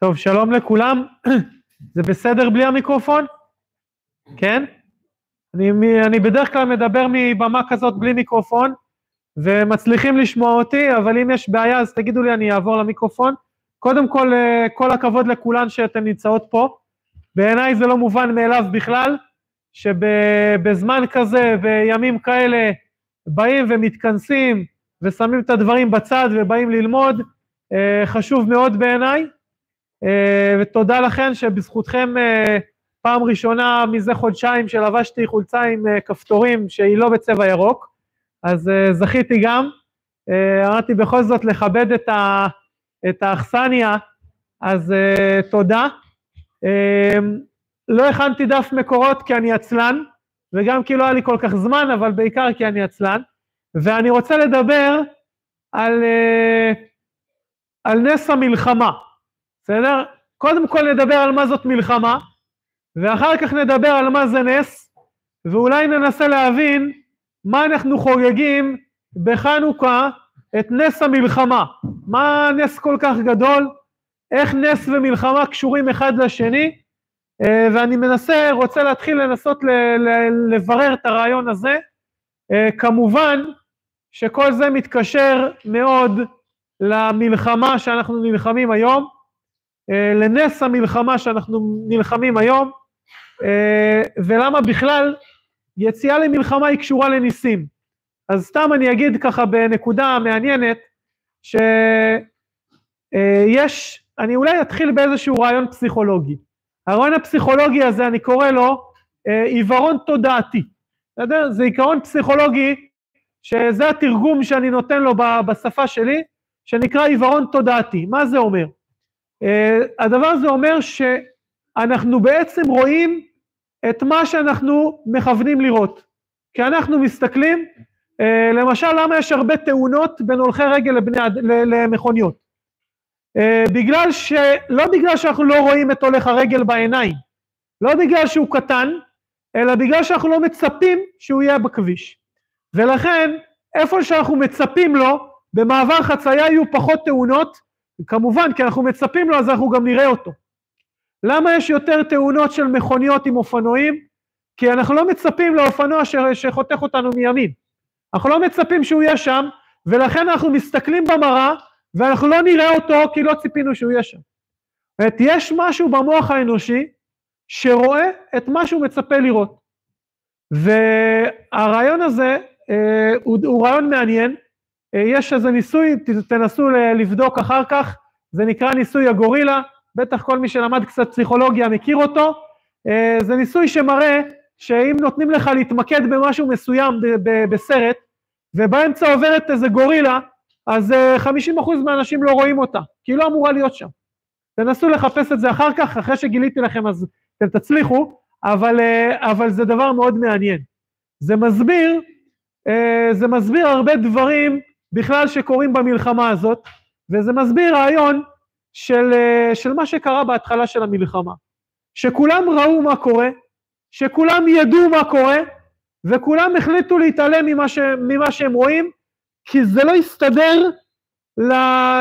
טוב, 0.00 0.16
שלום 0.16 0.50
לכולם. 0.52 1.06
זה 1.94 2.02
בסדר 2.02 2.50
בלי 2.50 2.64
המיקרופון? 2.64 3.24
כן? 4.36 4.64
אני, 5.54 6.02
אני 6.06 6.20
בדרך 6.20 6.52
כלל 6.52 6.64
מדבר 6.64 7.06
מבמה 7.12 7.60
כזאת 7.68 7.98
בלי 7.98 8.12
מיקרופון, 8.12 8.74
ומצליחים 9.36 10.16
לשמוע 10.16 10.52
אותי, 10.52 10.96
אבל 10.96 11.18
אם 11.18 11.30
יש 11.30 11.48
בעיה 11.48 11.80
אז 11.80 11.92
תגידו 11.92 12.22
לי, 12.22 12.34
אני 12.34 12.52
אעבור 12.52 12.76
למיקרופון. 12.76 13.34
קודם 13.78 14.08
כל, 14.08 14.32
אה, 14.34 14.66
כל 14.74 14.90
הכבוד 14.90 15.26
לכולן 15.26 15.68
שאתן 15.68 16.04
נמצאות 16.04 16.46
פה. 16.50 16.76
בעיניי 17.34 17.74
זה 17.74 17.86
לא 17.86 17.96
מובן 17.96 18.34
מאליו 18.34 18.64
בכלל, 18.72 19.16
שבזמן 19.72 21.02
כזה, 21.10 21.56
בימים 21.60 22.18
כאלה, 22.18 22.70
באים 23.26 23.66
ומתכנסים 23.68 24.64
ושמים 25.02 25.40
את 25.40 25.50
הדברים 25.50 25.90
בצד 25.90 26.28
ובאים 26.32 26.70
ללמוד, 26.70 27.22
אה, 27.72 28.02
חשוב 28.06 28.48
מאוד 28.48 28.78
בעיניי. 28.78 29.26
אה, 30.04 30.56
ותודה 30.60 31.00
לכן 31.00 31.34
שבזכותכם 31.34 32.18
אה, 32.18 32.58
פעם 33.02 33.22
ראשונה 33.22 33.84
מזה 33.92 34.14
חודשיים 34.14 34.68
שלבשתי 34.68 35.26
חולצה 35.26 35.62
עם 35.62 35.86
אה, 35.86 36.00
כפתורים 36.00 36.68
שהיא 36.68 36.98
לא 36.98 37.08
בצבע 37.08 37.46
ירוק, 37.46 37.88
אז 38.42 38.70
זכיתי 38.92 39.40
גם. 39.42 39.70
אמרתי 40.66 40.94
בכל 40.94 41.22
זאת 41.22 41.44
לכבד 41.44 41.92
את, 41.92 42.08
ה, 42.08 42.46
את 43.08 43.22
האכסניה, 43.22 43.96
אז 44.60 44.92
תודה. 45.50 45.88
לא 47.88 48.08
הכנתי 48.08 48.46
דף 48.46 48.68
מקורות 48.72 49.22
כי 49.22 49.34
אני 49.34 49.52
עצלן, 49.52 50.02
וגם 50.52 50.82
כי 50.82 50.96
לא 50.96 51.04
היה 51.04 51.12
לי 51.12 51.22
כל 51.22 51.36
כך 51.40 51.56
זמן, 51.56 51.88
אבל 51.94 52.12
בעיקר 52.12 52.48
כי 52.56 52.66
אני 52.66 52.82
עצלן, 52.82 53.20
ואני 53.74 54.10
רוצה 54.10 54.36
לדבר 54.36 55.00
על, 55.72 56.04
על 57.84 57.98
נס 57.98 58.30
המלחמה. 58.30 58.90
בסדר? 59.66 60.04
קודם 60.38 60.68
כל 60.68 60.92
נדבר 60.92 61.14
על 61.14 61.32
מה 61.32 61.46
זאת 61.46 61.64
מלחמה, 61.64 62.18
ואחר 62.96 63.36
כך 63.36 63.52
נדבר 63.52 63.88
על 63.88 64.08
מה 64.08 64.26
זה 64.26 64.42
נס, 64.42 64.94
ואולי 65.44 65.86
ננסה 65.86 66.28
להבין 66.28 66.92
מה 67.44 67.64
אנחנו 67.64 67.98
חוגגים 67.98 68.76
בחנוכה 69.24 70.10
את 70.58 70.66
נס 70.70 71.02
המלחמה. 71.02 71.64
מה 72.06 72.50
נס 72.56 72.78
כל 72.78 72.96
כך 73.00 73.16
גדול? 73.24 73.68
איך 74.32 74.54
נס 74.54 74.88
ומלחמה 74.88 75.46
קשורים 75.46 75.88
אחד 75.88 76.12
לשני? 76.18 76.78
אה, 77.42 77.68
ואני 77.74 77.96
מנסה, 77.96 78.50
רוצה 78.52 78.82
להתחיל 78.82 79.22
לנסות 79.22 79.60
לברר 80.50 80.94
את 80.94 81.06
הרעיון 81.06 81.48
הזה. 81.48 81.78
אה, 82.52 82.68
כמובן 82.78 83.44
שכל 84.12 84.52
זה 84.52 84.70
מתקשר 84.70 85.50
מאוד 85.64 86.20
למלחמה 86.80 87.78
שאנחנו 87.78 88.22
נלחמים 88.22 88.70
היום, 88.70 89.15
לנס 89.88 90.62
המלחמה 90.62 91.18
שאנחנו 91.18 91.84
נלחמים 91.88 92.36
היום, 92.36 92.70
אה, 93.44 94.02
ולמה 94.24 94.60
בכלל 94.60 95.14
יציאה 95.76 96.18
למלחמה 96.18 96.66
היא 96.66 96.78
קשורה 96.78 97.08
לניסים. 97.08 97.66
אז 98.28 98.46
סתם 98.46 98.70
אני 98.74 98.92
אגיד 98.92 99.22
ככה 99.22 99.46
בנקודה 99.46 100.18
מעניינת, 100.24 100.78
שיש, 101.42 101.64
אה, 104.18 104.24
אני 104.24 104.36
אולי 104.36 104.60
אתחיל 104.60 104.92
באיזשהו 104.92 105.34
רעיון 105.34 105.66
פסיכולוגי. 105.70 106.36
הרעיון 106.86 107.14
הפסיכולוגי 107.14 107.82
הזה, 107.82 108.06
אני 108.06 108.18
קורא 108.18 108.50
לו 108.50 108.82
עיוורון 109.46 109.96
תודעתי. 110.06 110.62
בסדר? 111.18 111.50
זה 111.50 111.64
עיקרון 111.64 112.00
פסיכולוגי, 112.00 112.88
שזה 113.42 113.88
התרגום 113.88 114.42
שאני 114.42 114.70
נותן 114.70 115.02
לו 115.02 115.14
בשפה 115.46 115.86
שלי, 115.86 116.22
שנקרא 116.64 117.06
עיוורון 117.06 117.46
תודעתי. 117.52 118.06
מה 118.06 118.26
זה 118.26 118.38
אומר? 118.38 118.66
אה, 119.42 119.78
הדבר 119.98 120.26
הזה 120.26 120.48
אומר 120.48 120.78
שאנחנו 120.80 122.20
בעצם 122.20 122.62
רואים 122.66 123.26
את 123.90 124.02
מה 124.02 124.26
שאנחנו 124.26 125.02
מכוונים 125.06 125.60
לראות. 125.60 126.02
כי 126.54 126.62
אנחנו 126.62 126.98
מסתכלים, 126.98 127.66
אה, 128.20 128.52
למשל 128.52 128.92
למה 128.92 129.18
יש 129.18 129.32
הרבה 129.32 129.56
תאונות 129.56 130.20
בין 130.20 130.38
הולכי 130.38 130.62
רגל 130.62 130.92
לבני, 130.92 131.18
למכוניות. 131.42 132.36
אה, 133.36 133.64
בגלל 133.74 134.12
ש... 134.12 134.32
לא 134.68 134.86
בגלל 134.86 135.16
שאנחנו 135.16 135.44
לא 135.44 135.60
רואים 135.60 135.90
את 135.90 136.02
הולך 136.02 136.26
הרגל 136.26 136.64
בעיניים, 136.64 137.14
לא 137.80 137.94
בגלל 137.94 138.26
שהוא 138.26 138.46
קטן, 138.50 138.92
אלא 139.56 139.74
בגלל 139.74 140.02
שאנחנו 140.02 140.28
לא 140.28 140.40
מצפים 140.40 140.98
שהוא 141.18 141.42
יהיה 141.42 141.58
בכביש. 141.58 142.18
ולכן, 142.74 143.30
איפה 143.74 144.02
שאנחנו 144.02 144.36
מצפים 144.36 144.96
לו, 144.96 145.28
במעבר 145.52 146.02
חצייה 146.02 146.46
יהיו 146.46 146.70
פחות 146.72 147.00
תאונות, 147.04 147.58
כמובן, 148.06 148.52
כי 148.52 148.62
אנחנו 148.62 148.82
מצפים 148.82 149.28
לו, 149.28 149.36
אז 149.36 149.48
אנחנו 149.48 149.70
גם 149.70 149.84
נראה 149.84 150.06
אותו. 150.06 150.32
למה 151.22 151.54
יש 151.54 151.70
יותר 151.70 152.02
תאונות 152.02 152.52
של 152.52 152.64
מכוניות 152.64 153.26
עם 153.26 153.36
אופנועים? 153.36 154.06
כי 154.56 154.72
אנחנו 154.72 154.94
לא 154.94 155.08
מצפים 155.08 155.54
לאופנוע 155.54 156.04
ש... 156.04 156.16
שחותך 156.32 156.82
אותנו 156.82 157.10
מימין. 157.16 157.52
אנחנו 158.14 158.30
לא 158.30 158.40
מצפים 158.40 158.84
שהוא 158.84 159.02
יהיה 159.02 159.16
שם, 159.16 159.48
ולכן 159.86 160.28
אנחנו 160.28 160.50
מסתכלים 160.50 161.04
במראה, 161.04 161.54
ואנחנו 161.94 162.28
לא 162.28 162.42
נראה 162.42 162.74
אותו 162.74 162.94
כי 163.14 163.22
לא 163.22 163.34
ציפינו 163.34 163.74
שהוא 163.74 163.92
יהיה 163.92 164.02
שם. 164.02 164.18
זאת 165.00 165.14
יש 165.18 165.52
משהו 165.56 165.88
במוח 165.88 166.30
האנושי 166.30 166.86
שרואה 167.48 168.10
את 168.36 168.48
מה 168.48 168.66
שהוא 168.66 168.82
מצפה 168.82 169.16
לראות. 169.16 169.58
והרעיון 170.50 172.02
הזה 172.02 172.38
אה, 172.70 173.12
הוא, 173.24 173.38
הוא 173.44 173.66
רעיון 173.66 173.90
מעניין, 173.90 174.36
יש 174.92 175.32
איזה 175.32 175.50
ניסוי, 175.50 175.94
תנסו 176.28 176.68
לבדוק 176.70 177.38
אחר 177.38 177.64
כך, 177.64 177.96
זה 178.32 178.44
נקרא 178.44 178.74
ניסוי 178.74 179.08
הגורילה, 179.08 179.60
בטח 179.94 180.22
כל 180.22 180.38
מי 180.38 180.48
שלמד 180.48 180.84
קצת 180.84 181.10
פסיכולוגיה 181.10 181.68
מכיר 181.68 181.96
אותו, 181.96 182.34
אה, 182.88 183.18
זה 183.22 183.36
ניסוי 183.36 183.68
שמראה 183.68 184.20
שאם 184.58 184.96
נותנים 185.00 185.30
לך 185.30 185.50
להתמקד 185.54 186.10
במשהו 186.10 186.48
מסוים 186.48 186.94
בסרט, 187.50 187.96
ובאמצע 188.54 189.12
עוברת 189.12 189.50
איזה 189.50 189.68
גורילה, 189.68 190.18
אז 190.66 190.94
50% 191.18 191.28
אה, 191.28 191.76
מהאנשים 191.84 192.22
לא 192.22 192.30
רואים 192.30 192.58
אותה, 192.58 192.80
כי 193.04 193.12
היא 193.12 193.18
לא 193.18 193.26
אמורה 193.26 193.52
להיות 193.52 193.74
שם. 193.74 193.88
תנסו 194.56 194.88
לחפש 194.88 195.32
את 195.32 195.40
זה 195.40 195.50
אחר 195.50 195.72
כך, 195.76 195.96
אחרי 195.96 196.16
שגיליתי 196.16 196.60
לכם 196.60 196.86
אז 196.86 197.06
אתם 197.36 197.58
תצליחו, 197.58 198.12
אבל, 198.44 198.80
אבל 199.20 199.50
זה 199.50 199.64
דבר 199.64 199.92
מאוד 199.92 200.18
מעניין. 200.18 200.58
זה 201.20 201.36
מסביר, 201.36 202.00
זה 203.12 203.28
מסביר 203.28 203.68
הרבה 203.68 203.96
דברים 203.96 204.60
בכלל 204.96 205.28
שקורים 205.28 205.72
במלחמה 205.72 206.30
הזאת, 206.30 206.62
וזה 207.12 207.32
מסביר 207.32 207.74
רעיון 207.74 208.22
של, 208.72 209.12
אה, 209.12 209.54
של 209.54 209.72
מה 209.72 209.86
שקרה 209.86 210.24
בהתחלה 210.24 210.66
של 210.66 210.82
המלחמה. 210.82 211.32
שכולם 211.94 212.50
ראו 212.58 212.82
מה 212.82 212.96
קורה, 212.96 213.28
שכולם 213.90 214.48
ידעו 214.48 214.88
מה 214.88 215.04
קורה, 215.04 215.38
וכולם 216.04 216.56
החליטו 216.56 216.98
להתעלם 216.98 217.46
ממה, 217.46 217.68
ש, 217.68 217.78
ממה 217.78 218.30
שהם 218.30 218.52
רואים, 218.52 218.90
כי 219.44 219.64
זה 219.64 219.84
לא 219.84 219.96
יסתדר 219.96 220.70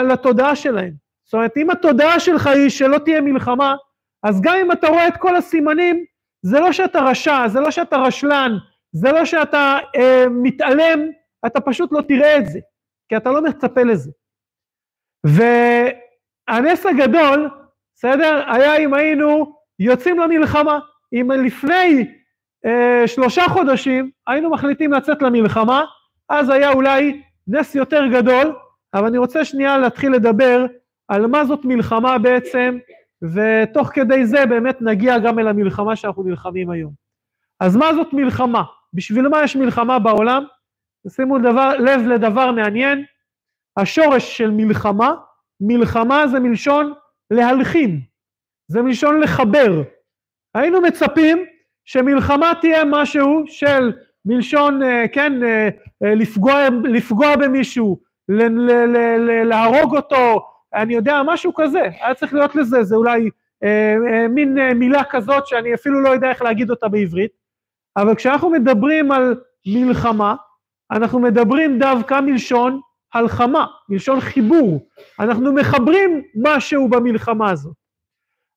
לתודעה 0.10 0.56
שלהם. 0.56 0.94
זאת 1.26 1.34
אומרת, 1.34 1.58
אם 1.58 1.70
התודעה 1.70 2.20
שלך 2.20 2.48
היא 2.48 2.70
שלא 2.70 2.98
תהיה 2.98 3.22
מלחמה, 3.22 3.76
אז 4.24 4.42
גם 4.42 4.56
אם 4.62 4.72
אתה 4.72 4.88
רואה 4.88 5.08
את 5.08 5.18
כל 5.18 5.36
הסימנים, 5.36 6.06
זה 6.42 6.60
לא 6.60 6.72
שאתה 6.72 7.00
רשע, 7.00 7.48
זה 7.48 7.60
לא 7.60 7.72
שאתה 7.72 7.98
רשלן, 7.98 8.52
זה 8.92 9.12
לא 9.12 9.26
שאתה 9.26 9.78
אה, 9.96 10.26
מתעלם, 10.30 11.00
אתה 11.46 11.62
פשוט 11.62 11.92
לא 11.92 12.02
תראה 12.02 12.38
את 12.38 12.46
זה. 12.46 12.60
כי 13.10 13.18
אתה 13.18 13.32
לא 13.32 13.42
מצפה 13.42 13.84
לזה. 13.84 14.12
והנס 15.24 16.86
הגדול, 16.86 17.50
בסדר, 17.96 18.44
היה 18.48 18.78
אם 18.78 18.94
היינו 18.94 19.56
יוצאים 19.80 20.20
למלחמה. 20.20 20.80
אם 21.14 21.32
לפני 21.32 22.08
אה, 22.66 23.08
שלושה 23.08 23.44
חודשים 23.48 24.12
היינו 24.28 24.50
מחליטים 24.50 24.94
לצאת 24.94 25.22
למלחמה, 25.22 25.86
אז 26.30 26.50
היה 26.50 26.72
אולי 26.72 27.22
נס 27.48 27.76
יותר 27.76 28.08
גדול, 28.08 28.56
אבל 28.94 29.06
אני 29.06 29.18
רוצה 29.18 29.46
שנייה 29.46 29.78
להתחיל 29.78 30.12
לדבר 30.12 30.66
על 31.08 31.28
מה 31.28 31.46
זאת 31.46 31.66
מלחמה 31.66 32.18
בעצם, 32.18 32.78
ותוך 33.22 33.90
כדי 33.94 34.26
זה 34.26 34.46
באמת 34.46 34.82
נגיע 34.82 35.20
גם 35.20 35.40
אל 35.40 35.48
המלחמה 35.48 35.96
שאנחנו 35.96 36.24
נלחמים 36.24 36.70
היום. 36.70 36.92
אז 37.60 37.76
מה 37.76 37.94
זאת 37.94 38.14
מלחמה? 38.14 38.64
בשביל 38.94 39.28
מה 39.28 39.44
יש 39.44 39.56
מלחמה 39.56 40.00
בעולם? 40.00 40.44
שימו 41.10 41.40
דבר, 41.40 41.78
לב 41.78 42.08
לדבר 42.08 42.52
מעניין, 42.52 43.04
השורש 43.78 44.38
של 44.38 44.52
מלחמה, 44.52 45.16
מלחמה 45.62 46.28
זה 46.28 46.40
מלשון 46.40 46.94
להלחין, 47.32 48.00
זה 48.68 48.82
מלשון 48.82 49.20
לחבר. 49.20 49.82
היינו 50.56 50.82
מצפים 50.82 51.46
שמלחמה 51.86 52.54
תהיה 52.62 52.86
משהו 52.86 53.44
של 53.48 53.94
מלשון, 54.26 54.84
אה, 54.84 55.08
כן, 55.12 55.44
אה, 55.44 55.70
אה, 56.04 56.16
לפגוע, 56.16 56.70
לפגוע 56.84 57.36
במישהו, 57.36 58.00
ל, 58.30 58.44
ל, 58.44 58.72
ל, 58.72 58.98
ל, 59.18 59.44
להרוג 59.44 59.96
אותו, 59.96 60.46
אני 60.74 60.94
יודע, 60.94 61.22
משהו 61.26 61.54
כזה, 61.54 61.82
היה 62.02 62.14
צריך 62.14 62.34
להיות 62.34 62.56
לזה, 62.56 62.84
זה 62.84 62.96
אולי 62.96 63.30
אה, 63.64 64.28
מין 64.30 64.60
אה, 64.60 64.74
מילה 64.74 65.04
כזאת 65.04 65.48
שאני 65.48 65.74
אפילו 65.74 66.02
לא 66.02 66.10
יודע 66.10 66.30
איך 66.30 66.42
להגיד 66.42 66.70
אותה 66.70 66.88
בעברית, 66.88 67.32
אבל 67.98 68.16
כשאנחנו 68.16 68.50
מדברים 68.50 69.12
על 69.12 69.36
מלחמה, 69.68 70.36
אנחנו 70.92 71.20
מדברים 71.20 71.80
דווקא 71.80 72.20
מלשון 72.22 72.82
הלחמה, 73.14 73.66
מלשון 73.90 74.20
חיבור. 74.20 74.88
אנחנו 75.20 75.54
מחברים 75.54 76.22
משהו 76.44 76.90
במלחמה 76.90 77.52
הזאת. 77.52 77.76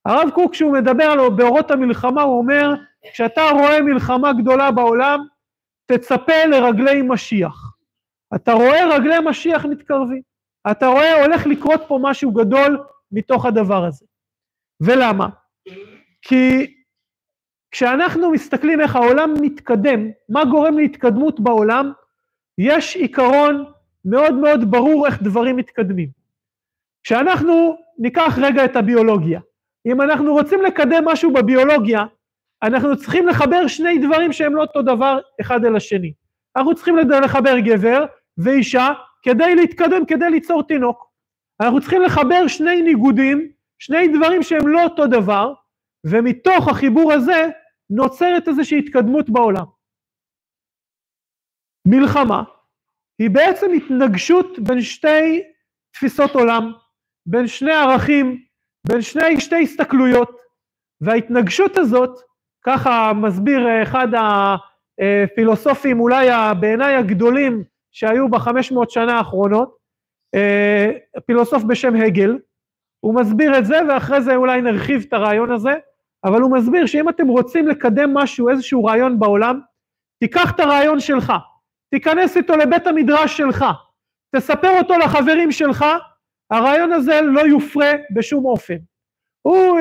הרב 0.04 0.30
קוק 0.34 0.52
כשהוא 0.52 0.72
מדבר 0.72 1.04
על 1.04 1.28
באורות 1.28 1.70
המלחמה 1.70 2.22
הוא 2.22 2.38
אומר 2.38 2.74
כשאתה 3.12 3.42
רואה 3.52 3.82
מלחמה 3.82 4.32
גדולה 4.32 4.70
בעולם 4.70 5.20
תצפה 5.86 6.44
לרגלי 6.44 7.02
משיח. 7.02 7.72
אתה 8.34 8.52
רואה 8.52 8.96
רגלי 8.96 9.14
משיח 9.24 9.64
מתקרבים. 9.64 10.22
אתה 10.70 10.86
רואה 10.86 11.24
הולך 11.24 11.46
לקרות 11.46 11.80
פה 11.88 11.98
משהו 12.02 12.32
גדול 12.32 12.84
מתוך 13.12 13.46
הדבר 13.46 13.84
הזה. 13.84 14.06
ולמה? 14.80 15.28
כי 16.22 16.74
כשאנחנו 17.70 18.30
מסתכלים 18.30 18.80
איך 18.80 18.96
העולם 18.96 19.34
מתקדם, 19.40 20.08
מה 20.28 20.44
גורם 20.44 20.78
להתקדמות 20.78 21.40
בעולם, 21.40 21.92
יש 22.58 22.96
עיקרון 22.96 23.64
מאוד 24.04 24.34
מאוד 24.34 24.70
ברור 24.70 25.06
איך 25.06 25.22
דברים 25.22 25.56
מתקדמים. 25.56 26.08
כשאנחנו 27.04 27.76
ניקח 27.98 28.38
רגע 28.42 28.64
את 28.64 28.76
הביולוגיה, 28.76 29.40
אם 29.86 30.02
אנחנו 30.02 30.32
רוצים 30.32 30.62
לקדם 30.62 31.04
משהו 31.04 31.32
בביולוגיה, 31.32 32.04
אנחנו 32.62 32.96
צריכים 32.96 33.28
לחבר 33.28 33.66
שני 33.66 33.98
דברים 33.98 34.32
שהם 34.32 34.54
לא 34.54 34.62
אותו 34.62 34.82
דבר 34.82 35.18
אחד 35.40 35.64
אל 35.64 35.76
השני. 35.76 36.12
אנחנו 36.56 36.74
צריכים 36.74 36.96
לחבר 36.96 37.58
גבר 37.58 38.04
ואישה 38.38 38.88
כדי 39.22 39.54
להתקדם, 39.54 40.06
כדי 40.06 40.30
ליצור 40.30 40.62
תינוק. 40.62 41.08
אנחנו 41.60 41.80
צריכים 41.80 42.02
לחבר 42.02 42.46
שני 42.46 42.82
ניגודים, 42.82 43.48
שני 43.78 44.08
דברים 44.08 44.42
שהם 44.42 44.68
לא 44.68 44.84
אותו 44.84 45.06
דבר, 45.06 45.52
ומתוך 46.06 46.68
החיבור 46.68 47.12
הזה 47.12 47.48
נוצרת 47.90 48.48
איזושהי 48.48 48.78
התקדמות 48.78 49.30
בעולם. 49.30 49.64
מלחמה 51.90 52.42
היא 53.18 53.30
בעצם 53.30 53.66
התנגשות 53.76 54.58
בין 54.58 54.80
שתי 54.80 55.42
תפיסות 55.90 56.34
עולם, 56.34 56.72
בין 57.26 57.46
שני 57.46 57.72
ערכים, 57.72 58.42
בין 58.88 59.02
שני, 59.02 59.40
שתי 59.40 59.62
הסתכלויות, 59.62 60.40
וההתנגשות 61.00 61.78
הזאת, 61.78 62.18
ככה 62.64 63.12
מסביר 63.12 63.82
אחד 63.82 64.08
הפילוסופים 64.98 66.00
אולי 66.00 66.28
בעיניי 66.60 66.94
הגדולים 66.94 67.64
שהיו 67.92 68.28
בחמש 68.28 68.72
מאות 68.72 68.90
שנה 68.90 69.18
האחרונות, 69.18 69.76
פילוסוף 71.26 71.62
בשם 71.62 71.96
הגל, 71.96 72.38
הוא 73.00 73.14
מסביר 73.14 73.58
את 73.58 73.66
זה 73.66 73.80
ואחרי 73.88 74.22
זה 74.22 74.36
אולי 74.36 74.62
נרחיב 74.62 75.04
את 75.08 75.12
הרעיון 75.12 75.50
הזה, 75.50 75.74
אבל 76.24 76.40
הוא 76.40 76.52
מסביר 76.56 76.86
שאם 76.86 77.08
אתם 77.08 77.28
רוצים 77.28 77.68
לקדם 77.68 78.14
משהו, 78.14 78.48
איזשהו 78.48 78.84
רעיון 78.84 79.18
בעולם, 79.18 79.60
תיקח 80.20 80.50
את 80.54 80.60
הרעיון 80.60 81.00
שלך, 81.00 81.32
תיכנס 81.90 82.36
איתו 82.36 82.56
לבית 82.56 82.86
המדרש 82.86 83.36
שלך, 83.36 83.64
תספר 84.36 84.78
אותו 84.78 84.98
לחברים 84.98 85.52
שלך, 85.52 85.84
הרעיון 86.50 86.92
הזה 86.92 87.20
לא 87.20 87.40
יופרה 87.40 87.92
בשום 88.14 88.44
אופן. 88.44 88.76
הוא, 89.42 89.80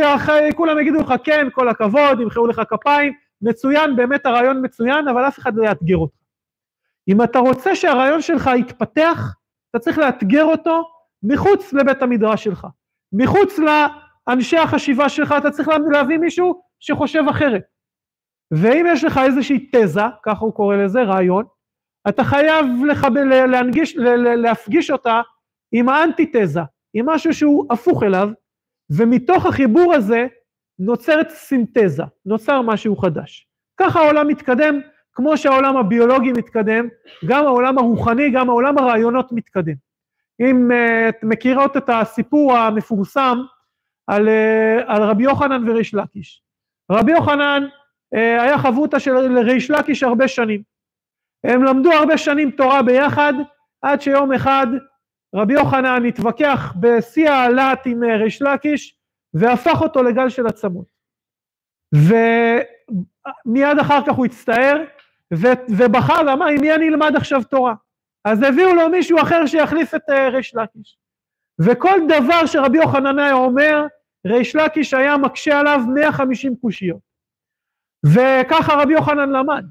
כולם 0.56 0.80
יגידו 0.80 1.02
לך 1.02 1.14
כן, 1.24 1.48
כל 1.54 1.70
הכבוד, 1.70 2.20
ימחאו 2.20 2.48
לך 2.48 2.62
כפיים, 2.70 3.14
מצוין, 3.42 3.96
באמת 3.96 4.26
הרעיון 4.26 4.66
מצוין, 4.66 5.08
אבל 5.08 5.28
אף 5.28 5.40
אחד 5.40 5.56
לא 5.56 5.64
יאתגר 5.64 5.98
אותך. 5.98 6.16
אם 7.08 7.24
אתה 7.24 7.40
רוצה 7.40 7.76
שהרעיון 7.76 8.22
שלך 8.22 8.50
יתפתח, 8.60 9.36
אתה 9.70 9.80
צריך 9.80 9.98
לאתגר 9.98 10.46
אותו 10.46 10.84
מחוץ 11.24 11.74
לבית 11.74 12.02
המדרש 12.02 12.44
שלך, 12.44 12.68
מחוץ 13.14 13.60
לאנשי 13.60 14.58
החשיבה 14.58 15.10
שלך, 15.10 15.36
אתה 15.38 15.52
צריך 15.52 15.70
להביא 15.92 16.18
מישהו 16.18 16.62
שחושב 16.80 17.24
אחרת. 17.30 17.64
ואם 18.52 18.86
יש 18.90 19.04
לך 19.04 19.20
איזושהי 19.26 19.70
תזה, 19.72 20.02
ככה 20.24 20.46
הוא 20.46 20.54
קורא 20.54 20.76
לזה, 20.76 21.04
רעיון, 21.04 21.44
אתה 22.10 22.24
חייב 22.24 22.66
לחב... 22.88 23.18
להנגיש, 23.48 23.98
להפגיש 24.38 24.92
אותה 24.92 25.22
עם 25.72 25.90
האנטיתזה, 25.90 26.62
עם 26.94 27.10
משהו 27.10 27.34
שהוא 27.34 27.66
הפוך 27.70 28.04
אליו, 28.04 28.30
ומתוך 28.90 29.46
החיבור 29.46 29.94
הזה 29.94 30.28
נוצרת 30.80 31.30
סינתזה, 31.30 32.04
נוצר 32.26 32.62
משהו 32.62 32.96
חדש. 32.96 33.48
ככה 33.78 34.00
העולם 34.00 34.28
מתקדם, 34.28 34.80
כמו 35.14 35.38
שהעולם 35.38 35.78
הביולוגי 35.78 36.32
מתקדם, 36.32 36.88
גם 37.26 37.46
העולם 37.46 37.78
הרוחני, 37.78 38.30
גם 38.32 38.50
העולם 38.50 38.78
הרעיונות 38.78 39.32
מתקדם. 39.32 39.74
אם 40.40 40.72
uh, 40.72 41.10
את 41.10 41.16
מכירות 41.24 41.78
את 41.78 41.90
הסיפור 41.90 42.58
המפורסם 42.58 43.38
על, 44.08 44.28
uh, 44.28 44.84
על 44.88 45.04
רבי 45.04 45.24
יוחנן 45.24 45.70
וריש 45.70 45.94
לקיש. 45.94 46.44
רבי 46.92 47.12
יוחנן 47.12 47.64
uh, 48.16 48.18
היה 48.18 48.58
חברותא 48.58 49.00
של 49.00 49.38
ריש 49.38 49.72
לקיש 49.72 50.04
הרבה 50.04 50.28
שנים. 50.28 50.77
הם 51.48 51.64
למדו 51.64 51.94
הרבה 51.94 52.18
שנים 52.18 52.52
תורה 52.52 52.84
ביחד, 52.84 53.34
עד 53.82 54.02
שיום 54.02 54.34
אחד 54.34 54.68
רבי 55.36 55.54
יוחנן 55.54 56.06
התווכח 56.06 56.74
בשיא 56.80 57.30
הלהט 57.30 57.82
עם 57.86 58.04
ריש 58.04 58.42
לקיש, 58.42 58.96
והפך 59.34 59.82
אותו 59.82 60.04
לגל 60.04 60.30
של 60.30 60.48
עצמות. 60.48 60.86
ומיד 61.94 63.80
אחר 63.82 64.06
כך 64.06 64.14
הוא 64.14 64.26
הצטער, 64.26 64.84
ובחר 65.70 66.22
ואמר, 66.28 66.46
עם 66.46 66.62
מי 66.62 66.76
אני 66.76 66.88
אלמד 66.88 67.16
עכשיו 67.16 67.44
תורה? 67.44 67.74
אז 68.26 68.44
הביאו 68.44 68.76
לו 68.76 68.90
מישהו 68.90 69.22
אחר 69.22 69.46
שיחליף 69.46 69.96
את 69.96 70.10
אה, 70.10 70.30
ריש 70.30 70.56
לקיש. 70.56 70.98
וכל 71.62 72.00
דבר 72.08 72.46
שרבי 72.46 72.78
יוחנן 72.78 73.20
היה 73.20 73.34
אומר, 73.34 73.86
ריש 74.28 74.56
לקיש 74.56 74.94
היה 74.94 75.18
מקשה 75.18 75.60
עליו 75.60 75.80
150 75.94 76.56
קושיות. 76.56 77.00
וככה 78.06 78.74
רבי 78.74 78.94
יוחנן 78.94 79.30
למד. 79.30 79.66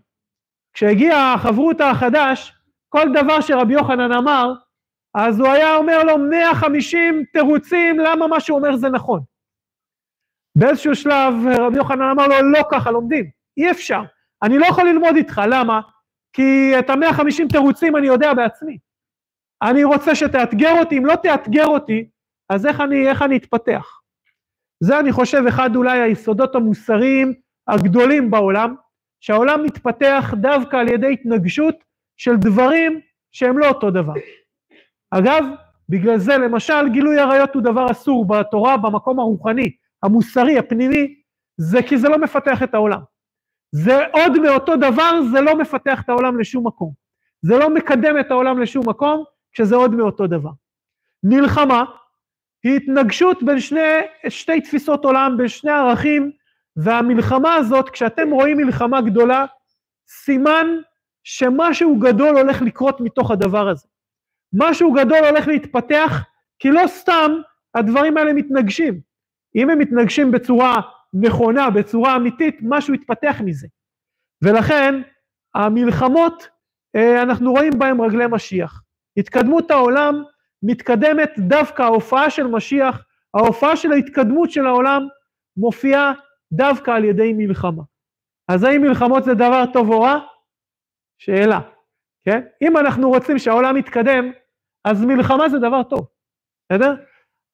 כשהגיע 0.77 1.17
החברותא 1.17 1.83
החדש, 1.83 2.53
כל 2.89 3.05
דבר 3.15 3.41
שרבי 3.41 3.75
יוחנן 3.75 4.13
אמר, 4.13 4.53
אז 5.15 5.41
הוא 5.41 5.49
היה 5.49 5.77
אומר 5.77 6.05
לו 6.05 6.19
150 6.19 7.25
תירוצים 7.33 7.99
למה 7.99 8.27
מה 8.27 8.41
שהוא 8.41 8.59
אומר 8.59 8.77
זה 8.77 8.89
נכון. 8.89 9.21
באיזשהו 10.59 10.95
שלב 10.95 11.35
רבי 11.59 11.77
יוחנן 11.77 12.11
אמר 12.11 12.27
לו, 12.27 12.51
לא 12.53 12.61
ככה 12.73 12.91
לומדים, 12.91 13.31
אי 13.57 13.71
אפשר. 13.71 14.03
אני 14.43 14.59
לא 14.59 14.67
יכול 14.67 14.89
ללמוד 14.89 15.17
איתך, 15.17 15.41
למה? 15.49 15.81
כי 16.33 16.79
את 16.79 16.91
המאה 16.91 17.13
חמישים 17.13 17.49
תירוצים 17.49 17.97
אני 17.97 18.07
יודע 18.07 18.35
בעצמי. 18.35 18.79
אני 19.63 19.85
רוצה 19.85 20.15
שתאתגר 20.15 20.79
אותי, 20.79 20.99
אם 20.99 21.07
לא 21.07 21.15
תאתגר 21.17 21.67
אותי, 21.67 22.09
אז 22.51 22.67
איך 22.67 22.81
אני, 22.81 23.09
איך 23.09 23.23
אני 23.23 23.37
אתפתח? 23.37 24.01
זה 24.81 25.01
אני 25.01 25.13
חושב 25.13 25.43
אחד 25.49 25.77
אולי 25.77 26.01
היסודות 26.01 26.55
המוסריים 26.55 27.33
הגדולים 27.69 28.31
בעולם, 28.31 28.75
שהעולם 29.27 29.63
מתפתח 29.63 30.35
דווקא 30.37 30.77
על 30.77 30.89
ידי 30.89 31.13
התנגשות 31.13 31.75
של 32.17 32.37
דברים 32.37 33.01
שהם 33.33 33.59
לא 33.59 33.69
אותו 33.69 33.91
דבר. 33.91 34.13
אגב, 35.11 35.45
בגלל 35.89 36.19
זה 36.19 36.39
למשל 36.39 36.89
גילוי 36.93 37.19
עריות 37.19 37.55
הוא 37.55 37.63
דבר 37.63 37.91
אסור 37.91 38.27
בתורה 38.27 38.77
במקום 38.77 39.21
הרוחני, 39.21 39.71
המוסרי, 40.03 40.59
הפנימי, 40.59 41.15
זה 41.57 41.83
כי 41.83 41.99
זה 41.99 42.09
לא 42.09 42.19
מפתח 42.19 42.63
את 42.63 42.75
העולם. 42.75 43.01
זה 43.73 44.07
עוד 44.07 44.39
מאותו 44.39 44.77
דבר, 44.77 45.23
זה 45.33 45.41
לא 45.41 45.59
מפתח 45.59 46.03
את 46.05 46.09
העולם 46.09 46.41
לשום 46.41 46.67
מקום. 46.67 46.93
זה 47.43 47.59
לא 47.59 47.75
מקדם 47.75 48.21
את 48.21 48.31
העולם 48.31 48.59
לשום 48.59 48.89
מקום, 48.89 49.25
כשזה 49.53 49.77
עוד 49.77 49.95
מאותו 49.95 50.27
דבר. 50.27 50.53
מלחמה 51.23 51.85
היא 52.65 52.77
התנגשות 52.77 53.43
בין 53.43 53.61
שני, 53.61 53.81
שתי 54.29 54.61
תפיסות 54.61 55.05
עולם, 55.05 55.35
בין 55.37 55.49
שני 55.49 55.71
ערכים, 55.71 56.33
והמלחמה 56.77 57.55
הזאת, 57.55 57.91
כשאתם 57.91 58.31
רואים 58.31 58.57
מלחמה 58.57 59.01
גדולה, 59.01 59.47
סימן 60.09 60.67
שמשהו 61.25 61.99
גדול 61.99 62.39
הולך 62.39 62.63
לקרות 62.63 63.01
מתוך 63.01 63.31
הדבר 63.31 63.69
הזה. 63.69 63.87
משהו 64.53 64.93
גדול 64.93 65.19
הולך 65.19 65.49
להתפתח, 65.49 66.25
כי 66.59 66.71
לא 66.71 66.87
סתם 66.87 67.33
הדברים 67.75 68.17
האלה 68.17 68.33
מתנגשים. 68.33 69.01
אם 69.57 69.71
הם 69.71 69.79
מתנגשים 69.79 70.31
בצורה 70.31 70.81
נכונה, 71.15 71.71
בצורה 71.71 72.17
אמיתית, 72.17 72.59
משהו 72.63 72.95
יתפתח 72.95 73.41
מזה. 73.45 73.67
ולכן 74.43 74.95
המלחמות, 75.55 76.49
אה, 76.97 77.23
אנחנו 77.23 77.53
רואים 77.53 77.79
בהם 77.79 78.01
רגלי 78.01 78.25
משיח. 78.31 78.83
התקדמות 79.17 79.71
העולם 79.71 80.23
מתקדמת 80.63 81.31
דווקא, 81.39 81.83
ההופעה 81.83 82.31
של 82.31 82.47
משיח, 82.47 83.05
ההופעה 83.35 83.77
של 83.77 83.93
ההתקדמות 83.93 84.51
של 84.51 84.67
העולם, 84.67 85.09
מופיעה 85.57 86.13
דווקא 86.53 86.91
על 86.91 87.05
ידי 87.05 87.33
מלחמה. 87.33 87.83
אז 88.49 88.65
האם 88.65 88.83
מלחמות 88.83 89.25
זה 89.25 89.35
דבר 89.35 89.65
טוב 89.73 89.91
או 89.91 90.01
רע? 90.01 90.19
שאלה, 91.19 91.61
כן? 92.25 92.41
אם 92.63 92.77
אנחנו 92.77 93.09
רוצים 93.09 93.39
שהעולם 93.39 93.77
יתקדם, 93.77 94.33
אז 94.85 95.05
מלחמה 95.05 95.49
זה 95.49 95.59
דבר 95.59 95.83
טוב, 95.83 96.07
בסדר? 96.65 96.95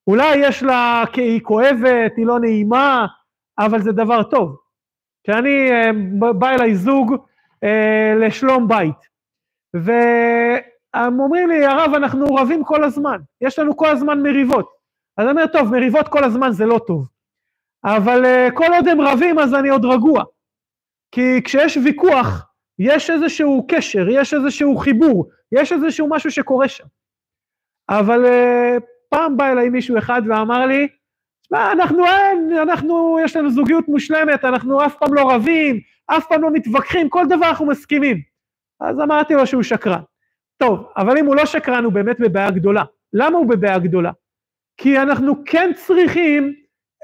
אולי 0.07 0.37
יש 0.37 0.63
לה, 0.63 1.05
היא 1.17 1.41
כואבת, 1.41 2.13
היא 2.17 2.27
לא 2.27 2.41
נעימה, 2.41 3.07
אבל 3.59 3.83
זה 3.83 3.93
דבר 3.93 4.23
טוב. 4.23 4.57
כשאני, 5.25 5.71
אה, 5.71 5.91
בא 6.33 6.51
אליי 6.51 6.75
זוג 6.75 7.15
אה, 7.65 8.15
לשלום 8.21 8.69
בית, 8.69 9.09
והם 9.75 11.21
אומרים 11.21 11.49
לי, 11.49 11.67
הרב, 11.67 11.95
אנחנו 11.95 12.35
רבים 12.35 12.65
כל 12.65 12.85
הזמן, 12.85 13.21
יש 13.41 13.59
לנו 13.59 13.77
כל 13.77 13.89
הזמן 13.89 14.23
מריבות. 14.23 14.71
אז 15.17 15.25
אני 15.25 15.31
אומר, 15.31 15.47
טוב, 15.47 15.71
מריבות 15.71 16.09
כל 16.09 16.25
הזמן 16.25 16.53
זה 16.53 16.67
לא 16.67 16.81
טוב, 16.87 17.09
אבל 17.85 18.25
אה, 18.25 18.49
כל 18.55 18.69
עוד 18.75 18.89
הם 18.89 19.01
רבים 19.01 19.39
אז 19.39 19.55
אני 19.55 19.69
עוד 19.69 19.85
רגוע. 19.85 20.25
כי 21.15 21.43
כשיש 21.45 21.77
ויכוח, 21.77 22.47
יש 22.79 23.11
איזשהו 23.11 23.67
קשר, 23.69 24.09
יש 24.09 24.35
איזשהו 24.35 24.77
חיבור, 24.77 25.31
יש 25.53 25.73
איזשהו 25.73 26.09
משהו 26.11 26.31
שקורה 26.31 26.69
שם. 26.69 26.85
אבל 27.89 28.25
פעם 29.09 29.37
בא 29.37 29.53
אליי 29.53 29.69
מישהו 29.69 29.99
אחד 29.99 30.23
ואמר 30.29 30.67
לי, 30.67 30.89
מה, 31.51 31.73
אנחנו 31.73 32.07
אין, 32.07 32.53
אנחנו, 32.63 33.19
יש 33.25 33.37
לנו 33.37 33.51
זוגיות 33.51 33.89
מושלמת, 33.89 34.45
אנחנו 34.45 34.87
אף 34.87 34.97
פעם 34.97 35.15
לא 35.15 35.31
רבים, 35.31 35.81
אף 36.07 36.27
פעם 36.29 36.43
לא 36.43 36.51
מתווכחים, 36.53 37.09
כל 37.09 37.25
דבר 37.27 37.49
אנחנו 37.49 37.67
מסכימים. 37.67 38.21
אז 38.81 39.01
אמרתי 39.01 39.35
לו 39.35 39.47
שהוא 39.47 39.63
שקרן. 39.63 40.01
טוב, 40.57 40.89
אבל 40.97 41.19
אם 41.19 41.27
הוא 41.27 41.37
לא 41.37 41.47
שקרן, 41.47 41.85
הוא 41.85 41.93
באמת 41.93 42.21
בבעיה 42.21 42.51
גדולה. 42.51 42.85
למה 43.13 43.39
הוא 43.39 43.49
בבעיה 43.49 43.79
גדולה? 43.79 44.11
כי 44.77 44.99
אנחנו 44.99 45.35
כן 45.45 45.71
צריכים 45.77 46.55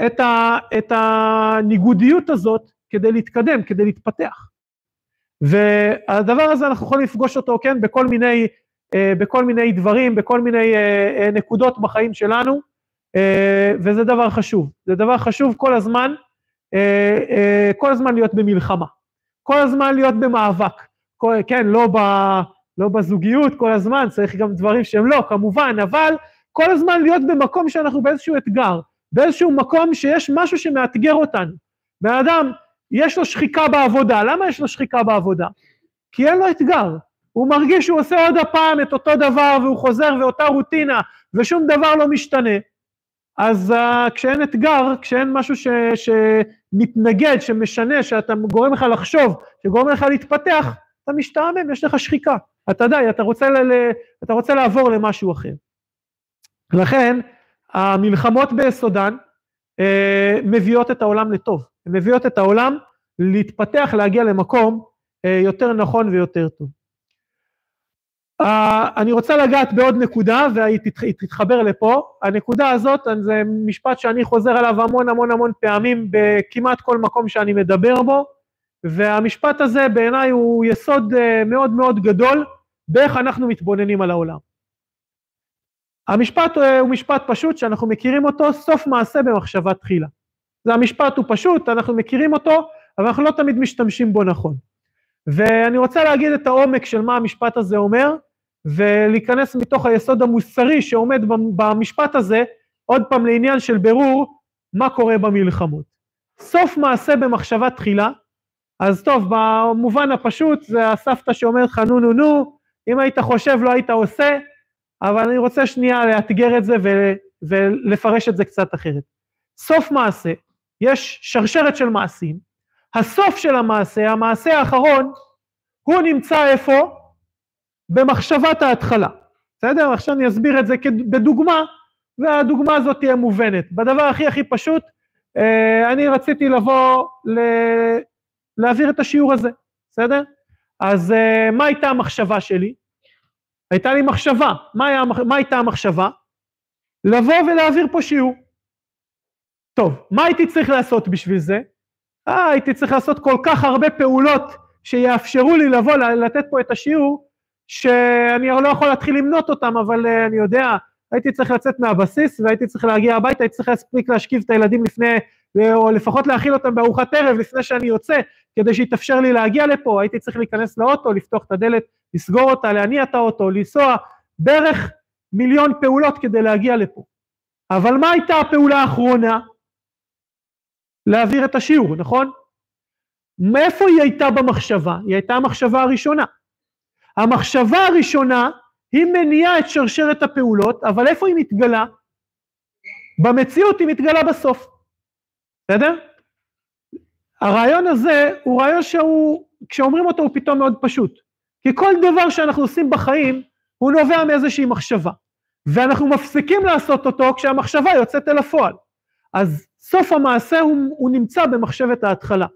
את, 0.07 0.21
ה, 0.21 0.59
את 0.79 0.93
הניגודיות 0.95 2.31
הזאת 2.31 2.71
כדי 2.91 3.13
להתקדם, 3.13 3.63
כדי 3.63 3.85
להתפתח. 3.85 4.49
והדבר 5.41 6.43
הזה 6.43 6.67
אנחנו 6.67 6.87
יכולים 6.87 7.05
לפגוש 7.05 7.37
אותו, 7.37 7.59
כן, 7.63 7.81
בכל 7.81 8.07
מיני, 8.07 8.47
אה, 8.95 9.13
בכל 9.19 9.45
מיני 9.45 9.73
דברים, 9.73 10.15
בכל 10.15 10.41
מיני 10.41 10.75
אה, 10.75 11.17
אה, 11.19 11.31
נקודות 11.31 11.81
בחיים 11.81 12.15
שלנו, 12.15 12.61
וזה 13.81 14.05
דבר 14.05 14.31
חשוב. 14.31 14.71
זה 14.87 14.95
דבר 14.95 15.19
חשוב 15.19 15.55
כל 15.57 15.75
הזמן, 15.75 16.15
כל 17.79 17.93
הזמן 17.93 18.15
להיות 18.15 18.35
במלחמה. 18.35 18.87
כל 19.43 19.59
הזמן 19.59 19.95
להיות 19.95 20.15
במאבק. 20.15 20.83
כל, 21.17 21.37
כן, 21.47 21.67
לא, 21.67 21.87
ב, 21.87 21.99
לא 22.79 22.89
בזוגיות 22.89 23.53
כל 23.57 23.73
הזמן, 23.73 24.07
צריך 24.11 24.37
גם 24.37 24.55
דברים 24.55 24.85
שהם 24.85 25.07
לא, 25.07 25.25
כמובן, 25.29 25.77
אבל 25.83 26.15
כל 26.53 26.71
הזמן 26.71 27.03
להיות 27.03 27.23
במקום 27.29 27.69
שאנחנו 27.69 28.03
באיזשהו 28.03 28.37
אתגר, 28.37 28.81
באיזשהו 29.13 29.51
מקום 29.51 29.95
שיש 29.95 30.31
משהו 30.35 30.59
שמאתגר 30.59 31.15
אותנו. 31.15 31.53
בן 32.01 32.15
אדם, 32.15 32.53
יש 32.91 33.19
לו 33.19 33.25
שחיקה 33.25 33.69
בעבודה, 33.69 34.23
למה 34.23 34.49
יש 34.49 34.61
לו 34.61 34.69
שחיקה 34.69 35.03
בעבודה? 35.03 35.47
כי 36.13 36.29
אין 36.29 36.39
לו 36.39 36.51
אתגר, 36.51 36.97
הוא 37.33 37.49
מרגיש 37.49 37.87
שהוא 37.87 38.01
עושה 38.01 38.27
עוד 38.27 38.37
הפעם 38.37 38.81
את 38.81 38.93
אותו 38.93 39.17
דבר 39.17 39.59
והוא 39.63 39.77
חוזר 39.77 40.15
ואותה 40.21 40.45
רוטינה 40.45 41.01
ושום 41.35 41.67
דבר 41.67 41.95
לא 41.95 42.09
משתנה. 42.09 42.59
אז 43.39 43.71
uh, 43.71 44.11
כשאין 44.11 44.43
אתגר, 44.43 44.95
כשאין 45.03 45.33
משהו 45.33 45.57
ש, 45.57 45.69
שמתנגד, 45.95 47.41
שמשנה, 47.41 48.03
שאתה 48.03 48.35
גורם 48.35 48.73
לך 48.73 48.83
לחשוב, 48.83 49.43
שגורם 49.63 49.89
לך 49.89 50.03
להתפתח, 50.03 50.67
אתה 51.05 51.13
משתעמם, 51.13 51.73
יש 51.73 51.85
לך 51.85 51.99
שחיקה. 51.99 52.37
אתה 52.71 52.85
יודע, 52.85 53.11
אתה 53.11 53.23
רוצה, 53.23 53.51
ל, 53.51 53.73
אתה 54.25 54.33
רוצה 54.33 54.55
לעבור 54.55 54.91
למשהו 54.91 55.33
אחר. 55.33 55.53
לכן, 56.73 57.21
המלחמות 57.73 58.53
ביסודן 58.53 59.17
אה, 59.81 60.41
מביאות 60.45 60.91
את 60.91 61.03
העולם 61.03 61.33
לטוב, 61.33 61.65
הן 61.87 61.97
מביאות 61.97 62.27
את 62.27 62.39
העולם 62.39 62.79
להתפתח, 63.19 63.95
להגיע 63.97 64.25
למקום 64.25 64.85
אה, 65.25 65.41
יותר 65.45 65.73
נכון 65.73 66.09
ויותר 66.09 66.49
טוב. 66.49 66.69
Uh, 68.43 68.47
אני 68.97 69.13
רוצה 69.13 69.37
לגעת 69.37 69.73
בעוד 69.73 69.97
נקודה 69.97 70.47
והיא 70.55 70.79
תתחבר 71.19 71.63
לפה, 71.63 72.03
הנקודה 72.23 72.71
הזאת 72.71 73.01
זה 73.21 73.43
משפט 73.67 73.99
שאני 73.99 74.25
חוזר 74.25 74.51
עליו 74.51 74.83
המון 74.83 75.09
המון 75.09 75.31
המון 75.31 75.53
פעמים 75.61 76.09
בכמעט 76.11 76.81
כל 76.81 76.99
מקום 76.99 77.29
שאני 77.29 77.53
מדבר 77.53 78.03
בו 78.03 78.27
והמשפט 78.85 79.61
הזה 79.61 79.89
בעיניי 79.89 80.31
הוא 80.31 80.65
יסוד 80.65 81.13
uh, 81.13 81.45
מאוד 81.47 81.71
מאוד 81.71 82.03
גדול 82.03 82.45
באיך 82.89 83.17
אנחנו 83.17 83.49
מתבוננים 83.49 84.03
על 84.03 84.11
העולם. 84.11 84.48
המשפט 86.09 86.59
אה, 86.59 86.81
הוא 86.81 86.89
משפט 86.89 87.23
פשוט 87.27 87.59
שאנחנו 87.59 87.87
מכירים 87.87 88.25
אותו, 88.25 88.53
סוף 88.53 88.87
מעשה 88.87 89.23
במחשבה 89.23 89.75
תחילה. 89.75 90.07
זה 90.65 90.75
המשפט 90.75 91.17
הוא 91.17 91.25
פשוט, 91.29 91.69
אנחנו 91.69 91.95
מכירים 91.95 92.33
אותו, 92.33 92.69
אבל 92.99 93.07
אנחנו 93.07 93.23
לא 93.23 93.31
תמיד 93.31 93.59
משתמשים 93.59 94.13
בו 94.13 94.25
נכון. 94.25 94.55
ואני 95.27 95.79
רוצה 95.79 96.05
להגיד 96.05 96.33
את 96.33 96.47
העומק 96.47 96.85
של 96.85 97.01
מה 97.01 97.17
המשפט 97.17 97.57
הזה 97.57 97.77
אומר, 97.77 98.17
ולהיכנס 98.65 99.57
מתוך 99.57 99.87
היסוד 99.87 100.23
המוסרי 100.23 100.83
שעומד 100.83 101.23
במשפט 101.57 102.15
הזה, 102.15 102.45
עוד 102.85 103.03
פעם 103.11 103.27
לעניין 103.27 103.61
של 103.61 103.79
בירור 103.79 104.41
מה 104.73 104.91
קורה 104.91 105.19
במלחמות. 105.19 105.85
סוף 106.41 106.77
מעשה 106.77 107.17
במחשבה 107.17 107.71
תחילה, 107.71 108.11
אז 108.81 109.03
טוב, 109.03 109.25
במובן 109.29 110.13
הפשוט 110.13 110.63
זה 110.63 110.91
הסבתא 110.93 111.33
שאומרת 111.33 111.69
לך 111.69 111.79
נו 111.79 112.01
נו 112.01 112.13
נו, 112.13 112.59
אם 112.89 112.99
היית 112.99 113.19
חושב 113.19 113.59
לא 113.63 113.73
היית 113.73 113.91
עושה, 113.91 114.39
אבל 115.03 115.29
אני 115.29 115.39
רוצה 115.39 115.67
שנייה 115.67 116.07
לאתגר 116.07 116.59
את 116.59 116.65
זה 116.65 116.77
ולפרש 117.43 118.29
את 118.29 118.37
זה 118.37 118.45
קצת 118.45 118.75
אחרת. 118.75 119.03
סוף 119.59 119.91
מעשה, 119.91 120.33
יש 120.81 121.19
שרשרת 121.23 121.77
של 121.77 121.89
מעשים, 121.89 122.39
הסוף 122.95 123.37
של 123.37 123.55
המעשה, 123.55 124.11
המעשה 124.11 124.59
האחרון, 124.59 125.13
הוא 125.83 126.03
נמצא 126.03 126.47
איפה? 126.47 126.95
במחשבת 127.89 128.63
ההתחלה. 128.63 129.09
בסדר? 129.59 129.93
עכשיו 129.93 130.15
אני 130.15 130.29
אסביר 130.29 130.61
את 130.61 130.67
זה 130.67 130.75
בדוגמה, 131.11 131.65
והדוגמה 132.19 132.77
הזאת 132.77 133.01
תהיה 133.01 133.17
מובנת. 133.17 133.73
בדבר 133.73 134.03
הכי 134.03 134.27
הכי 134.27 134.45
פשוט, 134.45 134.83
אה, 135.37 135.93
אני 135.93 136.09
רציתי 136.09 136.49
לבוא 136.49 137.09
ל... 137.25 137.41
להעביר 138.59 138.91
את 138.91 139.01
השיעור 139.01 139.33
הזה, 139.33 139.51
בסדר? 139.91 140.23
אז 140.81 141.13
אה, 141.13 141.51
מה 141.51 141.65
הייתה 141.65 141.89
המחשבה 141.91 142.41
שלי? 142.41 142.75
הייתה 143.71 143.95
לי 143.95 144.03
מחשבה. 144.03 144.53
מה, 144.75 144.87
היה, 144.87 145.03
מה 145.05 145.37
הייתה 145.37 145.59
המחשבה? 145.59 146.11
לבוא 147.05 147.43
ולהעביר 147.47 147.87
פה 147.93 148.03
שיעור. 148.03 148.35
טוב, 149.75 149.93
מה 150.11 150.25
הייתי 150.25 150.47
צריך 150.47 150.71
לעשות 150.71 151.09
בשביל 151.09 151.39
זה? 151.39 151.61
אה, 152.29 152.51
הייתי 152.51 152.75
צריך 152.75 152.93
לעשות 152.93 153.19
כל 153.19 153.37
כך 153.45 153.65
הרבה 153.65 153.91
פעולות 153.91 154.43
שיאפשרו 154.85 155.57
לי 155.57 155.69
לבוא 155.69 155.97
לתת 155.97 156.45
פה 156.51 156.61
את 156.61 156.71
השיעור, 156.71 157.29
שאני 157.69 158.49
לא 158.49 158.69
יכול 158.69 158.89
להתחיל 158.89 159.19
למנות 159.19 159.51
אותם, 159.51 159.77
אבל 159.77 160.07
uh, 160.07 160.27
אני 160.27 160.37
יודע, 160.37 160.77
הייתי 161.13 161.33
צריך 161.33 161.51
לצאת 161.51 161.81
מהבסיס 161.81 162.41
והייתי 162.41 162.67
צריך 162.67 162.85
להגיע 162.85 163.17
הביתה, 163.17 163.45
הייתי 163.45 163.57
צריך 163.57 163.69
להספיק 163.69 164.09
להשכיב 164.09 164.43
את 164.45 164.51
הילדים 164.51 164.85
לפני, 164.85 165.17
או 165.73 165.91
לפחות 165.91 166.27
להאכיל 166.27 166.55
אותם 166.55 166.75
בארוחת 166.75 167.15
ערב 167.15 167.37
לפני 167.37 167.63
שאני 167.63 167.87
יוצא, 167.87 168.21
כדי 168.59 168.75
שיתאפשר 168.75 169.21
לי 169.21 169.33
להגיע 169.33 169.67
לפה, 169.67 170.01
הייתי 170.01 170.19
צריך 170.19 170.37
להיכנס 170.37 170.79
לאוטו, 170.79 171.13
לפתוח 171.13 171.45
את 171.47 171.53
הדלת, 171.53 171.83
לסגור 172.15 172.51
אותה, 172.51 172.73
להניע 172.73 173.03
את 173.03 173.15
האוטו, 173.15 173.51
לנסוע, 173.51 173.97
בערך 174.39 174.91
מיליון 175.33 175.73
פעולות 175.81 176.19
כדי 176.19 176.43
להגיע 176.43 176.77
לפה. 176.77 177.05
אבל 177.71 177.95
מה 178.01 178.11
הייתה 178.11 178.35
הפעולה 178.41 178.77
האחרונה? 178.77 179.41
להעביר 181.07 181.45
את 181.45 181.55
השיעור, 181.55 181.97
נכון? 181.97 182.31
מאיפה 183.39 183.85
היא 183.85 184.03
הייתה 184.03 184.31
במחשבה? 184.31 184.99
היא 185.07 185.15
הייתה 185.15 185.35
המחשבה 185.35 185.83
הראשונה. 185.83 186.25
המחשבה 187.17 187.79
הראשונה 187.87 188.51
היא 188.93 189.07
מניעה 189.13 189.59
את 189.59 189.69
שרשרת 189.69 190.23
הפעולות, 190.23 190.85
אבל 190.85 191.07
איפה 191.07 191.27
היא 191.27 191.35
מתגלה? 191.39 191.85
במציאות 193.25 193.81
היא 193.81 193.89
מתגלה 193.89 194.23
בסוף, 194.29 194.67
בסדר? 195.71 195.95
הרעיון 197.41 197.87
הזה 197.87 198.31
הוא 198.45 198.63
רעיון 198.63 198.83
שהוא, 198.83 199.49
כשאומרים 199.69 200.07
אותו 200.07 200.23
הוא 200.23 200.31
פתאום 200.35 200.59
מאוד 200.59 200.75
פשוט. 200.83 201.28
כי 201.69 201.75
כל 201.75 201.95
דבר 202.03 202.31
שאנחנו 202.31 202.63
עושים 202.63 202.91
בחיים 202.91 203.43
הוא 203.79 203.93
נובע 203.93 204.25
מאיזושהי 204.25 204.65
מחשבה. 204.65 205.11
ואנחנו 205.67 206.07
מפסיקים 206.07 206.65
לעשות 206.65 207.07
אותו 207.07 207.35
כשהמחשבה 207.35 207.91
יוצאת 207.91 208.29
אל 208.29 208.39
הפועל. 208.39 208.73
אז 209.35 209.67
סוף 209.81 210.13
המעשה 210.13 210.61
הוא, 210.61 210.77
הוא 210.99 211.11
נמצא 211.11 211.47
במחשבת 211.47 212.05
ההתחלה. 212.05 212.47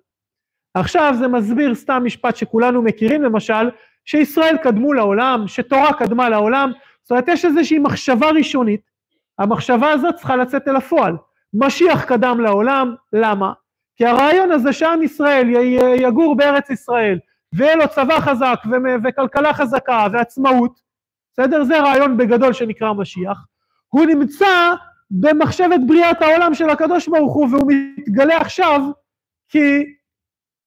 עכשיו 0.74 1.14
זה 1.18 1.28
מסביר 1.28 1.74
סתם 1.74 2.02
משפט 2.04 2.36
שכולנו 2.36 2.82
מכירים 2.82 3.22
למשל, 3.22 3.70
שישראל 4.04 4.56
קדמו 4.56 4.92
לעולם, 4.92 5.44
שתורה 5.46 5.92
קדמה 5.92 6.28
לעולם, 6.28 6.72
זאת 7.02 7.10
אומרת 7.10 7.28
יש 7.28 7.44
איזושהי 7.44 7.78
מחשבה 7.78 8.30
ראשונית, 8.30 8.80
המחשבה 9.38 9.90
הזאת 9.90 10.14
צריכה 10.14 10.36
לצאת 10.36 10.68
אל 10.68 10.76
הפועל. 10.76 11.16
משיח 11.54 12.04
קדם 12.04 12.40
לעולם, 12.40 12.94
למה? 13.12 13.52
כי 13.96 14.06
הרעיון 14.06 14.52
הזה 14.52 14.72
שעם 14.72 15.02
ישראל 15.02 15.48
יגור 15.96 16.36
בארץ 16.36 16.70
ישראל, 16.70 17.18
ויהיה 17.52 17.76
לו 17.76 17.88
צבא 17.88 18.20
חזק 18.20 18.60
וכלכלה 19.04 19.54
חזקה 19.54 20.06
ועצמאות, 20.12 20.80
בסדר? 21.32 21.64
זה 21.64 21.80
רעיון 21.80 22.16
בגדול 22.16 22.52
שנקרא 22.52 22.92
משיח. 22.92 23.46
הוא 23.88 24.04
נמצא 24.06 24.74
במחשבת 25.10 25.80
בריאת 25.86 26.22
העולם 26.22 26.54
של 26.54 26.70
הקדוש 26.70 27.08
ברוך 27.08 27.34
הוא 27.34 27.48
והוא 27.50 27.72
מתגלה 27.98 28.36
עכשיו 28.36 28.80
כי, 29.48 29.84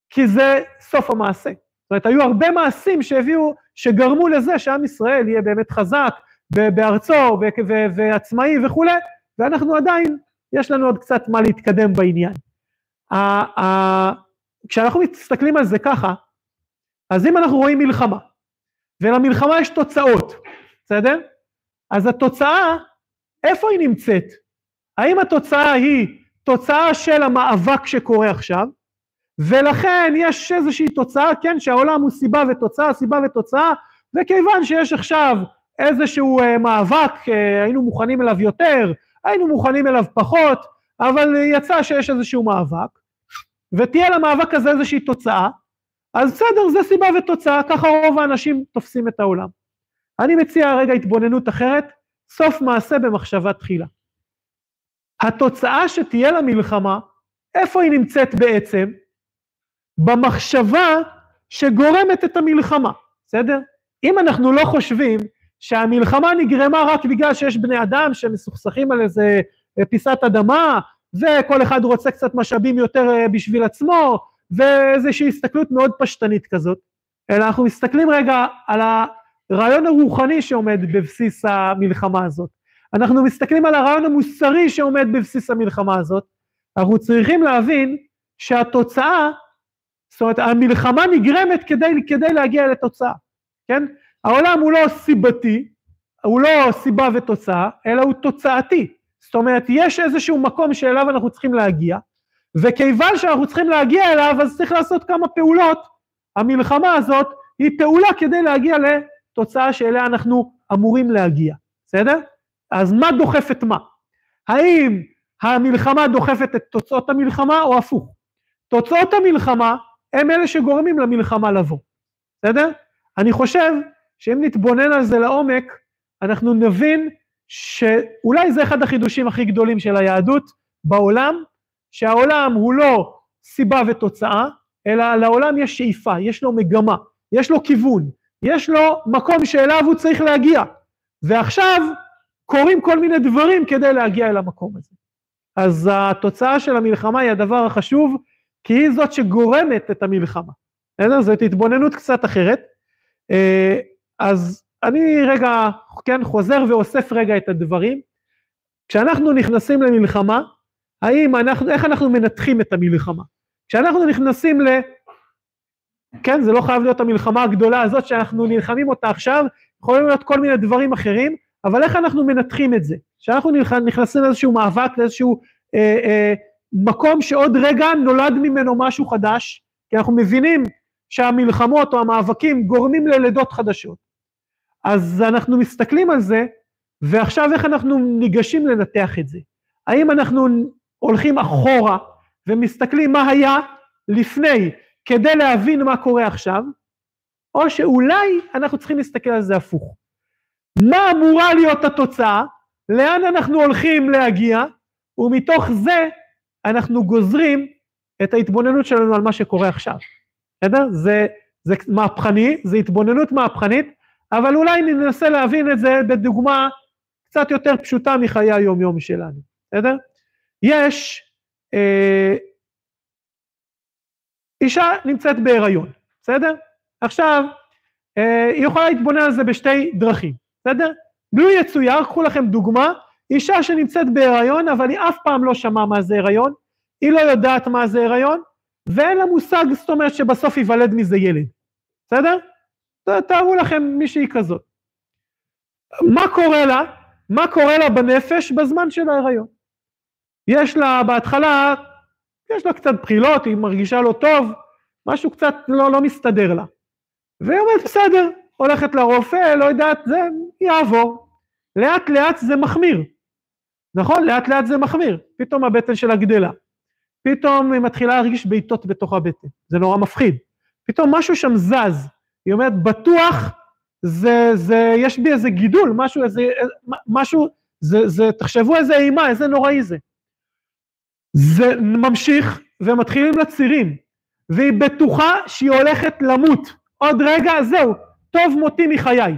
כי 0.09 0.27
זה 0.27 0.61
סוף 0.79 1.09
המעשה. 1.09 1.49
זאת 1.49 1.91
אומרת, 1.91 2.05
היו 2.05 2.21
הרבה 2.21 2.51
מעשים 2.51 3.01
שהביאו, 3.01 3.55
שגרמו 3.75 4.27
לזה 4.27 4.59
שעם 4.59 4.83
ישראל 4.83 5.27
יהיה 5.27 5.41
באמת 5.41 5.71
חזק 5.71 6.15
בארצו 6.49 7.39
ועצמאי 7.95 8.65
וכולי, 8.65 8.91
ואנחנו 9.39 9.75
עדיין, 9.75 10.17
יש 10.53 10.71
לנו 10.71 10.85
עוד 10.85 10.97
קצת 10.97 11.23
מה 11.27 11.41
להתקדם 11.41 11.93
בעניין. 11.93 12.33
כשאנחנו 14.69 14.99
מסתכלים 14.99 15.57
על 15.57 15.65
זה 15.65 15.79
ככה, 15.79 16.13
אז 17.09 17.27
אם 17.27 17.37
אנחנו 17.37 17.57
רואים 17.57 17.77
מלחמה, 17.77 18.17
ולמלחמה 19.01 19.59
יש 19.59 19.69
תוצאות, 19.69 20.35
בסדר? 20.85 21.19
אז 21.91 22.07
התוצאה, 22.07 22.77
איפה 23.43 23.69
היא 23.71 23.79
נמצאת? 23.79 24.23
האם 24.97 25.19
התוצאה 25.19 25.71
היא 25.71 26.07
תוצאה 26.43 26.93
של 26.93 27.23
המאבק 27.23 27.85
שקורה 27.85 28.29
עכשיו, 28.29 28.67
ולכן 29.39 30.13
יש 30.17 30.51
איזושהי 30.51 30.89
תוצאה, 30.89 31.35
כן, 31.41 31.59
שהעולם 31.59 32.01
הוא 32.01 32.09
סיבה 32.09 32.43
ותוצאה, 32.51 32.93
סיבה 32.93 33.19
ותוצאה, 33.25 33.73
וכיוון 34.15 34.63
שיש 34.63 34.93
עכשיו 34.93 35.37
איזשהו 35.79 36.39
uh, 36.39 36.57
מאבק, 36.57 37.13
uh, 37.25 37.31
היינו 37.63 37.81
מוכנים 37.81 38.21
אליו 38.21 38.41
יותר, 38.41 38.91
היינו 39.23 39.47
מוכנים 39.47 39.87
אליו 39.87 40.05
פחות, 40.13 40.59
אבל 40.99 41.35
יצא 41.35 41.83
שיש 41.83 42.09
איזשהו 42.09 42.43
מאבק, 42.43 42.99
ותהיה 43.73 44.09
למאבק 44.09 44.53
הזה 44.53 44.71
איזושהי 44.71 44.99
תוצאה, 44.99 45.49
אז 46.15 46.31
בסדר, 46.31 46.69
זה 46.71 46.79
סיבה 46.87 47.07
ותוצאה, 47.17 47.61
ככה 47.69 47.87
רוב 47.87 48.19
האנשים 48.19 48.63
תופסים 48.71 49.07
את 49.07 49.19
העולם. 49.19 49.47
אני 50.19 50.35
מציע 50.35 50.75
רגע 50.75 50.93
התבוננות 50.93 51.49
אחרת, 51.49 51.85
סוף 52.31 52.61
מעשה 52.61 52.99
במחשבה 52.99 53.53
תחילה. 53.53 53.85
התוצאה 55.21 55.89
שתהיה 55.89 56.31
למלחמה, 56.31 56.99
איפה 57.55 57.81
היא 57.81 57.91
נמצאת 57.91 58.35
בעצם? 58.35 58.91
במחשבה 59.97 60.87
שגורמת 61.49 62.23
את 62.23 62.37
המלחמה, 62.37 62.91
בסדר? 63.27 63.59
אם 64.03 64.19
אנחנו 64.19 64.51
לא 64.51 64.65
חושבים 64.65 65.19
שהמלחמה 65.59 66.33
נגרמה 66.33 66.83
רק 66.87 67.05
בגלל 67.05 67.33
שיש 67.33 67.57
בני 67.57 67.83
אדם 67.83 68.13
שמסוכסכים 68.13 68.91
על 68.91 69.01
איזה 69.01 69.41
פיסת 69.89 70.19
אדמה, 70.25 70.79
וכל 71.21 71.61
אחד 71.61 71.83
רוצה 71.83 72.11
קצת 72.11 72.35
משאבים 72.35 72.77
יותר 72.77 73.09
אה, 73.09 73.27
בשביל 73.27 73.63
עצמו, 73.63 74.19
ואיזושהי 74.51 75.27
הסתכלות 75.27 75.71
מאוד 75.71 75.91
פשטנית 75.99 76.47
כזאת, 76.47 76.77
אלא 77.29 77.45
אנחנו 77.45 77.63
מסתכלים 77.63 78.09
רגע 78.09 78.45
על 78.67 78.81
הרעיון 79.49 79.87
הרוחני 79.87 80.41
שעומד 80.41 80.79
בבסיס 80.93 81.45
המלחמה 81.45 82.25
הזאת. 82.25 82.49
אנחנו 82.93 83.23
מסתכלים 83.23 83.65
על 83.65 83.75
הרעיון 83.75 84.05
המוסרי 84.05 84.69
שעומד 84.69 85.07
בבסיס 85.13 85.49
המלחמה 85.49 85.99
הזאת, 85.99 86.23
אנחנו 86.77 86.99
צריכים 86.99 87.43
להבין 87.43 87.97
שהתוצאה, 88.37 89.31
זאת 90.11 90.21
אומרת 90.21 90.39
המלחמה 90.39 91.07
נגרמת 91.07 91.63
כדי, 91.63 91.85
כדי 92.07 92.33
להגיע 92.33 92.67
לתוצאה, 92.67 93.13
כן? 93.67 93.83
העולם 94.23 94.59
הוא 94.59 94.71
לא 94.71 94.87
סיבתי, 94.87 95.67
הוא 96.23 96.41
לא 96.41 96.71
סיבה 96.71 97.09
ותוצאה, 97.13 97.69
אלא 97.85 98.01
הוא 98.01 98.13
תוצאתי. 98.13 98.93
זאת 99.19 99.35
אומרת, 99.35 99.63
יש 99.69 99.99
איזשהו 99.99 100.37
מקום 100.37 100.73
שאליו 100.73 101.09
אנחנו 101.09 101.29
צריכים 101.29 101.53
להגיע, 101.53 101.97
וכיוון 102.61 103.17
שאנחנו 103.17 103.47
צריכים 103.47 103.69
להגיע 103.69 104.13
אליו, 104.13 104.35
אז 104.41 104.57
צריך 104.57 104.71
לעשות 104.71 105.03
כמה 105.03 105.27
פעולות. 105.27 105.79
המלחמה 106.35 106.93
הזאת 106.93 107.27
היא 107.59 107.71
פעולה 107.77 108.07
כדי 108.17 108.41
להגיע 108.41 108.77
לתוצאה 108.77 109.73
שאליה 109.73 110.05
אנחנו 110.05 110.51
אמורים 110.73 111.11
להגיע, 111.11 111.55
בסדר? 111.87 112.19
אז 112.71 112.93
מה 112.93 113.11
דוחף 113.17 113.51
את 113.51 113.63
מה? 113.63 113.77
האם 114.47 115.01
המלחמה 115.43 116.07
דוחפת 116.07 116.55
את 116.55 116.63
תוצאות 116.71 117.09
המלחמה 117.09 117.61
או 117.61 117.77
הפוך? 117.77 118.13
תוצאות 118.67 119.13
המלחמה 119.13 119.75
הם 120.13 120.31
אלה 120.31 120.47
שגורמים 120.47 120.99
למלחמה 120.99 121.51
לבוא, 121.51 121.77
בסדר? 122.37 122.71
אני 123.17 123.31
חושב 123.31 123.73
שאם 124.19 124.43
נתבונן 124.43 124.91
על 124.91 125.03
זה 125.03 125.19
לעומק, 125.19 125.63
אנחנו 126.21 126.53
נבין 126.53 127.09
שאולי 127.47 128.51
זה 128.51 128.63
אחד 128.63 128.83
החידושים 128.83 129.27
הכי 129.27 129.45
גדולים 129.45 129.79
של 129.79 129.95
היהדות 129.97 130.43
בעולם, 130.83 131.43
שהעולם 131.95 132.53
הוא 132.53 132.73
לא 132.73 133.13
סיבה 133.43 133.81
ותוצאה, 133.87 134.47
אלא 134.87 135.15
לעולם 135.15 135.57
יש 135.57 135.77
שאיפה, 135.77 136.19
יש 136.19 136.43
לו 136.43 136.51
מגמה, 136.51 136.95
יש 137.31 137.51
לו 137.51 137.63
כיוון, 137.63 138.09
יש 138.43 138.69
לו 138.69 139.01
מקום 139.05 139.45
שאליו 139.45 139.81
הוא 139.85 139.95
צריך 139.95 140.21
להגיע, 140.21 140.63
ועכשיו 141.23 141.81
קורים 142.45 142.81
כל 142.81 142.99
מיני 142.99 143.19
דברים 143.19 143.65
כדי 143.65 143.93
להגיע 143.93 144.29
אל 144.29 144.37
המקום 144.37 144.77
הזה. 144.77 144.89
אז 145.55 145.89
התוצאה 145.91 146.59
של 146.59 146.77
המלחמה 146.77 147.19
היא 147.19 147.31
הדבר 147.31 147.65
החשוב, 147.65 148.21
כי 148.63 148.73
היא 148.73 148.91
זאת 148.91 149.13
שגורמת 149.13 149.91
את 149.91 150.03
המלחמה. 150.03 150.53
בסדר? 150.99 151.21
זאת 151.21 151.41
התבוננות 151.41 151.95
קצת 151.95 152.25
אחרת. 152.25 152.61
אה, 153.31 153.79
אז 154.19 154.63
אני 154.83 155.21
רגע, 155.27 155.69
כן, 156.05 156.23
חוזר 156.23 156.63
ואוסף 156.69 157.13
רגע 157.13 157.37
את 157.37 157.49
הדברים. 157.49 158.01
כשאנחנו 158.89 159.31
נכנסים 159.31 159.81
למלחמה, 159.81 160.41
האם 161.01 161.35
אנחנו, 161.35 161.69
איך 161.69 161.85
אנחנו 161.85 162.09
מנתחים 162.09 162.61
את 162.61 162.73
המלחמה? 162.73 163.23
כשאנחנו 163.69 164.05
נכנסים 164.05 164.61
ל... 164.61 164.67
כן, 166.23 166.41
זה 166.41 166.51
לא 166.51 166.61
חייב 166.61 166.83
להיות 166.83 166.99
המלחמה 166.99 167.43
הגדולה 167.43 167.81
הזאת 167.81 168.05
שאנחנו 168.05 168.45
נלחמים 168.45 168.89
אותה 168.89 169.09
עכשיו, 169.09 169.45
יכולים 169.81 170.07
להיות 170.07 170.23
כל 170.23 170.39
מיני 170.39 170.57
דברים 170.57 170.93
אחרים, 170.93 171.35
אבל 171.65 171.83
איך 171.83 171.95
אנחנו 171.95 172.23
מנתחים 172.23 172.73
את 172.73 172.83
זה? 172.83 172.95
כשאנחנו 173.19 173.51
נכנסים 173.85 174.21
לאיזשהו 174.21 174.51
מאבק, 174.51 174.97
לאיזשהו 174.97 175.41
אה, 175.75 175.99
אה, 176.03 176.33
מקום 176.73 177.21
שעוד 177.21 177.57
רגע 177.57 177.87
נולד 178.03 178.33
ממנו 178.33 178.75
משהו 178.77 179.05
חדש, 179.05 179.63
כי 179.89 179.97
אנחנו 179.97 180.15
מבינים 180.15 180.63
שהמלחמות 181.09 181.93
או 181.93 181.99
המאבקים 181.99 182.67
גורמים 182.67 183.07
ללידות 183.07 183.51
חדשות. 183.51 183.97
אז 184.83 185.23
אנחנו 185.27 185.57
מסתכלים 185.57 186.09
על 186.11 186.19
זה, 186.19 186.45
ועכשיו 187.01 187.49
איך 187.53 187.65
אנחנו 187.65 187.97
ניגשים 187.97 188.67
לנתח 188.67 189.19
את 189.19 189.27
זה? 189.27 189.39
האם 189.87 190.11
אנחנו 190.11 190.47
הולכים 191.07 191.37
אחורה 191.37 191.97
ומסתכלים 192.47 193.11
מה 193.11 193.29
היה 193.29 193.59
לפני 194.07 194.71
כדי 195.05 195.35
להבין 195.35 195.83
מה 195.83 195.97
קורה 195.97 196.27
עכשיו, 196.27 196.63
או 197.55 197.69
שאולי 197.69 198.39
אנחנו 198.55 198.77
צריכים 198.77 198.97
להסתכל 198.97 199.29
על 199.29 199.41
זה 199.41 199.55
הפוך. 199.55 199.95
מה 200.81 201.11
אמורה 201.11 201.53
להיות 201.53 201.83
התוצאה, 201.83 202.43
לאן 202.89 203.21
אנחנו 203.25 203.61
הולכים 203.61 204.09
להגיע, 204.09 204.63
ומתוך 205.17 205.71
זה 205.71 206.09
אנחנו 206.65 207.03
גוזרים 207.03 207.67
את 208.23 208.33
ההתבוננות 208.33 208.85
שלנו 208.85 209.15
על 209.15 209.21
מה 209.21 209.31
שקורה 209.31 209.69
עכשיו. 209.69 209.95
בסדר? 210.63 210.87
זה, 210.91 211.27
זה 211.63 211.75
מהפכני, 211.87 212.61
זה 212.63 212.77
התבוננות 212.77 213.31
מהפכנית, 213.31 213.93
אבל 214.31 214.55
אולי 214.55 214.81
ננסה 214.81 215.29
להבין 215.29 215.71
את 215.71 215.79
זה 215.79 216.01
בדוגמה 216.07 216.69
קצת 217.25 217.51
יותר 217.51 217.77
פשוטה 217.83 218.17
מחיי 218.17 218.51
היום-יום 218.51 218.99
שלנו, 218.99 219.39
בסדר? 219.71 219.95
יש 220.65 221.23
אה, 221.73 222.35
אישה 224.61 224.91
נמצאת 225.05 225.43
בהיריון, 225.43 225.91
בסדר? 226.21 226.55
עכשיו, 227.01 227.43
אה, 228.17 228.49
היא 228.49 228.65
יכולה 228.65 228.89
להתבונן 228.89 229.21
על 229.21 229.31
זה 229.31 229.43
בשתי 229.43 229.91
דרכים, 229.91 230.33
בסדר? 230.59 230.91
גלוי 231.35 231.53
יצויר, 231.59 232.03
קחו 232.03 232.23
לכם 232.23 232.45
דוגמה, 232.45 232.93
אישה 233.31 233.63
שנמצאת 233.63 234.13
בהיריון, 234.13 234.67
אבל 234.67 234.89
היא 234.89 234.99
אף 234.99 235.17
פעם 235.23 235.43
לא 235.43 235.53
שמעה 235.53 235.85
מה 235.85 236.01
זה 236.01 236.15
הריון, 236.17 236.53
היא 237.01 237.11
לא 237.11 237.19
יודעת 237.19 237.67
מה 237.67 237.87
זה 237.87 238.05
הריון, 238.05 238.41
ואין 238.89 239.17
לה 239.17 239.25
מושג, 239.25 239.65
זאת 239.73 239.89
אומרת 239.89 240.13
שבסוף 240.13 240.57
ייוולד 240.57 240.93
מזה 240.93 241.17
ילד, 241.17 241.47
בסדר? 242.07 242.37
תארו 243.27 243.55
לכם 243.55 243.83
מישהי 243.83 244.27
כזאת. 244.27 244.61
מה 246.01 246.27
קורה 246.35 246.65
לה? 246.65 246.81
מה 247.29 247.47
קורה 247.47 247.77
לה 247.77 247.89
בנפש 247.89 248.51
בזמן 248.51 248.91
של 248.91 249.09
ההיריון? 249.09 249.54
יש 250.47 250.77
לה 250.77 251.03
בהתחלה, 251.03 251.75
יש 252.55 252.65
לה 252.65 252.73
קצת 252.73 253.01
בחילות, 253.01 253.45
היא 253.45 253.55
מרגישה 253.55 254.01
לא 254.01 254.13
טוב, 254.21 254.51
משהו 255.07 255.31
קצת 255.31 255.55
לא, 255.67 255.91
לא 255.91 256.01
מסתדר 256.01 256.53
לה. 256.53 256.65
והיא 257.41 257.59
אומרת, 257.59 257.83
בסדר, 257.83 258.29
הולכת 258.57 258.95
לרופא, 258.95 259.55
לא 259.55 259.65
יודעת, 259.65 259.99
זה 260.05 260.19
יעבור. 260.61 261.27
לאט 261.75 262.09
לאט 262.09 262.37
זה 262.37 262.55
מחמיר. 262.55 263.03
נכון? 263.95 264.23
לאט 264.23 264.47
לאט 264.47 264.65
זה 264.65 264.77
מחמיר. 264.77 265.17
פתאום 265.37 265.63
הבטן 265.63 265.95
שלה 265.95 266.15
גדלה. 266.15 266.51
פתאום 267.27 267.73
היא 267.73 267.81
מתחילה 267.81 268.15
להרגיש 268.15 268.45
בעיטות 268.45 268.85
בתוך 268.85 269.13
הבטן. 269.13 269.47
זה 269.67 269.79
נורא 269.79 269.97
מפחיד. 269.97 270.37
פתאום 270.87 271.15
משהו 271.15 271.35
שם 271.35 271.55
זז. 271.55 272.07
היא 272.45 272.53
אומרת, 272.53 272.83
בטוח, 272.83 273.49
זה, 274.05 274.51
זה, 274.53 274.95
יש 274.97 275.19
בי 275.19 275.31
איזה 275.31 275.49
גידול, 275.49 275.93
משהו, 275.95 276.23
איזה, 276.23 276.41
משהו, 277.07 277.47
זה, 277.79 278.07
זה, 278.07 278.31
תחשבו 278.31 278.75
איזה 278.75 278.97
אימה, 278.97 279.29
איזה 279.29 279.47
נוראי 279.47 279.83
זה. 279.83 279.97
זה 281.37 281.75
ממשיך, 281.81 282.61
ומתחילים 282.81 283.37
לצירים, 283.37 283.97
והיא 284.49 284.73
בטוחה 284.79 285.35
שהיא 285.47 285.71
הולכת 285.71 286.15
למות. 286.21 286.73
עוד 286.97 287.21
רגע, 287.21 287.51
זהו, 287.63 287.93
טוב 288.31 288.55
מותי 288.59 288.87
מחיי. 288.87 289.33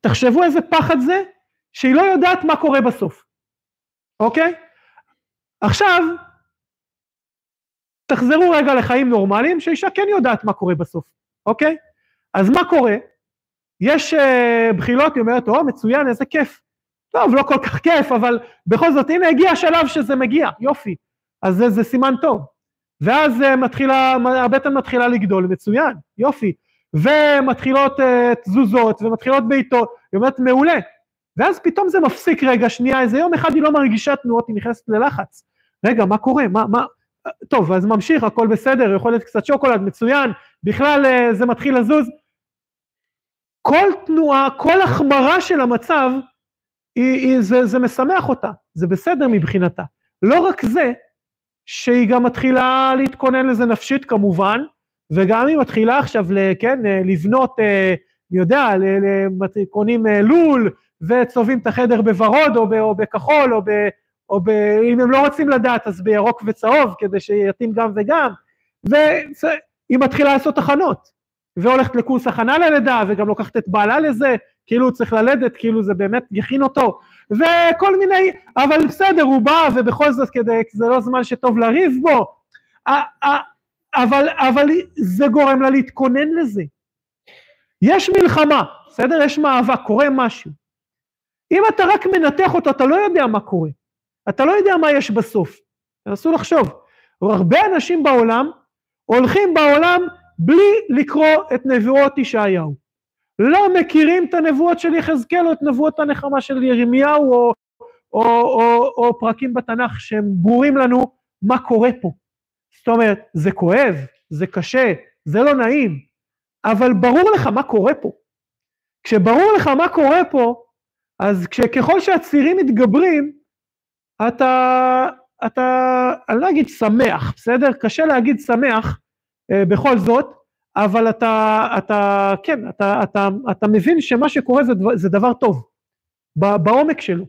תחשבו 0.00 0.42
איזה 0.44 0.60
פחד 0.60 0.96
זה, 1.00 1.22
שהיא 1.72 1.94
לא 1.94 2.02
יודעת 2.02 2.44
מה 2.44 2.56
קורה 2.56 2.80
בסוף, 2.80 3.24
אוקיי? 4.20 4.54
עכשיו, 5.60 6.02
תחזרו 8.06 8.50
רגע 8.50 8.74
לחיים 8.74 9.08
נורמליים, 9.08 9.60
שאישה 9.60 9.90
כן 9.90 10.06
יודעת 10.10 10.44
מה 10.44 10.52
קורה 10.52 10.74
בסוף. 10.74 11.04
אוקיי? 11.46 11.76
אז 12.34 12.50
מה 12.50 12.64
קורה? 12.70 12.96
יש 13.80 14.14
uh, 14.14 14.76
בחילות, 14.78 15.14
היא 15.14 15.20
אומרת, 15.20 15.48
או, 15.48 15.64
מצוין, 15.64 16.08
איזה 16.08 16.24
כיף. 16.24 16.60
טוב, 17.12 17.34
לא 17.34 17.42
כל 17.42 17.58
כך 17.62 17.78
כיף, 17.78 18.12
אבל 18.12 18.38
בכל 18.66 18.92
זאת, 18.92 19.10
הנה 19.10 19.28
הגיע 19.28 19.50
השלב 19.50 19.86
שזה 19.86 20.16
מגיע, 20.16 20.48
יופי. 20.60 20.94
אז 21.42 21.56
זה, 21.56 21.70
זה 21.70 21.84
סימן 21.84 22.14
טוב. 22.22 22.46
ואז 23.00 23.32
uh, 23.40 23.56
מתחילה, 23.56 24.16
הבטן 24.44 24.74
מתחילה 24.74 25.08
לגדול, 25.08 25.46
מצוין, 25.46 25.94
יופי. 26.18 26.52
ומתחילות 26.94 28.00
uh, 28.00 28.02
תזוזות, 28.44 29.02
ומתחילות 29.02 29.48
בעיטות, 29.48 29.94
היא 30.12 30.18
אומרת, 30.18 30.38
מעולה. 30.38 30.78
ואז 31.36 31.58
פתאום 31.58 31.88
זה 31.88 32.00
מפסיק 32.00 32.44
רגע, 32.44 32.68
שנייה, 32.68 33.00
איזה 33.00 33.18
יום 33.18 33.34
אחד 33.34 33.54
היא 33.54 33.62
לא 33.62 33.72
מרגישה 33.72 34.16
תנועות, 34.16 34.48
היא 34.48 34.56
נכנסת 34.56 34.88
ללחץ. 34.88 35.44
רגע, 35.86 36.04
מה 36.04 36.18
קורה? 36.18 36.48
מה, 36.48 36.64
מה... 36.66 36.84
טוב, 37.48 37.72
אז 37.72 37.86
ממשיך, 37.86 38.24
הכל 38.24 38.46
בסדר, 38.46 38.94
יכול 38.96 39.12
להיות 39.12 39.24
קצת 39.24 39.46
שוקולד, 39.46 39.80
מצוין, 39.80 40.30
בכלל 40.62 41.06
אה, 41.06 41.34
זה 41.34 41.46
מתחיל 41.46 41.78
לזוז. 41.78 42.06
כל 43.62 43.88
תנועה, 44.06 44.48
כל 44.56 44.82
החמרה 44.82 45.40
של 45.40 45.60
המצב, 45.60 46.10
היא, 46.96 47.14
היא, 47.14 47.40
זה, 47.40 47.66
זה 47.66 47.78
משמח 47.78 48.28
אותה, 48.28 48.50
זה 48.74 48.86
בסדר 48.86 49.28
מבחינתה. 49.28 49.82
לא 50.22 50.40
רק 50.40 50.64
זה, 50.64 50.92
שהיא 51.66 52.08
גם 52.08 52.22
מתחילה 52.22 52.94
להתכונן 52.96 53.46
לזה 53.46 53.64
נפשית 53.64 54.04
כמובן, 54.04 54.60
וגם 55.12 55.46
היא 55.46 55.56
מתחילה 55.56 55.98
עכשיו, 55.98 56.26
כן, 56.58 56.78
לבנות, 57.04 57.56
אני 58.32 58.38
יודע, 58.38 58.68
קונים 59.70 60.06
לול, 60.06 60.70
וצובעים 61.08 61.58
את 61.58 61.66
החדר 61.66 62.02
בוורוד 62.02 62.56
או, 62.56 62.80
או 62.80 62.94
בכחול, 62.94 63.54
או, 63.54 63.62
ב, 63.64 63.70
או 64.30 64.40
ב, 64.40 64.50
אם 64.92 65.00
הם 65.00 65.10
לא 65.10 65.24
רוצים 65.26 65.48
לדעת 65.48 65.86
אז 65.86 66.02
בירוק 66.02 66.42
וצהוב, 66.46 66.94
כדי 66.98 67.20
שיתאים 67.20 67.72
גם 67.72 67.92
וגם, 67.96 68.30
והיא 68.84 69.98
מתחילה 69.98 70.32
לעשות 70.32 70.58
הכנות, 70.58 71.08
והולכת 71.56 71.96
לקורס 71.96 72.26
הכנה 72.26 72.58
ללידה, 72.58 73.02
וגם 73.08 73.28
לוקחת 73.28 73.56
את 73.56 73.64
בעלה 73.66 74.00
לזה, 74.00 74.36
כאילו 74.70 74.86
הוא 74.86 74.92
צריך 74.92 75.12
ללדת, 75.12 75.56
כאילו 75.56 75.82
זה 75.82 75.94
באמת 75.94 76.24
יכין 76.30 76.62
אותו, 76.62 77.00
וכל 77.30 77.98
מיני, 77.98 78.32
אבל 78.56 78.86
בסדר, 78.86 79.22
הוא 79.22 79.42
בא, 79.42 79.68
ובכל 79.76 80.12
זאת 80.12 80.30
כדי, 80.30 80.62
זה 80.72 80.88
לא 80.88 81.00
זמן 81.00 81.24
שטוב 81.24 81.58
לריב 81.58 81.92
בו, 82.02 82.34
אבל, 83.94 84.28
אבל 84.38 84.66
זה 84.96 85.28
גורם 85.28 85.62
לה 85.62 85.70
להתכונן 85.70 86.28
לזה. 86.28 86.62
יש 87.82 88.10
מלחמה, 88.10 88.62
בסדר? 88.88 89.22
יש 89.22 89.38
מאבק, 89.38 89.80
קורה 89.86 90.10
משהו. 90.10 90.50
אם 91.52 91.62
אתה 91.68 91.84
רק 91.84 92.06
מנתח 92.06 92.54
אותו, 92.54 92.70
אתה 92.70 92.86
לא 92.86 92.94
יודע 92.94 93.26
מה 93.26 93.40
קורה. 93.40 93.70
אתה 94.28 94.44
לא 94.44 94.52
יודע 94.52 94.76
מה 94.76 94.92
יש 94.92 95.10
בסוף. 95.10 95.56
תנסו 96.04 96.32
לחשוב. 96.32 96.70
הרבה 97.22 97.58
אנשים 97.74 98.02
בעולם 98.02 98.50
הולכים 99.04 99.54
בעולם 99.54 100.00
בלי 100.38 100.72
לקרוא 100.88 101.36
את 101.54 101.66
נבואות 101.66 102.18
ישעיהו. 102.18 102.79
לא 103.42 103.74
מכירים 103.80 104.24
את 104.28 104.34
הנבואות 104.34 104.78
של 104.78 104.94
יחזקאל 104.94 105.46
או 105.46 105.52
את 105.52 105.62
נבואות 105.62 105.98
הנחמה 105.98 106.40
של 106.40 106.62
ירמיהו 106.62 107.32
או, 107.32 107.52
או, 108.12 108.22
או, 108.22 108.92
או 108.96 109.18
פרקים 109.18 109.54
בתנ"ך 109.54 110.00
שהם 110.00 110.24
ברורים 110.26 110.76
לנו 110.76 111.12
מה 111.42 111.58
קורה 111.58 111.90
פה. 112.02 112.12
זאת 112.78 112.88
אומרת, 112.88 113.20
זה 113.34 113.52
כואב, 113.52 113.94
זה 114.30 114.46
קשה, 114.46 114.92
זה 115.24 115.38
לא 115.42 115.54
נעים, 115.54 115.98
אבל 116.64 116.92
ברור 116.92 117.30
לך 117.34 117.46
מה 117.46 117.62
קורה 117.62 117.94
פה. 117.94 118.12
כשברור 119.02 119.52
לך 119.56 119.66
מה 119.66 119.88
קורה 119.88 120.24
פה, 120.30 120.62
אז 121.18 121.46
ככל 121.76 122.00
שהצירים 122.00 122.56
מתגברים, 122.56 123.32
אתה, 124.28 125.08
אתה, 125.46 126.12
אני 126.28 126.40
לא 126.40 126.50
אגיד 126.50 126.68
שמח, 126.68 127.34
בסדר? 127.36 127.72
קשה 127.72 128.06
להגיד 128.06 128.40
שמח 128.40 128.98
אה, 129.52 129.64
בכל 129.64 129.98
זאת, 129.98 130.26
אבל 130.84 131.10
אתה, 131.10 131.66
אתה, 131.78 132.34
כן, 132.42 132.68
אתה, 132.68 133.02
אתה, 133.02 133.28
אתה 133.50 133.68
מבין 133.68 134.00
שמה 134.00 134.28
שקורה 134.28 134.64
זה, 134.64 134.72
זה 134.94 135.08
דבר 135.08 135.32
טוב, 135.32 135.68
בעומק 136.36 137.00
שלו. 137.00 137.24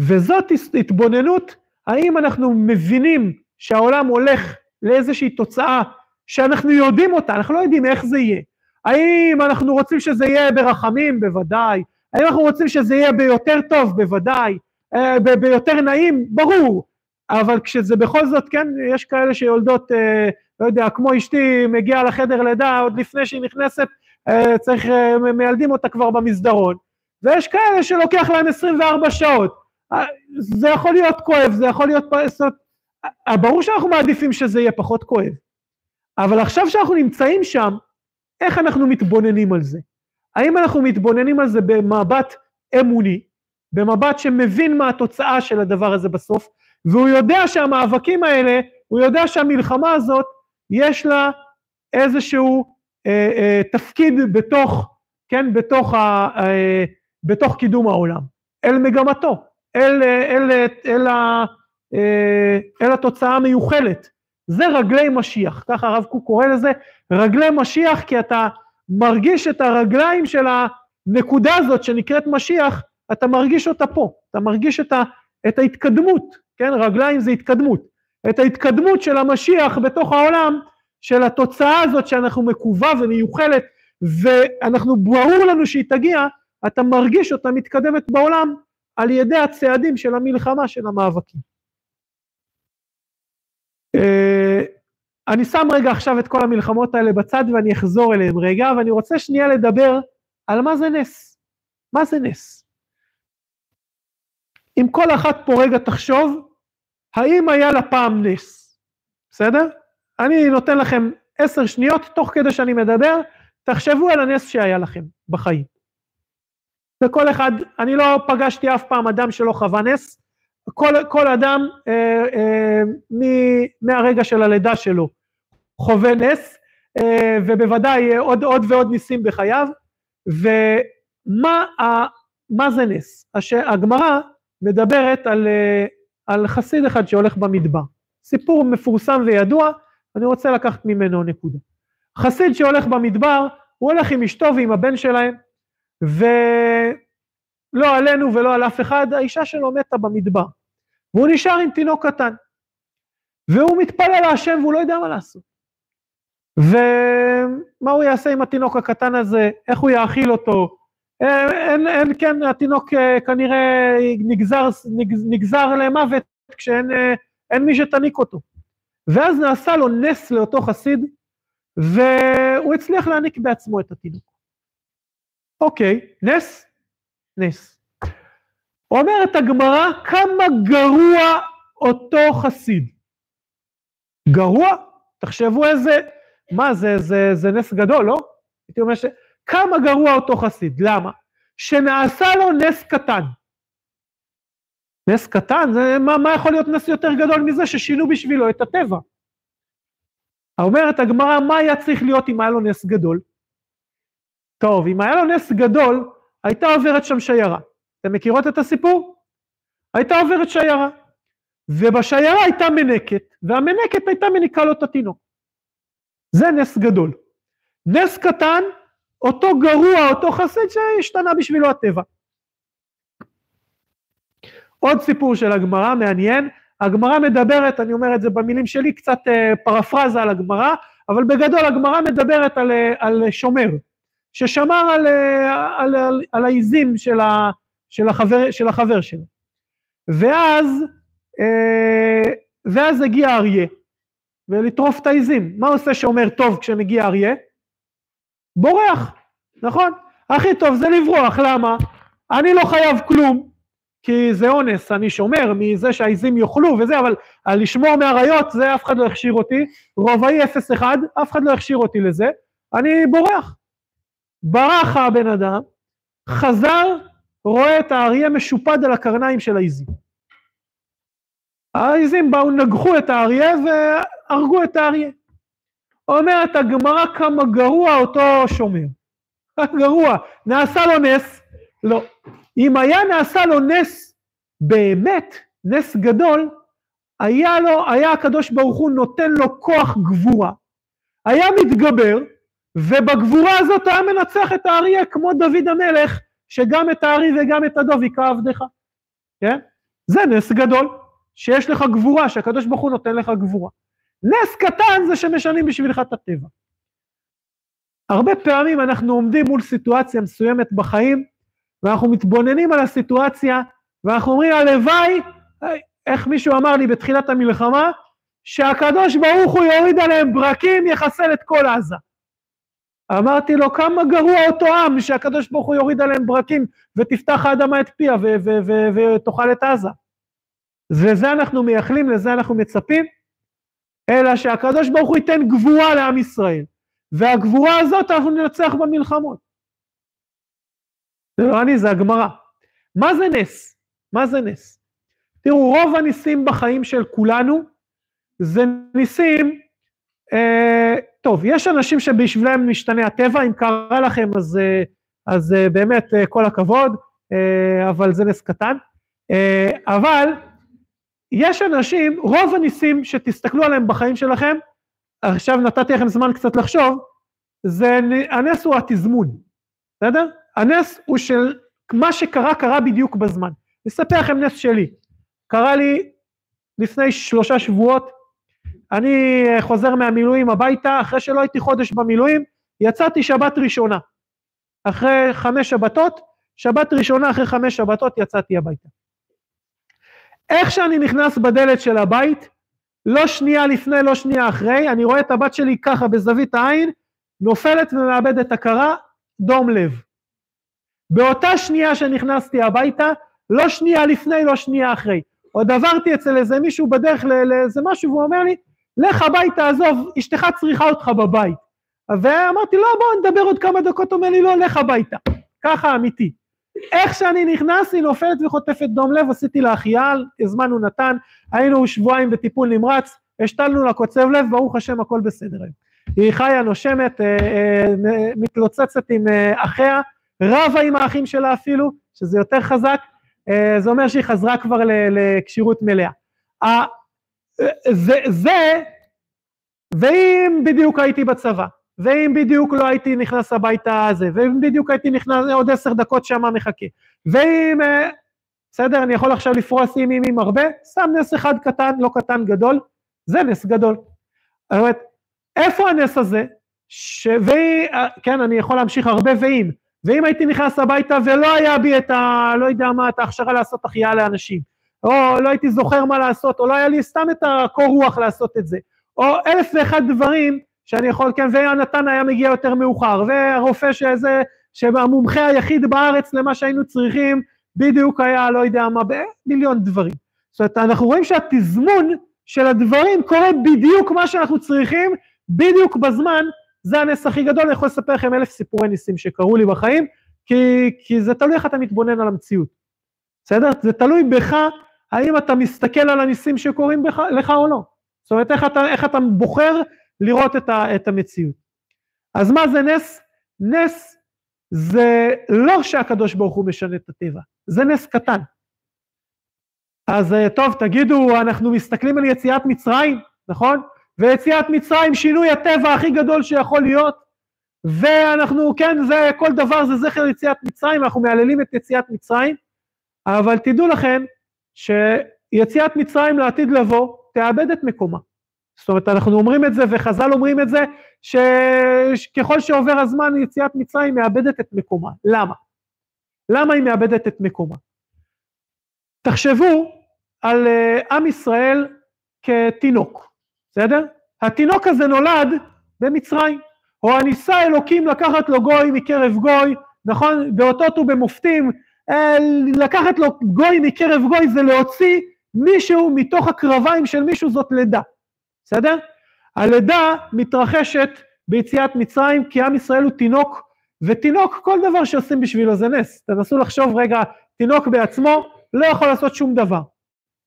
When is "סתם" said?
467.02-467.26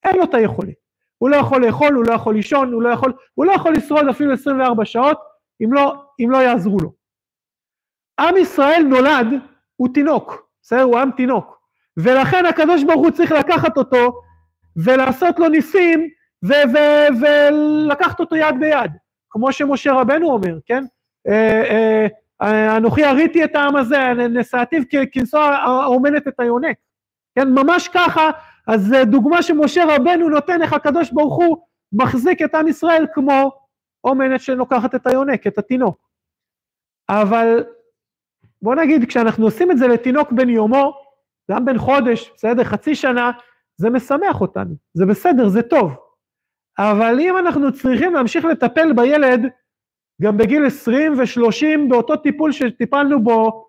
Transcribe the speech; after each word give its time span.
אין 0.04 0.16
לו 0.16 0.24
את 0.24 0.34
היכולת. 0.34 0.74
הוא 1.18 1.30
לא 1.30 1.36
יכול 1.36 1.66
לאכול, 1.66 1.94
הוא 1.94 2.06
לא 2.08 2.14
יכול 2.14 2.36
לישון, 2.36 2.74
הוא 2.74 2.82
לא 2.82 2.90
יכול, 2.90 3.14
הוא 3.34 3.46
לא 3.46 3.52
יכול 3.52 3.74
לשרוד 3.74 4.08
אפילו 4.08 4.34
24 4.34 4.86
שעות 4.86 5.20
אם 5.64 5.74
לא, 5.74 5.96
אם 6.20 6.32
לא 6.32 6.38
יעזרו 6.38 6.78
לו. 6.82 6.94
עם 8.20 8.38
ישראל 8.38 8.84
נולד, 8.84 9.28
הוא 9.76 9.90
תינוק, 9.94 10.48
בסדר? 10.62 10.82
הוא 10.82 11.00
עם 11.00 11.12
תינוק. 11.12 11.60
ולכן 11.98 12.46
הקדוש 12.46 12.84
ברוך 12.84 13.02
הוא 13.02 13.12
צריך 13.12 13.32
לקחת 13.32 13.78
אותו 13.78 14.22
ולעשות 14.78 15.40
לו 15.40 15.48
ניסים 15.48 16.10
ולקחת 17.22 18.20
אותו 18.20 18.36
יד 18.36 18.56
ביד, 18.60 18.92
כמו 19.30 19.52
שמשה 19.52 19.94
רבנו 19.94 20.32
אומר, 20.32 20.58
כן? 20.66 20.84
אה, 21.28 22.08
אה, 22.42 22.78
אנוכי 22.78 23.04
הריתי 23.04 23.44
את 23.44 23.56
העם 23.56 23.76
הזה, 23.76 24.14
נשאתיו 24.14 24.82
כנסוע 25.12 25.44
האומנת 25.46 26.28
את 26.28 26.40
היונק, 26.40 26.78
כן? 27.36 27.50
ממש 27.50 27.88
ככה, 27.88 28.30
אז 28.68 28.96
דוגמה 29.06 29.44
שמשה 29.44 29.84
רבנו 29.88 30.30
נותן 30.30 30.62
איך 30.62 30.74
הקדוש 30.74 31.12
ברוך 31.12 31.36
הוא 31.36 31.58
מחזיק 31.94 32.42
את 32.42 32.56
עם 32.56 32.68
ישראל 32.68 33.06
כמו 33.14 33.52
אומנת 34.04 34.42
שלוקחת 34.42 34.96
את 34.96 35.08
היונק, 35.08 35.48
את 35.48 35.58
התינוק. 35.58 35.98
אבל 37.10 37.64
בוא 38.62 38.76
נגיד, 38.76 39.10
כשאנחנו 39.10 39.46
עושים 39.46 39.72
את 39.72 39.78
זה 39.78 39.88
לתינוק 39.88 40.32
בן 40.32 40.50
יומו, 40.50 40.94
גם 41.52 41.66
בן 41.66 41.78
חודש, 41.78 42.32
בסדר, 42.36 42.64
חצי 42.64 42.96
שנה, 42.96 43.32
זה 43.78 43.90
משמח 43.90 44.42
אותנו, 44.42 44.76
זה 44.94 45.06
בסדר, 45.06 45.48
זה 45.48 45.62
טוב. 45.62 46.03
אבל 46.80 47.20
אם 47.20 47.38
אנחנו 47.38 47.74
צריכים 47.74 48.14
להמשיך 48.14 48.46
לטפל 48.46 48.94
בילד 48.94 49.42
גם 50.22 50.38
בגיל 50.38 50.66
20 50.66 51.14
ו-30 51.18 51.90
באותו 51.90 52.16
טיפול 52.16 52.52
שטיפלנו 52.52 53.24
בו, 53.24 53.68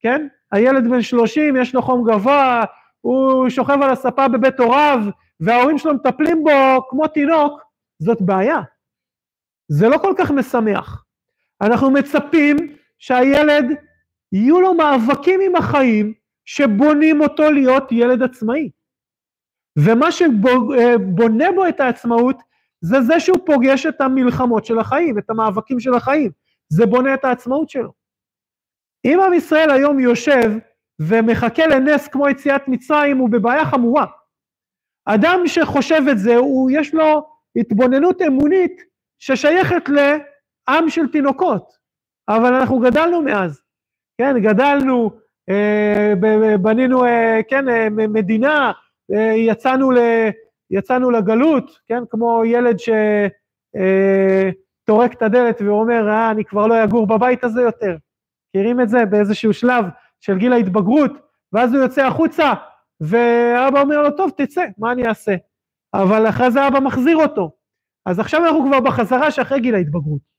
כן? 0.00 0.26
הילד 0.52 0.90
בן 0.90 1.02
30, 1.02 1.56
יש 1.56 1.74
לו 1.74 1.82
חום 1.82 2.10
גבוה, 2.10 2.64
הוא 3.00 3.48
שוכב 3.48 3.82
על 3.82 3.90
הספה 3.90 4.28
בבית 4.28 4.60
הוריו, 4.60 4.98
וההורים 5.40 5.78
שלו 5.78 5.94
מטפלים 5.94 6.44
בו 6.44 6.88
כמו 6.88 7.08
תינוק, 7.08 7.60
זאת 7.98 8.22
בעיה. 8.22 8.60
זה 9.68 9.88
לא 9.88 9.98
כל 9.98 10.14
כך 10.18 10.30
משמח. 10.30 11.04
אנחנו 11.60 11.90
מצפים 11.90 12.56
שהילד, 12.98 13.64
יהיו 14.32 14.60
לו 14.60 14.74
מאבקים 14.74 15.40
עם 15.46 15.56
החיים 15.56 16.12
שבונים 16.44 17.20
אותו 17.20 17.50
להיות 17.50 17.92
ילד 17.92 18.22
עצמאי. 18.22 18.70
ומה 19.84 20.12
שבונה 20.12 21.52
בו 21.54 21.66
את 21.66 21.80
העצמאות 21.80 22.36
זה 22.80 23.00
זה 23.00 23.20
שהוא 23.20 23.38
פוגש 23.46 23.86
את 23.86 24.00
המלחמות 24.00 24.64
של 24.64 24.78
החיים, 24.78 25.18
את 25.18 25.30
המאבקים 25.30 25.80
של 25.80 25.94
החיים. 25.94 26.30
זה 26.68 26.86
בונה 26.86 27.14
את 27.14 27.24
העצמאות 27.24 27.70
שלו. 27.70 27.92
אם 29.04 29.20
עם 29.20 29.32
ישראל 29.32 29.70
היום 29.70 30.00
יושב 30.00 30.52
ומחכה 31.00 31.66
לנס 31.66 32.08
כמו 32.08 32.28
יציאת 32.28 32.68
מצרים, 32.68 33.18
הוא 33.18 33.30
בבעיה 33.30 33.64
חמורה. 33.64 34.06
אדם 35.04 35.40
שחושב 35.46 36.02
את 36.10 36.18
זה, 36.18 36.36
הוא, 36.36 36.70
יש 36.70 36.94
לו 36.94 37.26
התבוננות 37.56 38.22
אמונית 38.22 38.82
ששייכת 39.18 39.88
לעם 39.88 40.90
של 40.90 41.08
תינוקות, 41.08 41.72
אבל 42.28 42.54
אנחנו 42.54 42.78
גדלנו 42.78 43.22
מאז, 43.22 43.62
כן, 44.18 44.38
גדלנו, 44.42 45.10
אה, 45.50 46.12
בנינו, 46.60 47.04
אה, 47.04 47.40
כן, 47.48 47.68
אה, 47.68 47.88
מדינה, 47.90 48.72
יצאנו, 49.36 49.90
ל, 49.90 49.98
יצאנו 50.70 51.10
לגלות, 51.10 51.78
כן, 51.86 52.02
כמו 52.10 52.42
ילד 52.44 52.76
שטורק 52.78 55.10
אה, 55.10 55.16
את 55.16 55.22
הדלת 55.22 55.62
ואומר, 55.62 56.08
אה, 56.08 56.30
אני 56.30 56.44
כבר 56.44 56.66
לא 56.66 56.84
אגור 56.84 57.06
בבית 57.06 57.44
הזה 57.44 57.62
יותר. 57.62 57.96
מכירים 58.48 58.80
את 58.80 58.88
זה 58.88 59.04
באיזשהו 59.04 59.52
שלב 59.52 59.84
של 60.20 60.38
גיל 60.38 60.52
ההתבגרות, 60.52 61.12
ואז 61.52 61.74
הוא 61.74 61.82
יוצא 61.82 62.06
החוצה, 62.06 62.52
ואבא 63.00 63.80
אומר 63.80 64.02
לו, 64.02 64.10
טוב, 64.10 64.30
תצא, 64.36 64.64
מה 64.78 64.92
אני 64.92 65.08
אעשה? 65.08 65.34
אבל 65.94 66.28
אחרי 66.28 66.50
זה 66.50 66.68
אבא 66.68 66.80
מחזיר 66.80 67.16
אותו. 67.16 67.50
אז 68.06 68.18
עכשיו 68.18 68.46
אנחנו 68.46 68.66
כבר 68.66 68.80
בחזרה 68.80 69.30
שאחרי 69.30 69.60
גיל 69.60 69.74
ההתבגרות. 69.74 70.30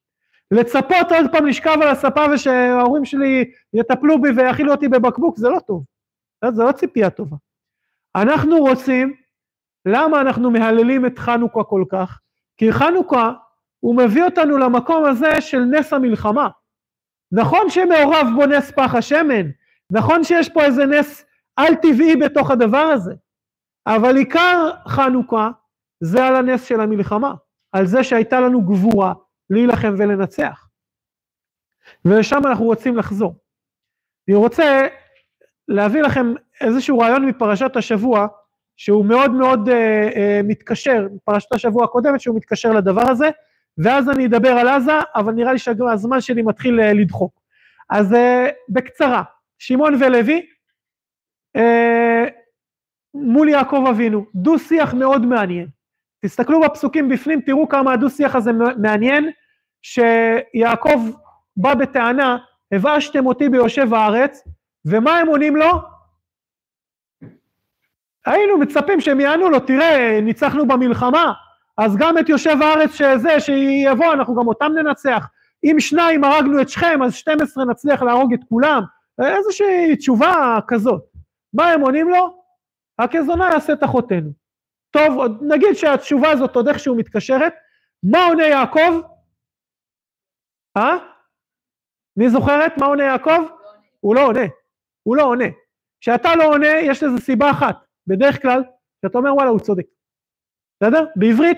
לצפות 0.51 1.11
עוד 1.11 1.25
פעם 1.31 1.45
לשכב 1.45 1.77
על 1.81 1.87
הספה 1.87 2.25
ושההורים 2.33 3.05
שלי 3.05 3.51
יטפלו 3.73 4.21
בי 4.21 4.29
ויאכילו 4.29 4.71
אותי 4.71 4.87
בבקבוק, 4.87 5.37
זה 5.37 5.49
לא 5.49 5.59
טוב. 5.59 5.83
זה 6.53 6.63
לא 6.63 6.71
ציפייה 6.71 7.09
טובה. 7.09 7.37
אנחנו 8.15 8.57
רוצים, 8.57 9.15
למה 9.85 10.21
אנחנו 10.21 10.51
מהללים 10.51 11.05
את 11.05 11.19
חנוכה 11.19 11.63
כל 11.63 11.83
כך? 11.91 12.19
כי 12.57 12.71
חנוכה 12.71 13.33
הוא 13.79 13.97
מביא 13.97 14.23
אותנו 14.23 14.57
למקום 14.57 15.05
הזה 15.05 15.41
של 15.41 15.59
נס 15.59 15.93
המלחמה. 15.93 16.49
נכון 17.31 17.69
שמעורב 17.69 18.27
בו 18.35 18.45
נס 18.45 18.71
פח 18.71 18.95
השמן, 18.95 19.49
נכון 19.91 20.23
שיש 20.23 20.49
פה 20.49 20.63
איזה 20.63 20.85
נס 20.85 21.25
על 21.55 21.75
טבעי 21.75 22.15
בתוך 22.15 22.51
הדבר 22.51 22.77
הזה, 22.77 23.13
אבל 23.87 24.15
עיקר 24.17 24.71
חנוכה 24.87 25.49
זה 26.03 26.25
על 26.25 26.35
הנס 26.35 26.63
של 26.63 26.81
המלחמה. 26.81 27.33
על 27.71 27.85
זה 27.85 28.03
שהייתה 28.03 28.39
לנו 28.39 28.61
גבורה 28.61 29.13
להילחם 29.49 29.93
ולנצח. 29.97 30.67
ולשם 32.05 32.41
אנחנו 32.45 32.65
רוצים 32.65 32.97
לחזור. 32.97 33.35
אני 34.27 34.35
רוצה 34.35 34.87
להביא 35.71 36.01
לכם 36.01 36.33
איזשהו 36.61 36.99
רעיון 36.99 37.25
מפרשת 37.25 37.75
השבוע, 37.75 38.27
שהוא 38.77 39.05
מאוד 39.05 39.31
מאוד 39.31 39.69
uh, 39.69 39.71
uh, 39.71 40.17
מתקשר, 40.43 41.07
פרשת 41.23 41.53
השבוע 41.53 41.83
הקודמת, 41.83 42.21
שהוא 42.21 42.35
מתקשר 42.35 42.71
לדבר 42.71 43.09
הזה, 43.09 43.29
ואז 43.77 44.09
אני 44.09 44.25
אדבר 44.25 44.49
על 44.49 44.67
עזה, 44.67 44.99
אבל 45.15 45.33
נראה 45.33 45.53
לי 45.53 45.59
שהזמן 45.59 46.21
שלי 46.21 46.41
מתחיל 46.41 46.79
uh, 46.79 46.83
לדחוק. 46.83 47.41
אז 47.89 48.13
uh, 48.13 48.17
בקצרה, 48.69 49.23
שמעון 49.59 49.93
ולוי, 49.99 50.45
uh, 51.57 51.61
מול 53.13 53.49
יעקב 53.49 53.85
אבינו, 53.89 54.25
דו 54.35 54.59
שיח 54.59 54.93
מאוד 54.93 55.25
מעניין. 55.25 55.67
תסתכלו 56.25 56.61
בפסוקים 56.61 57.09
בפנים, 57.09 57.41
תראו 57.41 57.69
כמה 57.69 57.93
הדו-שיח 57.93 58.35
הזה 58.35 58.51
מעניין, 58.77 59.31
שיעקב 59.81 61.09
בא 61.57 61.73
בטענה, 61.73 62.37
הבאשתם 62.71 63.25
אותי 63.25 63.49
ביושב 63.49 63.93
הארץ, 63.93 64.43
ומה 64.85 65.17
הם 65.17 65.27
עונים 65.27 65.55
לו? 65.55 65.71
היינו 68.25 68.57
מצפים 68.57 69.01
שהם 69.01 69.19
יענו 69.19 69.49
לו, 69.49 69.59
תראה, 69.59 70.19
ניצחנו 70.21 70.67
במלחמה, 70.67 71.33
אז 71.77 71.97
גם 71.97 72.17
את 72.17 72.29
יושב 72.29 72.55
הארץ 72.61 72.91
שזה, 72.91 73.39
שיבוא, 73.39 74.13
אנחנו 74.13 74.35
גם 74.35 74.47
אותם 74.47 74.71
ננצח. 74.75 75.27
אם 75.63 75.79
שניים 75.79 76.23
הרגנו 76.23 76.61
את 76.61 76.69
שכם, 76.69 77.03
אז 77.03 77.15
12 77.15 77.65
נצליח 77.65 78.01
להרוג 78.01 78.33
את 78.33 78.39
כולם. 78.49 78.83
איזושהי 79.25 79.95
תשובה 79.95 80.59
כזאת. 80.67 81.03
מה 81.53 81.71
הם 81.71 81.81
עונים 81.81 82.09
לו? 82.09 82.41
הכזונה 82.99 83.49
יעשה 83.53 83.73
את 83.73 83.83
אחותינו. 83.83 84.31
טוב, 84.91 85.21
נגיד 85.41 85.73
שהתשובה 85.73 86.31
הזאת 86.31 86.55
עוד 86.55 86.67
איכשהו 86.67 86.95
מתקשרת, 86.95 87.53
מה 88.03 88.25
עונה 88.25 88.43
יעקב? 88.43 89.01
אה? 90.77 90.97
מי 92.17 92.29
זוכרת 92.29 92.77
מה 92.77 92.85
עונה 92.85 93.03
יעקב? 93.03 93.43
הוא 93.99 94.15
לא 94.15 94.25
עונה, 94.25 94.45
הוא 95.03 95.15
לא 95.15 95.23
עונה. 95.23 95.45
כשאתה 96.01 96.35
לא 96.35 96.43
עונה, 96.43 96.67
יש 96.67 97.03
לזה 97.03 97.21
סיבה 97.21 97.51
אחת, 97.51 97.85
בדרך 98.07 98.41
כלל, 98.41 98.63
שאתה 99.05 99.17
אומר 99.17 99.35
וואלה 99.35 99.49
הוא 99.49 99.59
צודק. 99.59 99.85
בסדר? 100.83 101.05
בעברית, 101.15 101.57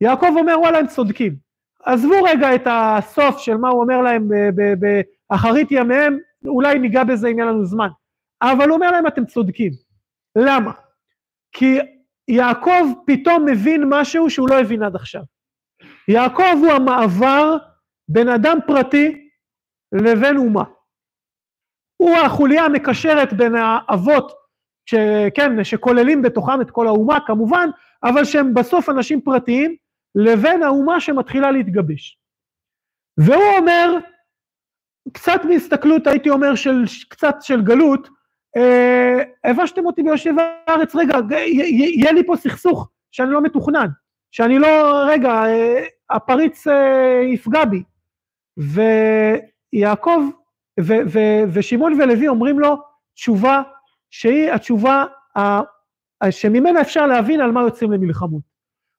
יעקב 0.00 0.26
אומר 0.36 0.60
וואלה 0.60 0.78
הם 0.78 0.86
צודקים. 0.86 1.36
עזבו 1.84 2.22
רגע 2.22 2.54
את 2.54 2.66
הסוף 2.66 3.38
של 3.38 3.56
מה 3.56 3.68
הוא 3.68 3.82
אומר 3.82 4.02
להם 4.02 4.28
באחרית 5.30 5.68
ימיהם, 5.70 6.18
אולי 6.46 6.78
ניגע 6.78 7.04
בזה 7.04 7.28
אם 7.28 7.38
יהיה 7.38 7.50
לנו 7.50 7.64
זמן. 7.64 7.88
אבל 8.42 8.68
הוא 8.68 8.74
אומר 8.74 8.90
להם 8.90 9.06
אתם 9.06 9.26
צודקים. 9.26 9.72
למה? 10.36 10.72
כי 11.52 11.78
יעקב 12.28 12.86
פתאום 13.06 13.44
מבין 13.46 13.84
משהו 13.88 14.30
שהוא 14.30 14.48
לא 14.48 14.60
הבין 14.60 14.82
עד 14.82 14.96
עכשיו. 14.96 15.22
יעקב 16.08 16.56
הוא 16.62 16.72
המעבר 16.72 17.56
בין 18.08 18.28
אדם 18.28 18.58
פרטי 18.66 19.28
לבין 19.92 20.36
אומה. 20.36 20.64
הוא 22.02 22.16
החוליה 22.16 22.64
המקשרת 22.64 23.32
בין 23.32 23.54
האבות, 23.54 24.32
שכן, 24.86 25.64
שכוללים 25.64 26.22
בתוכם 26.22 26.60
את 26.60 26.70
כל 26.70 26.86
האומה 26.86 27.18
כמובן, 27.26 27.68
אבל 28.04 28.24
שהם 28.24 28.54
בסוף 28.54 28.88
אנשים 28.88 29.20
פרטיים, 29.20 29.76
לבין 30.14 30.62
האומה 30.62 31.00
שמתחילה 31.00 31.50
להתגבש. 31.50 32.18
והוא 33.18 33.56
אומר, 33.58 33.96
קצת 35.12 35.40
מהסתכלות 35.44 36.06
הייתי 36.06 36.30
אומר 36.30 36.54
של 36.54 36.84
קצת 37.08 37.34
של 37.40 37.62
גלות, 37.62 38.08
אה, 38.56 39.22
הבשתם 39.44 39.86
אותי 39.86 40.02
ביושב 40.02 40.34
הארץ, 40.38 40.94
רגע, 40.94 41.18
יהיה 41.38 42.12
לי 42.12 42.26
פה 42.26 42.36
סכסוך 42.36 42.88
שאני 43.12 43.30
לא 43.30 43.42
מתוכנן, 43.42 43.86
שאני 44.30 44.58
לא, 44.58 45.02
רגע, 45.06 45.30
אה, 45.30 45.84
הפריץ 46.10 46.66
אה, 46.66 47.20
יפגע 47.32 47.64
בי. 47.64 47.82
ויעקב 49.72 50.20
ו, 50.80 50.92
ו, 51.12 51.18
ושמעון 51.52 52.00
ולוי 52.00 52.28
אומרים 52.28 52.58
לו 52.58 52.76
תשובה 53.14 53.62
שהיא 54.10 54.52
התשובה 54.52 55.04
ה, 55.38 55.60
שממנה 56.30 56.80
אפשר 56.80 57.06
להבין 57.06 57.40
על 57.40 57.50
מה 57.50 57.60
יוצאים 57.60 57.92
למלחמות. 57.92 58.42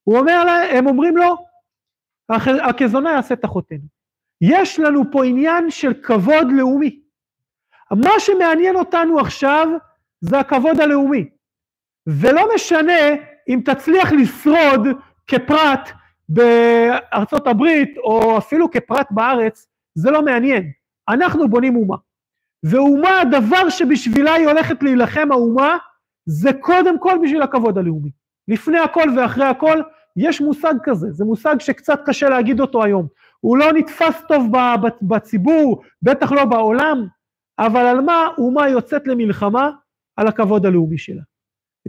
הוא 0.03 0.17
אומר 0.17 0.43
להם, 0.43 0.77
הם 0.77 0.87
אומרים 0.87 1.17
לו, 1.17 1.37
הכזונה 2.69 3.11
יעשה 3.11 3.33
את 3.33 3.45
אחותינו. 3.45 3.83
יש 4.41 4.79
לנו 4.79 5.03
פה 5.11 5.25
עניין 5.25 5.71
של 5.71 5.93
כבוד 5.93 6.47
לאומי. 6.51 6.99
מה 7.91 8.19
שמעניין 8.19 8.75
אותנו 8.75 9.19
עכשיו 9.19 9.67
זה 10.21 10.39
הכבוד 10.39 10.79
הלאומי. 10.79 11.29
ולא 12.07 12.55
משנה 12.55 12.99
אם 13.49 13.61
תצליח 13.65 14.11
לשרוד 14.11 14.87
כפרט 15.27 15.89
בארצות 16.29 17.47
הברית 17.47 17.97
או 17.97 18.37
אפילו 18.37 18.71
כפרט 18.71 19.07
בארץ, 19.11 19.67
זה 19.95 20.11
לא 20.11 20.21
מעניין. 20.21 20.71
אנחנו 21.09 21.49
בונים 21.49 21.75
אומה. 21.75 21.95
ואומה, 22.63 23.21
הדבר 23.21 23.69
שבשבילה 23.69 24.33
היא 24.33 24.47
הולכת 24.47 24.83
להילחם 24.83 25.31
האומה, 25.31 25.77
זה 26.25 26.49
קודם 26.53 26.99
כל 26.99 27.17
בשביל 27.23 27.41
הכבוד 27.41 27.77
הלאומי. 27.77 28.11
לפני 28.47 28.79
הכל 28.79 29.09
ואחרי 29.17 29.45
הכל, 29.45 29.81
יש 30.17 30.41
מושג 30.41 30.73
כזה, 30.83 31.11
זה 31.11 31.25
מושג 31.25 31.55
שקצת 31.59 31.99
קשה 32.05 32.29
להגיד 32.29 32.59
אותו 32.59 32.83
היום. 32.83 33.07
הוא 33.39 33.57
לא 33.57 33.73
נתפס 33.73 34.21
טוב 34.27 34.51
בציבור, 35.01 35.83
בטח 36.01 36.31
לא 36.31 36.45
בעולם, 36.45 37.07
אבל 37.59 37.85
על 37.85 38.01
מה 38.01 38.27
אומה 38.37 38.69
יוצאת 38.69 39.07
למלחמה? 39.07 39.71
על 40.15 40.27
הכבוד 40.27 40.65
הלאומי 40.65 40.97
שלה. 40.97 41.21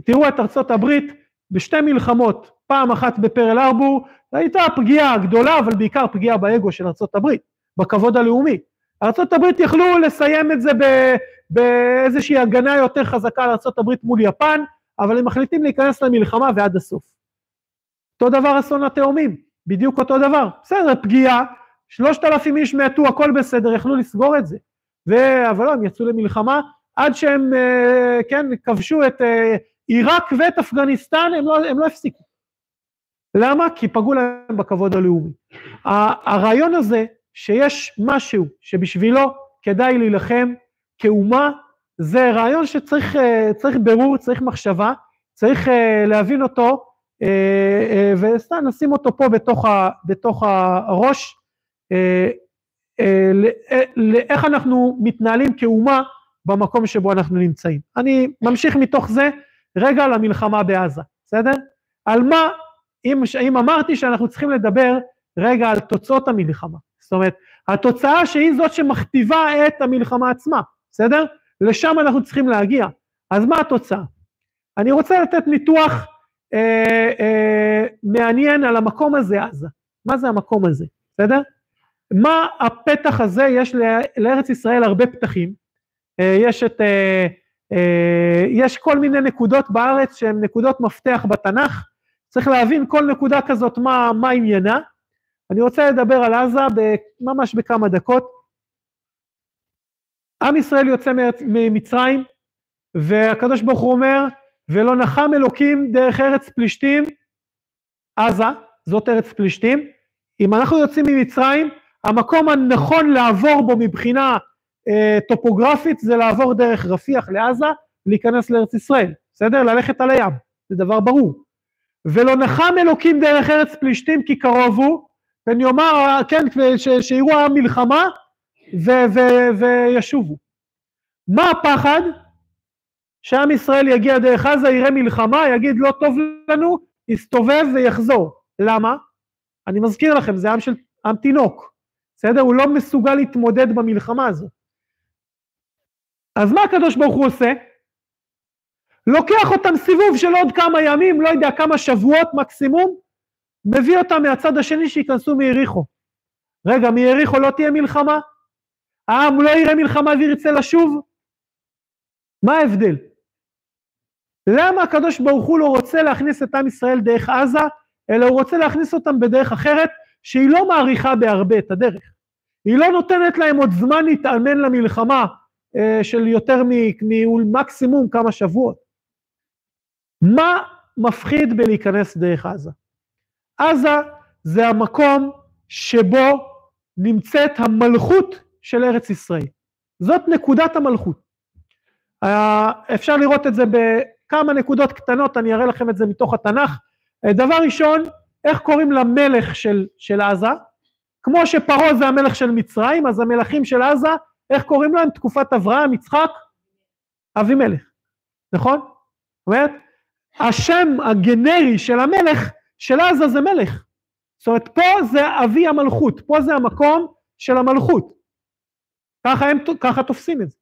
תראו 0.03 0.27
את 0.27 0.39
ארצות 0.39 0.71
הברית 0.71 1.13
בשתי 1.51 1.81
מלחמות, 1.81 2.51
פעם 2.67 2.91
אחת 2.91 3.19
בפרל 3.19 3.59
ארבור, 3.59 4.07
הייתה 4.33 4.59
פגיעה 4.75 5.17
גדולה, 5.17 5.59
אבל 5.59 5.75
בעיקר 5.75 6.05
פגיעה 6.11 6.37
באגו 6.37 6.71
של 6.71 6.87
ארצות 6.87 7.15
הברית, 7.15 7.41
בכבוד 7.77 8.17
הלאומי. 8.17 8.57
הברית 9.01 9.59
יכלו 9.59 9.97
לסיים 9.97 10.51
את 10.51 10.61
זה 10.61 10.71
באיזושהי 11.49 12.37
הגנה 12.37 12.75
יותר 12.75 13.03
חזקה 13.03 13.43
על 13.43 13.51
הברית 13.77 14.03
מול 14.03 14.21
יפן, 14.21 14.61
אבל 14.99 15.17
הם 15.17 15.25
מחליטים 15.25 15.63
להיכנס 15.63 16.01
למלחמה 16.03 16.49
ועד 16.55 16.75
הסוף. 16.75 17.03
אותו 18.13 18.39
דבר 18.39 18.59
אסון 18.59 18.83
התאומים, 18.83 19.37
בדיוק 19.67 19.99
אותו 19.99 20.17
דבר. 20.17 20.47
בסדר, 20.63 20.93
פגיעה, 21.01 21.45
שלושת 21.89 22.23
אלפים 22.23 22.57
איש 22.57 22.75
מתו, 22.75 23.07
הכל 23.07 23.31
בסדר, 23.31 23.73
יכלו 23.73 23.95
לסגור 23.95 24.37
את 24.37 24.47
זה. 24.47 24.57
ו... 25.07 25.15
אבל 25.49 25.65
לא, 25.65 25.73
הם 25.73 25.85
יצאו 25.85 26.05
למלחמה 26.05 26.61
עד 26.95 27.13
שהם, 27.13 27.53
אה, 27.53 28.19
כן, 28.29 28.45
כבשו 28.63 29.07
את 29.07 29.21
אה, 29.21 29.55
עיראק 29.87 30.23
ואת 30.39 30.57
אפגניסטן, 30.57 31.31
הם 31.37 31.45
לא, 31.45 31.65
הם 31.65 31.79
לא 31.79 31.85
הפסיקו. 31.85 32.23
למה? 33.35 33.67
כי 33.75 33.87
פגעו 33.87 34.13
להם 34.13 34.57
בכבוד 34.57 34.95
הלאומי. 34.95 35.31
הרעיון 35.85 36.75
הזה 36.75 37.05
שיש 37.35 37.93
משהו 37.97 38.45
שבשבילו 38.61 39.21
כדאי 39.61 39.97
להילחם 39.97 40.53
כאומה, 40.97 41.51
זה 41.97 42.31
רעיון 42.31 42.65
שצריך 42.65 43.15
אה, 43.15 43.51
ברור, 43.83 44.17
צריך 44.17 44.41
מחשבה, 44.41 44.93
צריך 45.33 45.67
להבין 46.07 46.41
אותו, 46.41 46.85
וסתם 48.17 48.55
נשים 48.67 48.91
אותו 48.91 49.17
פה 49.17 49.29
בתוך, 49.29 49.65
ה, 49.65 49.89
בתוך 50.05 50.43
הראש, 50.87 51.35
לאיך 53.95 54.45
אנחנו 54.45 54.99
מתנהלים 55.03 55.53
כאומה 55.53 56.01
במקום 56.45 56.85
שבו 56.85 57.11
אנחנו 57.11 57.35
נמצאים. 57.35 57.79
אני 57.97 58.27
ממשיך 58.41 58.75
מתוך 58.75 59.09
זה 59.09 59.29
רגע 59.77 60.07
למלחמה 60.07 60.63
בעזה, 60.63 61.01
בסדר? 61.25 61.51
על 62.05 62.23
מה, 62.23 62.49
אם, 63.05 63.23
אם 63.41 63.57
אמרתי 63.57 63.95
שאנחנו 63.95 64.27
צריכים 64.27 64.49
לדבר 64.49 64.97
רגע 65.37 65.69
על 65.69 65.79
תוצאות 65.79 66.27
המלחמה, 66.27 66.77
זאת 67.05 67.13
אומרת, 67.13 67.35
התוצאה 67.67 68.25
שהיא 68.25 68.53
זאת 68.57 68.73
שמכתיבה 68.73 69.67
את 69.67 69.81
המלחמה 69.81 70.29
עצמה, 70.29 70.61
בסדר? 70.91 71.25
לשם 71.61 71.95
אנחנו 71.99 72.23
צריכים 72.23 72.49
להגיע. 72.49 72.87
אז 73.31 73.45
מה 73.45 73.59
התוצאה? 73.59 74.01
אני 74.77 74.91
רוצה 74.91 75.21
לתת 75.21 75.47
ניתוח 75.47 76.07
אה, 76.53 77.11
אה, 77.19 77.85
מעניין 78.03 78.63
על 78.63 78.75
המקום 78.75 79.15
הזה 79.15 79.43
עזה. 79.43 79.67
מה 80.05 80.17
זה 80.17 80.27
המקום 80.27 80.65
הזה, 80.65 80.85
בסדר? 81.13 81.41
מה 82.13 82.47
הפתח 82.59 83.21
הזה, 83.21 83.43
יש 83.43 83.75
לארץ 84.17 84.49
ישראל 84.49 84.83
הרבה 84.83 85.07
פתחים, 85.07 85.53
אה, 86.19 86.37
יש 86.39 86.63
את, 86.63 86.81
אה, 86.81 87.27
אה, 87.73 88.45
יש 88.49 88.77
כל 88.77 88.99
מיני 88.99 89.21
נקודות 89.21 89.65
בארץ 89.69 90.17
שהן 90.17 90.43
נקודות 90.43 90.81
מפתח 90.81 91.25
בתנ"ך, 91.29 91.83
צריך 92.29 92.47
להבין 92.47 92.85
כל 92.87 93.05
נקודה 93.05 93.39
כזאת 93.41 93.77
מה, 93.77 94.11
מה 94.13 94.29
עניינה. 94.29 94.79
אני 95.51 95.61
רוצה 95.61 95.91
לדבר 95.91 96.15
על 96.15 96.33
עזה 96.33 96.59
ממש 97.21 97.55
בכמה 97.55 97.87
דקות. 97.87 98.31
עם 100.43 100.55
ישראל 100.55 100.87
יוצא 100.87 101.11
ממצרים, 101.41 102.23
והקדוש 102.95 103.61
ברוך 103.61 103.79
הוא 103.79 103.91
אומר, 103.91 104.25
ולא 104.69 104.95
נחם 104.95 105.31
אלוקים 105.35 105.91
דרך 105.91 106.19
ארץ 106.19 106.49
פלישתים, 106.49 107.03
עזה, 108.15 108.43
זאת 108.85 109.09
ארץ 109.09 109.33
פלישתים. 109.33 109.87
אם 110.39 110.53
אנחנו 110.53 110.77
יוצאים 110.77 111.05
ממצרים, 111.05 111.69
המקום 112.03 112.49
הנכון 112.49 113.09
לעבור 113.09 113.67
בו 113.67 113.77
מבחינה 113.77 114.37
אה, 114.87 115.19
טופוגרפית 115.27 115.99
זה 115.99 116.15
לעבור 116.15 116.53
דרך 116.53 116.85
רפיח 116.85 117.29
לעזה, 117.29 117.65
להיכנס 118.05 118.49
לארץ 118.49 118.73
ישראל, 118.73 119.13
בסדר? 119.33 119.63
ללכת 119.63 120.01
על 120.01 120.09
הים, 120.09 120.31
זה 120.69 120.75
דבר 120.75 120.99
ברור. 120.99 121.43
ולא 122.05 122.35
נחם 122.35 122.75
אלוקים 122.77 123.19
דרך 123.19 123.49
ארץ 123.49 123.75
פלישתים 123.75 124.23
כי 124.23 124.39
קרוב 124.39 124.79
הוא, 124.79 125.07
ואני 125.47 125.65
אומר, 125.65 126.21
כן, 126.27 126.43
שיראו 127.01 127.39
המלחמה 127.39 128.09
וישובו. 129.59 130.37
מה 131.27 131.51
הפחד? 131.51 132.01
שעם 133.23 133.51
ישראל 133.51 133.87
יגיע 133.87 134.19
דרך 134.19 134.45
עזה, 134.45 134.69
יראה 134.69 134.91
מלחמה, 134.91 135.49
יגיד 135.55 135.75
לא 135.77 135.91
טוב 135.99 136.15
לנו, 136.47 136.77
יסתובב 137.07 137.65
ויחזור. 137.75 138.41
למה? 138.59 138.95
אני 139.67 139.79
מזכיר 139.79 140.13
לכם, 140.13 140.37
זה 140.37 140.51
עם 140.51 140.59
של 140.59 140.75
עם 141.05 141.15
תינוק. 141.15 141.73
בסדר? 142.17 142.41
הוא 142.41 142.55
לא 142.55 142.73
מסוגל 142.73 143.15
להתמודד 143.15 143.75
במלחמה 143.75 144.27
הזו. 144.27 144.47
אז 146.35 146.51
מה 146.51 146.63
הקדוש 146.63 146.95
ברוך 146.95 147.15
הוא 147.15 147.25
עושה? 147.25 147.53
לוקח 149.07 149.51
אותם 149.51 149.75
סיבוב 149.75 150.17
של 150.17 150.35
עוד 150.35 150.51
כמה 150.55 150.81
ימים, 150.81 151.21
לא 151.21 151.29
יודע, 151.29 151.51
כמה 151.51 151.77
שבועות 151.77 152.27
מקסימום, 152.33 152.99
מביא 153.65 153.97
אותם 153.97 154.21
מהצד 154.23 154.57
השני 154.57 154.89
שייכנסו 154.89 155.35
מיריחו. 155.35 155.85
רגע, 156.67 156.91
מיריחו 156.91 157.39
לא 157.39 157.51
תהיה 157.51 157.71
מלחמה? 157.71 158.19
העם 159.07 159.41
לא 159.41 159.49
יראה 159.49 159.75
מלחמה 159.75 160.11
וירצה 160.19 160.51
לשוב? 160.51 161.01
מה 162.43 162.57
ההבדל? 162.57 162.95
למה 164.49 164.83
הקדוש 164.83 165.19
ברוך 165.19 165.45
הוא 165.45 165.59
לא 165.59 165.67
רוצה 165.67 166.03
להכניס 166.03 166.43
את 166.43 166.55
עם 166.55 166.67
ישראל 166.67 166.99
דרך 166.99 167.29
עזה, 167.29 167.59
אלא 168.09 168.25
הוא 168.25 168.39
רוצה 168.39 168.57
להכניס 168.57 168.93
אותם 168.93 169.19
בדרך 169.19 169.51
אחרת, 169.51 169.89
שהיא 170.23 170.49
לא 170.49 170.67
מעריכה 170.67 171.15
בהרבה 171.15 171.59
את 171.59 171.71
הדרך. 171.71 172.11
היא 172.65 172.77
לא 172.77 172.87
נותנת 172.87 173.37
להם 173.37 173.57
עוד 173.57 173.69
זמן 173.71 174.05
להתאמן 174.05 174.57
למלחמה 174.57 175.25
אה, 175.75 176.03
של 176.03 176.27
יותר 176.27 176.63
ממקסימום 177.01 178.09
כמה 178.09 178.31
שבועות. 178.31 178.77
מה 180.21 180.63
מפחיד 180.97 181.57
בלהיכנס 181.57 182.17
דרך 182.17 182.45
עזה? 182.45 182.71
עזה 183.57 183.95
זה 184.43 184.67
המקום 184.67 185.31
שבו 185.69 186.49
נמצאת 186.97 187.51
המלכות 187.57 188.35
של 188.61 188.83
ארץ 188.83 189.09
ישראל. 189.09 189.45
זאת 189.99 190.21
נקודת 190.27 190.75
המלכות. 190.75 191.19
אה, 192.23 192.71
אפשר 192.95 193.17
לראות 193.17 193.47
את 193.47 193.55
זה 193.55 193.63
בכמה 193.65 194.53
נקודות 194.53 194.91
קטנות, 194.93 195.37
אני 195.37 195.53
אראה 195.53 195.65
לכם 195.65 195.89
את 195.89 195.97
זה 195.97 196.05
מתוך 196.05 196.33
התנ"ך. 196.33 196.71
אה, 197.25 197.33
דבר 197.33 197.55
ראשון, 197.55 198.03
איך 198.45 198.59
קוראים 198.59 198.91
למלך 198.91 199.55
של, 199.55 199.87
של 199.97 200.21
עזה? 200.21 200.47
כמו 201.23 201.47
שפרעה 201.47 201.95
זה 201.95 202.07
המלך 202.07 202.35
של 202.35 202.51
מצרים, 202.51 203.07
אז 203.07 203.19
המלכים 203.19 203.65
של 203.65 203.81
עזה, 203.81 204.09
איך 204.49 204.63
קוראים 204.63 204.95
להם? 204.95 205.09
תקופת 205.09 205.53
אברהם, 205.53 205.93
יצחק, 205.93 206.29
אבימלך, 207.35 207.81
נכון? 208.53 208.79
זאת 208.79 209.47
אומרת, 209.47 209.71
השם 210.39 210.87
הגנרי 211.05 211.77
של 211.77 211.99
המלך, 211.99 212.49
של 212.87 212.99
עזה 212.99 213.27
זה 213.27 213.41
מלך. 213.41 213.83
זאת 214.37 214.47
אומרת, 214.47 214.67
פה 214.67 215.03
זה 215.11 215.43
אבי 215.43 215.67
המלכות, 215.67 216.21
פה 216.25 216.41
זה 216.41 216.53
המקום 216.53 217.13
של 217.37 217.57
המלכות. 217.57 218.13
ככה, 219.27 219.49
הם, 219.49 219.57
ככה 219.79 220.03
תופסים 220.03 220.41
את 220.41 220.49
זה. 220.49 220.57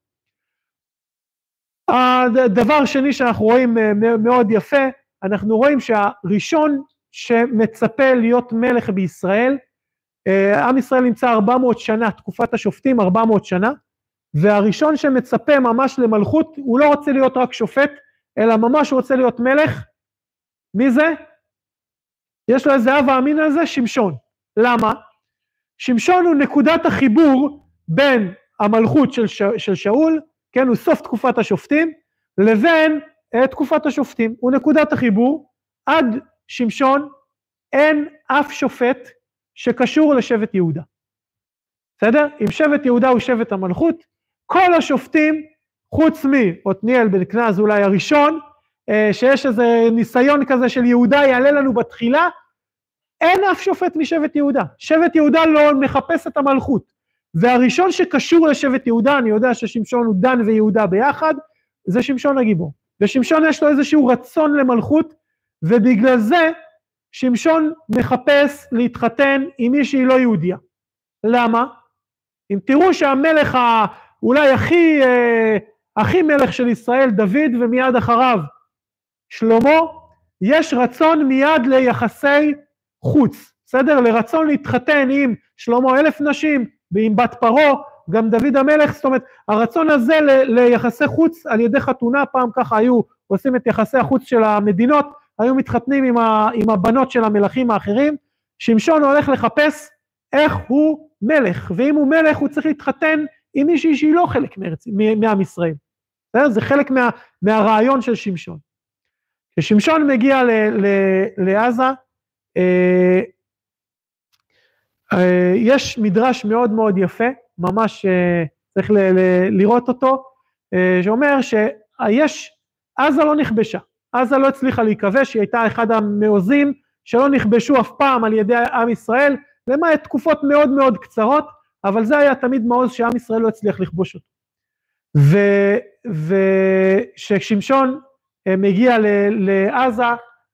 הדבר 2.45 2.85
שני 2.85 3.13
שאנחנו 3.13 3.45
רואים 3.45 3.77
אה, 3.77 3.93
מאוד 4.17 4.47
יפה, 4.51 4.85
אנחנו 5.23 5.57
רואים 5.57 5.79
שהראשון 5.79 6.83
שמצפה 7.11 8.13
להיות 8.13 8.53
מלך 8.53 8.89
בישראל, 8.89 9.57
אה, 10.27 10.69
עם 10.69 10.77
ישראל 10.77 11.03
נמצא 11.03 11.29
400 11.29 11.79
שנה, 11.79 12.11
תקופת 12.11 12.53
השופטים 12.53 12.99
400 12.99 13.45
שנה, 13.45 13.71
והראשון 14.33 14.97
שמצפה 14.97 15.59
ממש 15.59 15.99
למלכות, 15.99 16.55
הוא 16.57 16.79
לא 16.79 16.87
רוצה 16.87 17.11
להיות 17.11 17.37
רק 17.37 17.53
שופט, 17.53 17.91
אלא 18.37 18.57
ממש 18.57 18.93
רוצה 18.93 19.15
להיות 19.15 19.39
מלך. 19.39 19.85
מי 20.73 20.91
זה? 20.91 21.13
יש 22.47 22.67
לו 22.67 22.73
איזה 22.73 22.99
אב 22.99 23.09
האמין 23.09 23.39
על 23.39 23.51
זה? 23.51 23.65
שמשון. 23.65 24.15
למה? 24.57 24.93
שמשון 25.77 26.25
הוא 26.25 26.35
נקודת 26.35 26.85
החיבור 26.85 27.67
בין 27.87 28.33
המלכות 28.59 29.13
של, 29.13 29.27
ש... 29.27 29.41
של 29.57 29.75
שאול, 29.75 30.21
כן, 30.51 30.67
הוא 30.67 30.75
סוף 30.75 31.01
תקופת 31.01 31.37
השופטים, 31.37 31.93
לבין 32.37 32.99
uh, 33.35 33.47
תקופת 33.47 33.85
השופטים. 33.85 34.35
הוא 34.39 34.51
נקודת 34.51 34.93
החיבור. 34.93 35.49
עד 35.85 36.05
שמשון 36.47 37.09
אין 37.73 38.07
אף 38.27 38.51
שופט 38.51 39.09
שקשור 39.55 40.15
לשבט 40.15 40.55
יהודה. 40.55 40.81
בסדר? 41.97 42.27
אם 42.41 42.51
שבט 42.51 42.85
יהודה 42.85 43.09
הוא 43.09 43.19
שבט 43.19 43.51
המלכות, 43.51 43.95
כל 44.45 44.73
השופטים, 44.73 45.45
חוץ 45.95 46.25
מעתניאל 46.65 47.07
בן 47.07 47.25
כנז 47.25 47.59
אולי 47.59 47.83
הראשון, 47.83 48.39
שיש 49.11 49.45
איזה 49.45 49.87
ניסיון 49.91 50.45
כזה 50.45 50.69
של 50.69 50.85
יהודה 50.85 51.17
יעלה 51.17 51.51
לנו 51.51 51.73
בתחילה, 51.73 52.29
אין 53.21 53.43
אף 53.51 53.61
שופט 53.61 53.95
משבט 53.95 54.35
יהודה. 54.35 54.63
שבט 54.77 55.15
יהודה 55.15 55.45
לא 55.45 55.79
מחפש 55.79 56.27
את 56.27 56.37
המלכות. 56.37 56.83
והראשון 57.33 57.91
שקשור 57.91 58.47
לשבט 58.47 58.87
יהודה, 58.87 59.17
אני 59.17 59.29
יודע 59.29 59.53
ששמשון 59.53 60.05
הוא 60.05 60.15
דן 60.17 60.41
ויהודה 60.45 60.87
ביחד, 60.87 61.33
זה 61.87 62.03
שמשון 62.03 62.37
הגיבור. 62.37 62.73
ושמשון 63.01 63.45
יש 63.45 63.63
לו 63.63 63.69
איזשהו 63.69 64.07
רצון 64.07 64.57
למלכות, 64.57 65.13
ובגלל 65.63 66.17
זה 66.17 66.51
שמשון 67.11 67.73
מחפש 67.89 68.67
להתחתן 68.71 69.43
עם 69.57 69.71
מי 69.71 69.85
שהיא 69.85 70.05
לא 70.05 70.19
יהודיה. 70.19 70.57
למה? 71.23 71.65
אם 72.51 72.59
תראו 72.65 72.93
שהמלך 72.93 73.57
אולי 74.23 74.51
הכי, 74.51 75.03
אה, 75.03 75.57
הכי 75.97 76.21
מלך 76.21 76.53
של 76.53 76.67
ישראל, 76.67 77.09
דוד, 77.09 77.55
ומיד 77.61 77.95
אחריו 77.95 78.39
שלמה, 79.37 79.79
יש 80.41 80.73
רצון 80.73 81.23
מיד 81.27 81.65
ליחסי 81.65 82.53
חוץ, 83.03 83.51
בסדר? 83.65 83.99
לרצון 83.99 84.47
להתחתן 84.47 85.09
עם 85.11 85.35
שלמה 85.57 85.99
אלף 85.99 86.21
נשים 86.21 86.65
ועם 86.91 87.15
בת 87.15 87.35
פרעה, 87.39 87.73
גם 88.09 88.29
דוד 88.29 88.57
המלך, 88.57 88.93
זאת 88.93 89.05
אומרת, 89.05 89.23
הרצון 89.47 89.89
הזה 89.89 90.19
ל, 90.19 90.59
ליחסי 90.59 91.07
חוץ 91.07 91.45
על 91.45 91.59
ידי 91.59 91.79
חתונה, 91.79 92.25
פעם 92.25 92.49
ככה 92.55 92.77
היו 92.77 93.01
עושים 93.27 93.55
את 93.55 93.67
יחסי 93.67 93.97
החוץ 93.97 94.23
של 94.23 94.43
המדינות, 94.43 95.05
היו 95.39 95.55
מתחתנים 95.55 96.03
עם, 96.03 96.17
ה, 96.17 96.49
עם 96.53 96.69
הבנות 96.69 97.11
של 97.11 97.23
המלכים 97.23 97.71
האחרים, 97.71 98.15
שמשון 98.59 99.03
הולך 99.03 99.29
לחפש 99.29 99.89
איך 100.33 100.57
הוא 100.67 101.09
מלך, 101.21 101.71
ואם 101.75 101.95
הוא 101.95 102.07
מלך 102.07 102.37
הוא 102.37 102.49
צריך 102.49 102.65
להתחתן 102.65 103.19
עם 103.53 103.67
מישהי 103.67 103.95
שהיא 103.97 104.13
לא 104.13 104.25
חלק 104.25 104.57
מארץ, 104.57 104.87
מעם 105.17 105.41
ישראל. 105.41 105.73
זה 106.47 106.61
חלק 106.61 106.91
מה, 106.91 107.09
מהרעיון 107.41 108.01
של 108.01 108.15
שמשון. 108.15 108.72
כששמשון 109.59 110.07
מגיע 110.07 110.43
ל, 110.43 110.51
ל, 110.51 110.85
לעזה, 111.37 111.83
אה, 112.57 113.21
אה, 115.13 115.53
יש 115.55 115.97
מדרש 115.97 116.45
מאוד 116.45 116.71
מאוד 116.71 116.97
יפה, 116.97 117.27
ממש 117.57 118.05
אה, 118.05 118.43
צריך 118.73 118.91
ל, 118.91 118.97
ל, 118.97 119.19
לראות 119.49 119.87
אותו, 119.87 120.23
שאומר 121.01 121.41
שיש, 121.41 122.51
עזה 122.97 123.23
לא 123.23 123.35
נכבשה, 123.35 123.79
עזה 124.11 124.37
לא 124.37 124.47
הצליחה 124.47 124.83
להיכבש, 124.83 125.33
היא 125.33 125.41
הייתה 125.41 125.67
אחד 125.67 125.91
המעוזים 125.91 126.73
שלא 127.05 127.29
נכבשו 127.29 127.79
אף 127.79 127.91
פעם 127.97 128.23
על 128.23 128.33
ידי 128.33 128.55
עם 128.73 128.89
ישראל, 128.89 129.35
למעט 129.67 130.03
תקופות 130.03 130.39
מאוד 130.43 130.69
מאוד 130.69 130.97
קצרות, 130.97 131.47
אבל 131.83 132.05
זה 132.05 132.17
היה 132.17 132.35
תמיד 132.35 132.65
מעוז 132.65 132.91
שעם 132.91 133.15
ישראל 133.15 133.41
לא 133.41 133.47
הצליח 133.47 133.79
לכבוש 133.79 134.15
אותו. 134.15 134.25
וכששמשון 137.15 137.89
אה, 137.89 138.12
מגיע 138.49 138.97
לעזה 139.39 140.03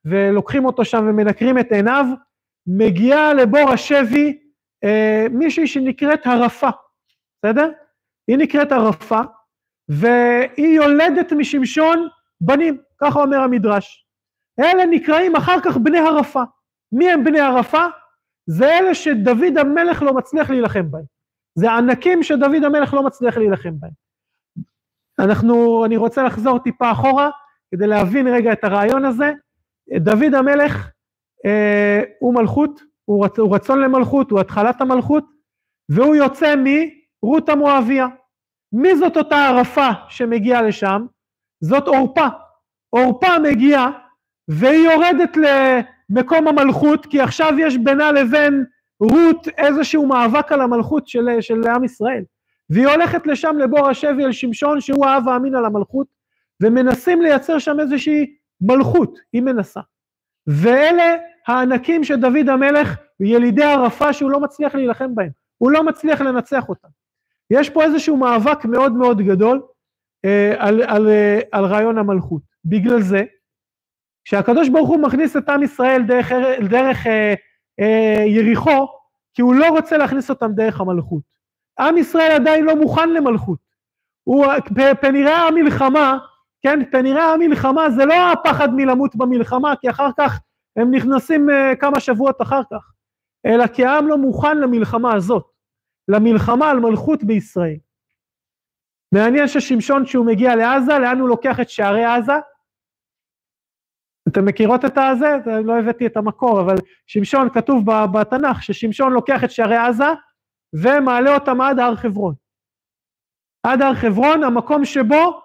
ולוקחים 0.05 0.65
אותו 0.65 0.85
שם 0.85 1.05
ומנקרים 1.09 1.59
את 1.59 1.71
עיניו, 1.71 2.05
מגיעה 2.67 3.33
לבור 3.33 3.69
השבי 3.71 4.39
אה, 4.83 5.27
מישהי 5.31 5.67
שנקראת 5.67 6.27
הרפה, 6.27 6.69
בסדר? 7.37 7.71
היא 8.27 8.37
נקראת 8.37 8.71
הרפה, 8.71 9.19
והיא 9.89 10.75
יולדת 10.75 11.33
משמשון 11.33 12.07
בנים, 12.41 12.77
ככה 13.01 13.19
אומר 13.19 13.37
המדרש. 13.37 14.05
אלה 14.59 14.85
נקראים 14.85 15.35
אחר 15.35 15.57
כך 15.63 15.77
בני 15.77 15.99
הרפה. 15.99 16.43
מי 16.91 17.11
הם 17.11 17.23
בני 17.23 17.39
הרפה? 17.39 17.85
זה 18.47 18.65
אלה 18.65 18.95
שדוד 18.95 19.57
המלך 19.57 20.01
לא 20.01 20.13
מצליח 20.13 20.49
להילחם 20.49 20.91
בהם. 20.91 21.03
זה 21.55 21.71
ענקים 21.71 22.23
שדוד 22.23 22.63
המלך 22.63 22.93
לא 22.93 23.03
מצליח 23.03 23.37
להילחם 23.37 23.79
בהם. 23.79 23.91
אנחנו, 25.19 25.85
אני 25.85 25.97
רוצה 25.97 26.23
לחזור 26.23 26.59
טיפה 26.59 26.91
אחורה, 26.91 27.29
כדי 27.71 27.87
להבין 27.87 28.27
רגע 28.27 28.53
את 28.53 28.63
הרעיון 28.63 29.05
הזה. 29.05 29.31
דוד 29.99 30.33
המלך 30.33 30.91
אה, 31.45 32.01
הוא 32.19 32.33
מלכות, 32.33 32.81
הוא, 33.05 33.25
רצ, 33.25 33.39
הוא 33.39 33.55
רצון 33.55 33.81
למלכות, 33.81 34.31
הוא 34.31 34.39
התחלת 34.39 34.81
המלכות, 34.81 35.25
והוא 35.89 36.15
יוצא 36.15 36.55
מרות 36.57 37.49
המואביה. 37.49 38.07
מי 38.73 38.95
זאת 38.95 39.17
אותה 39.17 39.47
ערפה 39.47 39.89
שמגיעה 40.09 40.61
לשם? 40.61 41.05
זאת 41.61 41.87
עורפה. 41.87 42.27
עורפה 42.89 43.39
מגיעה 43.39 43.91
והיא 44.47 44.89
יורדת 44.91 45.37
למקום 45.37 46.47
המלכות, 46.47 47.05
כי 47.05 47.21
עכשיו 47.21 47.53
יש 47.59 47.77
בינה 47.77 48.11
לבין 48.11 48.65
רות 48.99 49.47
איזשהו 49.57 50.05
מאבק 50.05 50.51
על 50.51 50.61
המלכות 50.61 51.07
של, 51.07 51.27
של 51.41 51.67
עם 51.67 51.83
ישראל. 51.83 52.23
והיא 52.69 52.87
הולכת 52.87 53.27
לשם 53.27 53.57
לבור 53.57 53.87
השבי 53.89 54.25
אל 54.25 54.31
שמשון 54.31 54.81
שהוא 54.81 55.05
האב 55.05 55.29
האמין 55.29 55.55
על 55.55 55.65
המלכות, 55.65 56.07
ומנסים 56.61 57.21
לייצר 57.21 57.59
שם 57.59 57.79
איזושהי 57.79 58.35
מלכות, 58.61 59.19
היא 59.33 59.41
מנסה. 59.41 59.81
ואלה 60.47 61.15
הענקים 61.47 62.03
שדוד 62.03 62.49
המלך, 62.49 62.95
ילידי 63.19 63.63
ערפה 63.63 64.13
שהוא 64.13 64.31
לא 64.31 64.39
מצליח 64.39 64.75
להילחם 64.75 65.15
בהם, 65.15 65.29
הוא 65.57 65.71
לא 65.71 65.83
מצליח 65.83 66.21
לנצח 66.21 66.69
אותם. 66.69 66.87
יש 67.49 67.69
פה 67.69 67.83
איזשהו 67.83 68.17
מאבק 68.17 68.65
מאוד 68.65 68.91
מאוד 68.91 69.21
גדול 69.21 69.61
אה, 70.25 70.53
על, 70.57 70.81
על, 70.81 71.07
אה, 71.09 71.39
על 71.51 71.65
רעיון 71.65 71.97
המלכות. 71.97 72.41
בגלל 72.65 73.01
זה, 73.01 73.23
כשהקדוש 74.25 74.69
ברוך 74.69 74.89
הוא 74.89 74.99
מכניס 74.99 75.37
את 75.37 75.49
עם 75.49 75.63
ישראל 75.63 76.03
דרך, 76.07 76.31
דרך 76.69 77.07
אה, 77.07 77.33
אה, 77.79 78.23
יריחו, 78.25 78.87
כי 79.33 79.41
הוא 79.41 79.55
לא 79.55 79.69
רוצה 79.69 79.97
להכניס 79.97 80.29
אותם 80.29 80.51
דרך 80.53 80.81
המלכות. 80.81 81.23
עם 81.79 81.97
ישראל 81.97 82.31
עדיין 82.31 82.65
לא 82.65 82.75
מוכן 82.75 83.09
למלכות. 83.09 83.59
הוא, 84.23 84.45
פנראה 85.01 85.47
המלחמה, 85.47 86.17
כן, 86.61 86.79
פנראה 86.91 87.33
המלחמה 87.33 87.89
זה 87.89 88.05
לא 88.05 88.13
הפחד 88.31 88.69
מלמות 88.73 89.15
במלחמה, 89.15 89.73
כי 89.81 89.89
אחר 89.89 90.09
כך 90.17 90.39
הם 90.75 90.93
נכנסים 90.93 91.49
uh, 91.49 91.75
כמה 91.75 91.99
שבועות 91.99 92.41
אחר 92.41 92.61
כך, 92.71 92.91
אלא 93.45 93.67
כי 93.67 93.85
העם 93.85 94.07
לא 94.07 94.17
מוכן 94.17 94.57
למלחמה 94.57 95.15
הזאת, 95.15 95.45
למלחמה 96.07 96.69
על 96.69 96.79
מלכות 96.79 97.23
בישראל. 97.23 97.77
מעניין 99.11 99.47
ששמשון 99.47 100.05
כשהוא 100.05 100.25
מגיע 100.25 100.55
לעזה, 100.55 100.99
לאן 100.99 101.19
הוא 101.19 101.29
לוקח 101.29 101.59
את 101.59 101.69
שערי 101.69 102.05
עזה? 102.05 102.33
אתם 104.27 104.45
מכירות 104.45 104.85
את 104.85 104.97
הזה? 104.97 105.27
לא 105.63 105.79
הבאתי 105.79 106.05
את 106.05 106.17
המקור, 106.17 106.61
אבל 106.61 106.75
שמשון, 107.07 107.49
כתוב 107.49 107.83
בתנ"ך 108.13 108.63
ששמשון 108.63 109.13
לוקח 109.13 109.43
את 109.43 109.51
שערי 109.51 109.77
עזה 109.77 110.13
ומעלה 110.83 111.35
אותם 111.35 111.61
עד 111.61 111.79
הר 111.79 111.95
חברון. 111.95 112.33
עד 113.63 113.81
הר 113.81 113.95
חברון, 113.95 114.43
המקום 114.43 114.85
שבו 114.85 115.41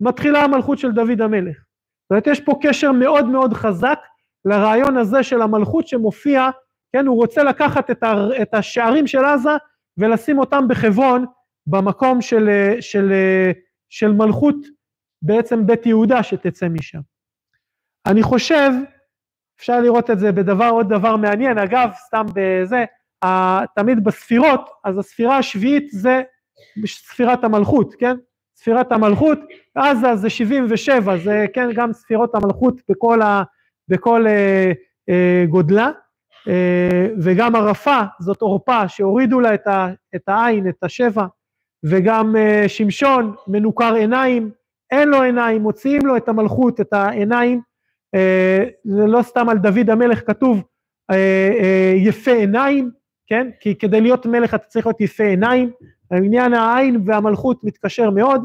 מתחילה 0.00 0.42
המלכות 0.42 0.78
של 0.78 0.92
דוד 0.92 1.20
המלך. 1.20 1.56
זאת 1.56 2.10
אומרת, 2.10 2.26
יש 2.26 2.40
פה 2.40 2.58
קשר 2.62 2.92
מאוד 2.92 3.26
מאוד 3.26 3.52
חזק 3.52 3.98
לרעיון 4.44 4.96
הזה 4.96 5.22
של 5.22 5.42
המלכות 5.42 5.88
שמופיע, 5.88 6.50
כן, 6.92 7.06
הוא 7.06 7.16
רוצה 7.16 7.42
לקחת 7.42 7.90
את, 7.90 8.02
ה, 8.02 8.14
את 8.42 8.54
השערים 8.54 9.06
של 9.06 9.24
עזה 9.24 9.50
ולשים 9.98 10.38
אותם 10.38 10.68
בחברון, 10.68 11.24
במקום 11.66 12.20
של, 12.20 12.48
של, 12.80 13.12
של 13.90 14.12
מלכות 14.12 14.56
בעצם 15.22 15.66
בית 15.66 15.86
יהודה 15.86 16.22
שתצא 16.22 16.68
משם. 16.68 17.00
אני 18.06 18.22
חושב, 18.22 18.70
אפשר 19.60 19.80
לראות 19.80 20.10
את 20.10 20.18
זה 20.18 20.32
בדבר, 20.32 20.68
עוד 20.68 20.88
דבר 20.88 21.16
מעניין, 21.16 21.58
אגב, 21.58 21.90
סתם 22.06 22.26
בזה, 22.34 22.84
תמיד 23.74 24.04
בספירות, 24.04 24.70
אז 24.84 24.98
הספירה 24.98 25.38
השביעית 25.38 25.88
זה 25.90 26.22
ספירת 26.86 27.44
המלכות, 27.44 27.94
כן? 27.94 28.16
ספירת 28.56 28.92
המלכות, 28.92 29.38
עזה 29.74 30.16
זה 30.16 30.30
77, 30.30 31.16
זה 31.16 31.46
כן 31.52 31.68
גם 31.74 31.92
ספירות 31.92 32.34
המלכות 32.34 32.80
בכל, 32.88 33.22
ה, 33.22 33.42
בכל 33.88 34.26
אה, 34.26 34.72
אה, 35.08 35.44
גודלה, 35.48 35.90
אה, 36.48 37.06
וגם 37.22 37.56
ערפה 37.56 38.02
זאת 38.20 38.42
עורפה 38.42 38.88
שהורידו 38.88 39.40
לה 39.40 39.54
את, 39.54 39.66
ה, 39.66 39.88
את 40.16 40.28
העין, 40.28 40.68
את 40.68 40.84
השבע, 40.84 41.26
וגם 41.84 42.36
אה, 42.36 42.64
שמשון 42.68 43.34
מנוכר 43.46 43.94
עיניים, 43.94 44.50
אין 44.90 45.08
לו 45.08 45.22
עיניים, 45.22 45.62
מוציאים 45.62 46.06
לו 46.06 46.16
את 46.16 46.28
המלכות, 46.28 46.80
את 46.80 46.92
העיניים, 46.92 47.60
אה, 48.14 48.64
זה 48.84 49.06
לא 49.06 49.22
סתם 49.22 49.48
על 49.48 49.58
דוד 49.58 49.90
המלך 49.90 50.26
כתוב 50.26 50.62
אה, 51.10 51.50
אה, 51.60 51.94
יפה 51.96 52.30
עיניים, 52.30 52.90
כן? 53.26 53.50
כי 53.60 53.74
כדי 53.74 54.00
להיות 54.00 54.26
מלך 54.26 54.54
אתה 54.54 54.64
צריך 54.66 54.86
להיות 54.86 55.00
יפה 55.00 55.24
עיניים, 55.24 55.70
העניין 56.10 56.54
העין 56.54 57.02
והמלכות 57.06 57.64
מתקשר 57.64 58.10
מאוד, 58.10 58.44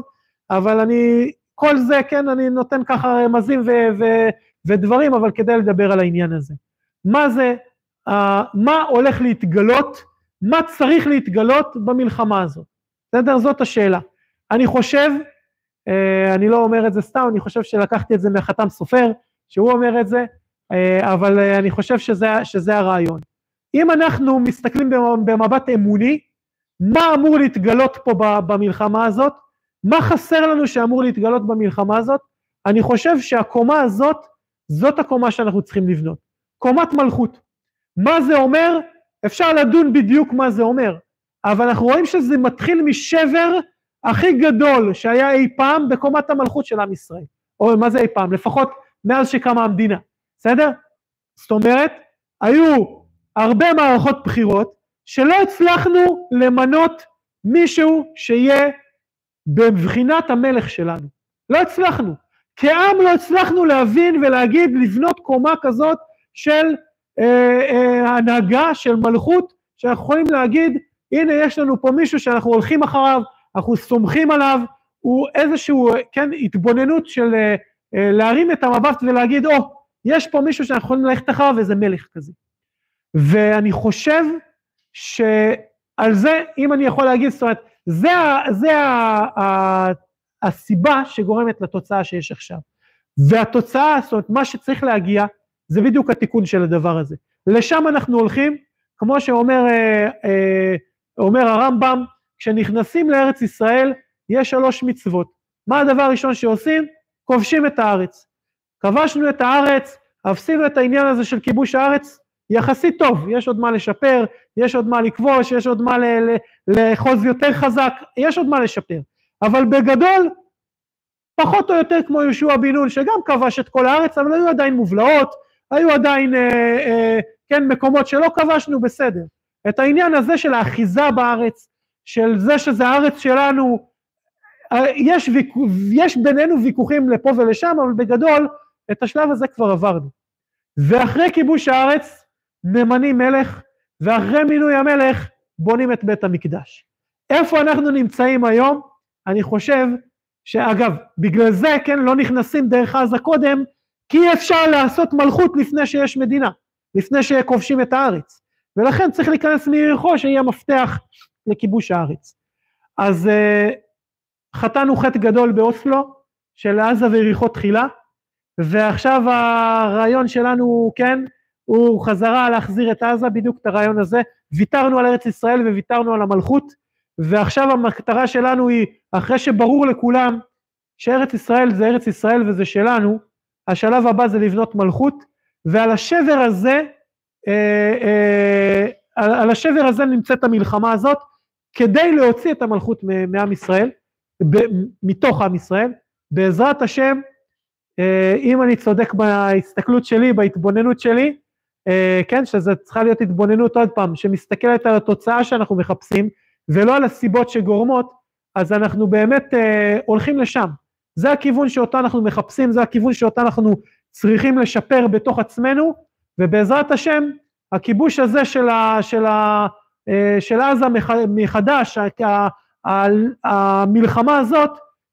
אבל 0.50 0.80
אני, 0.80 1.30
כל 1.54 1.76
זה, 1.76 2.00
כן, 2.08 2.28
אני 2.28 2.50
נותן 2.50 2.84
ככה 2.84 3.08
רמזים 3.08 3.60
ו- 3.66 3.88
ו- 3.98 4.28
ודברים, 4.66 5.14
אבל 5.14 5.30
כדי 5.30 5.56
לדבר 5.56 5.92
על 5.92 6.00
העניין 6.00 6.32
הזה. 6.32 6.54
מה 7.04 7.30
זה, 7.30 7.54
uh, 8.08 8.12
מה 8.54 8.82
הולך 8.82 9.20
להתגלות, 9.20 10.02
מה 10.42 10.60
צריך 10.62 11.06
להתגלות 11.06 11.76
במלחמה 11.84 12.42
הזאת, 12.42 12.66
בסדר? 13.08 13.38
זאת 13.38 13.60
השאלה. 13.60 13.98
אני 14.50 14.66
חושב, 14.66 15.10
uh, 15.88 16.34
אני 16.34 16.48
לא 16.48 16.64
אומר 16.64 16.86
את 16.86 16.92
זה 16.92 17.00
סתם, 17.00 17.26
אני 17.30 17.40
חושב 17.40 17.62
שלקחתי 17.62 18.14
את 18.14 18.20
זה 18.20 18.30
מהחתם 18.30 18.68
סופר, 18.68 19.10
שהוא 19.48 19.70
אומר 19.72 20.00
את 20.00 20.08
זה, 20.08 20.24
uh, 20.72 21.06
אבל 21.06 21.38
uh, 21.38 21.58
אני 21.58 21.70
חושב 21.70 21.98
שזה, 21.98 22.44
שזה 22.44 22.78
הרעיון. 22.78 23.20
אם 23.74 23.90
אנחנו 23.90 24.40
מסתכלים 24.40 24.90
במבט 25.24 25.68
אמוני, 25.68 26.18
מה 26.90 27.14
אמור 27.14 27.38
להתגלות 27.38 27.98
פה 28.04 28.14
במלחמה 28.46 29.06
הזאת, 29.06 29.32
מה 29.84 30.00
חסר 30.00 30.46
לנו 30.46 30.66
שאמור 30.66 31.02
להתגלות 31.02 31.46
במלחמה 31.46 31.98
הזאת, 31.98 32.20
אני 32.66 32.82
חושב 32.82 33.20
שהקומה 33.20 33.80
הזאת, 33.80 34.16
זאת 34.68 34.98
הקומה 34.98 35.30
שאנחנו 35.30 35.62
צריכים 35.62 35.88
לבנות, 35.88 36.18
קומת 36.58 36.92
מלכות. 36.92 37.40
מה 37.96 38.20
זה 38.20 38.36
אומר? 38.36 38.78
אפשר 39.26 39.52
לדון 39.52 39.92
בדיוק 39.92 40.32
מה 40.32 40.50
זה 40.50 40.62
אומר, 40.62 40.96
אבל 41.44 41.68
אנחנו 41.68 41.86
רואים 41.86 42.06
שזה 42.06 42.38
מתחיל 42.38 42.82
משבר 42.82 43.58
הכי 44.04 44.32
גדול 44.32 44.94
שהיה 44.94 45.32
אי 45.32 45.56
פעם 45.56 45.88
בקומת 45.88 46.30
המלכות 46.30 46.66
של 46.66 46.80
עם 46.80 46.92
ישראל, 46.92 47.24
או 47.60 47.78
מה 47.78 47.90
זה 47.90 47.98
אי 47.98 48.08
פעם? 48.14 48.32
לפחות 48.32 48.70
מאז 49.04 49.28
שקמה 49.28 49.64
המדינה, 49.64 49.96
בסדר? 50.38 50.70
זאת 51.38 51.50
אומרת, 51.50 51.92
היו 52.40 52.84
הרבה 53.36 53.74
מערכות 53.74 54.16
בחירות, 54.24 54.81
שלא 55.06 55.42
הצלחנו 55.42 56.28
למנות 56.30 57.02
מישהו 57.44 58.12
שיהיה 58.16 58.68
בבחינת 59.46 60.30
המלך 60.30 60.70
שלנו. 60.70 61.08
לא 61.50 61.58
הצלחנו. 61.58 62.14
כעם 62.56 62.96
לא 63.00 63.14
הצלחנו 63.14 63.64
להבין 63.64 64.24
ולהגיד, 64.24 64.70
לבנות 64.82 65.20
קומה 65.20 65.52
כזאת 65.62 65.98
של 66.34 66.76
אה, 67.18 67.60
אה, 67.70 68.16
הנהגה, 68.16 68.74
של 68.74 68.96
מלכות, 68.96 69.52
שאנחנו 69.76 70.04
יכולים 70.04 70.26
להגיד, 70.30 70.78
הנה 71.12 71.32
יש 71.32 71.58
לנו 71.58 71.80
פה 71.80 71.90
מישהו 71.90 72.20
שאנחנו 72.20 72.52
הולכים 72.52 72.82
אחריו, 72.82 73.22
אנחנו 73.56 73.76
סומכים 73.76 74.30
עליו, 74.30 74.60
הוא 75.00 75.28
איזשהו, 75.34 75.90
כן, 76.12 76.30
התבוננות 76.32 77.06
של 77.06 77.34
אה, 77.34 77.54
אה, 77.94 78.12
להרים 78.12 78.52
את 78.52 78.64
המבט 78.64 79.02
ולהגיד, 79.02 79.46
או, 79.46 79.52
oh, 79.52 79.62
יש 80.04 80.26
פה 80.26 80.40
מישהו 80.40 80.64
שאנחנו 80.64 80.86
יכולים 80.86 81.04
ללכת 81.04 81.30
אחריו, 81.30 81.58
איזה 81.58 81.74
מלך 81.74 82.06
כזה. 82.14 82.32
ואני 83.14 83.72
חושב 83.72 84.24
שעל 84.92 86.12
זה, 86.12 86.42
אם 86.58 86.72
אני 86.72 86.86
יכול 86.86 87.04
להגיד, 87.04 87.30
זאת 87.30 87.42
אומרת, 87.42 87.60
זה, 87.86 88.08
זה 88.50 88.78
ה, 88.78 89.40
ה, 89.40 89.86
הסיבה 90.42 91.02
שגורמת 91.04 91.60
לתוצאה 91.60 92.04
שיש 92.04 92.32
עכשיו. 92.32 92.58
והתוצאה, 93.30 94.00
זאת 94.02 94.12
אומרת, 94.12 94.30
מה 94.30 94.44
שצריך 94.44 94.84
להגיע, 94.84 95.26
זה 95.68 95.80
בדיוק 95.80 96.10
התיקון 96.10 96.46
של 96.46 96.62
הדבר 96.62 96.98
הזה. 96.98 97.16
לשם 97.46 97.84
אנחנו 97.88 98.18
הולכים, 98.18 98.56
כמו 98.96 99.20
שאומר 99.20 99.66
אה, 99.66 100.06
אה, 100.24 100.76
אומר 101.18 101.48
הרמב"ם, 101.48 102.04
כשנכנסים 102.38 103.10
לארץ 103.10 103.42
ישראל, 103.42 103.92
יש 104.28 104.50
שלוש 104.50 104.82
מצוות. 104.82 105.26
מה 105.66 105.80
הדבר 105.80 106.02
הראשון 106.02 106.34
שעושים? 106.34 106.86
כובשים 107.24 107.66
את 107.66 107.78
הארץ. 107.78 108.26
כבשנו 108.80 109.28
את 109.28 109.40
הארץ, 109.40 109.96
עשינו 110.24 110.66
את 110.66 110.76
העניין 110.76 111.06
הזה 111.06 111.24
של 111.24 111.40
כיבוש 111.40 111.74
הארץ, 111.74 112.18
יחסית 112.50 112.98
טוב, 112.98 113.28
יש 113.28 113.48
עוד 113.48 113.58
מה 113.58 113.70
לשפר, 113.70 114.24
יש 114.56 114.74
עוד 114.74 114.88
מה 114.88 115.00
לכבוש, 115.00 115.52
יש 115.52 115.66
עוד 115.66 115.82
מה 115.82 115.96
לאחוז 116.68 117.24
יותר 117.24 117.52
חזק, 117.52 117.92
יש 118.16 118.38
עוד 118.38 118.46
מה 118.46 118.60
לשפר. 118.60 119.00
אבל 119.42 119.64
בגדול, 119.64 120.30
פחות 121.40 121.70
או 121.70 121.74
יותר 121.74 121.98
כמו 122.06 122.22
יהושע 122.22 122.56
בן 122.56 122.72
נון, 122.72 122.88
שגם 122.88 123.20
כבש 123.24 123.58
את 123.58 123.68
כל 123.68 123.86
הארץ, 123.86 124.18
אבל 124.18 124.32
היו 124.32 124.48
עדיין 124.48 124.74
מובלעות, 124.74 125.34
היו 125.70 125.90
עדיין, 125.90 126.34
אה, 126.34 126.78
אה, 126.78 127.18
כן, 127.48 127.68
מקומות 127.68 128.06
שלא 128.06 128.28
כבשנו, 128.36 128.80
בסדר. 128.80 129.24
את 129.68 129.78
העניין 129.78 130.14
הזה 130.14 130.38
של 130.38 130.54
האחיזה 130.54 131.10
בארץ, 131.14 131.68
של 132.04 132.38
זה 132.38 132.58
שזה 132.58 132.86
הארץ 132.86 133.18
שלנו, 133.18 133.88
אה, 134.72 134.84
יש, 134.96 135.28
ויכ... 135.28 135.54
יש 135.92 136.16
בינינו 136.16 136.62
ויכוחים 136.62 137.08
לפה 137.08 137.30
ולשם, 137.36 137.76
אבל 137.82 137.92
בגדול, 137.96 138.48
את 138.92 139.02
השלב 139.02 139.30
הזה 139.30 139.46
כבר 139.48 139.70
עברנו. 139.70 140.10
ואחרי 140.88 141.32
כיבוש 141.32 141.68
הארץ, 141.68 142.21
ממנים 142.64 143.18
מלך, 143.18 143.60
ואחרי 144.00 144.44
מינוי 144.44 144.74
המלך 144.74 145.28
בונים 145.58 145.92
את 145.92 146.04
בית 146.04 146.24
המקדש. 146.24 146.86
איפה 147.30 147.60
אנחנו 147.60 147.90
נמצאים 147.90 148.44
היום? 148.44 148.80
אני 149.26 149.42
חושב 149.42 149.86
שאגב, 150.44 150.92
בגלל 151.18 151.52
זה, 151.52 151.76
כן, 151.84 151.98
לא 151.98 152.16
נכנסים 152.16 152.68
דרך 152.68 152.94
עזה 152.94 153.18
קודם, 153.18 153.64
כי 154.08 154.18
אי 154.18 154.32
אפשר 154.32 154.66
לעשות 154.70 155.12
מלכות 155.12 155.52
לפני 155.56 155.86
שיש 155.86 156.16
מדינה, 156.16 156.50
לפני 156.94 157.22
שכובשים 157.22 157.80
את 157.80 157.92
הארץ. 157.92 158.42
ולכן 158.76 159.10
צריך 159.10 159.28
להיכנס 159.28 159.68
מיריחו 159.68 160.18
שהיא 160.18 160.38
המפתח 160.38 160.98
לכיבוש 161.46 161.90
הארץ. 161.90 162.36
אז 162.98 163.26
uh, 163.26 163.74
חטאנו 164.56 164.96
חטא 164.96 165.18
גדול 165.18 165.52
באוסלו, 165.52 166.14
של 166.54 166.80
עזה 166.80 167.06
ויריחו 167.06 167.48
תחילה, 167.48 167.86
ועכשיו 168.60 169.22
הרעיון 169.30 170.28
שלנו, 170.28 170.92
כן, 170.96 171.24
הוא 171.64 172.06
חזרה 172.06 172.50
להחזיר 172.50 172.92
את 172.92 173.02
עזה, 173.02 173.28
בדיוק 173.28 173.56
את 173.60 173.66
הרעיון 173.66 173.98
הזה, 173.98 174.22
ויתרנו 174.56 174.98
על 174.98 175.06
ארץ 175.06 175.26
ישראל 175.26 175.68
וויתרנו 175.68 176.14
על 176.14 176.22
המלכות, 176.22 176.64
ועכשיו 177.18 177.70
המטרה 177.70 178.26
שלנו 178.26 178.68
היא, 178.68 178.86
אחרי 179.12 179.38
שברור 179.38 179.86
לכולם 179.86 180.38
שארץ 180.98 181.34
ישראל 181.34 181.74
זה 181.74 181.86
ארץ 181.86 182.06
ישראל 182.06 182.48
וזה 182.48 182.64
שלנו, 182.64 183.18
השלב 183.68 184.06
הבא 184.06 184.28
זה 184.28 184.38
לבנות 184.38 184.74
מלכות, 184.74 185.24
ועל 185.64 185.90
השבר 185.90 186.38
הזה, 186.46 186.82
אה, 187.48 187.98
אה, 188.02 188.86
על, 189.16 189.34
על 189.34 189.50
השבר 189.50 189.84
הזה 189.84 190.04
נמצאת 190.04 190.44
המלחמה 190.44 190.92
הזאת, 190.92 191.18
כדי 191.76 192.12
להוציא 192.12 192.52
את 192.52 192.62
המלכות 192.62 193.00
מעם 193.28 193.52
ישראל, 193.52 193.90
ב, 194.50 194.58
מתוך 195.02 195.42
עם 195.42 195.54
ישראל, 195.54 195.92
בעזרת 196.30 196.82
השם, 196.82 197.20
אה, 197.98 198.34
אם 198.38 198.62
אני 198.62 198.76
צודק 198.76 199.14
בהסתכלות 199.14 200.04
שלי, 200.04 200.32
בהתבוננות 200.32 201.00
שלי, 201.00 201.36
כן, 202.28 202.46
שזה 202.46 202.74
צריכה 202.74 203.02
להיות 203.02 203.20
התבוננות 203.20 203.76
עוד 203.76 203.88
פעם, 203.90 204.16
שמסתכלת 204.16 204.86
על 204.86 204.94
התוצאה 204.94 205.44
שאנחנו 205.44 205.76
מחפשים, 205.76 206.28
ולא 206.68 206.96
על 206.96 207.04
הסיבות 207.04 207.50
שגורמות, 207.50 208.12
אז 208.54 208.72
אנחנו 208.72 209.06
באמת 209.06 209.54
אה, 209.54 209.98
הולכים 210.06 210.38
לשם. 210.38 210.68
זה 211.14 211.32
הכיוון 211.32 211.68
שאותו 211.68 211.98
אנחנו 211.98 212.22
מחפשים, 212.22 212.72
זה 212.72 212.82
הכיוון 212.82 213.12
שאותו 213.12 213.40
אנחנו 213.40 213.76
צריכים 214.10 214.58
לשפר 214.58 215.06
בתוך 215.06 215.38
עצמנו, 215.38 215.94
ובעזרת 216.38 216.90
השם, 216.90 217.24
הכיבוש 217.72 218.18
הזה 218.18 218.44
של, 218.44 218.68
ה, 218.68 218.98
של, 219.00 219.26
ה, 219.26 219.66
אה, 220.08 220.36
של 220.40 220.60
עזה 220.60 220.86
מחדש, 221.28 221.98
המלחמה 223.44 224.38
הזאת, 224.38 224.70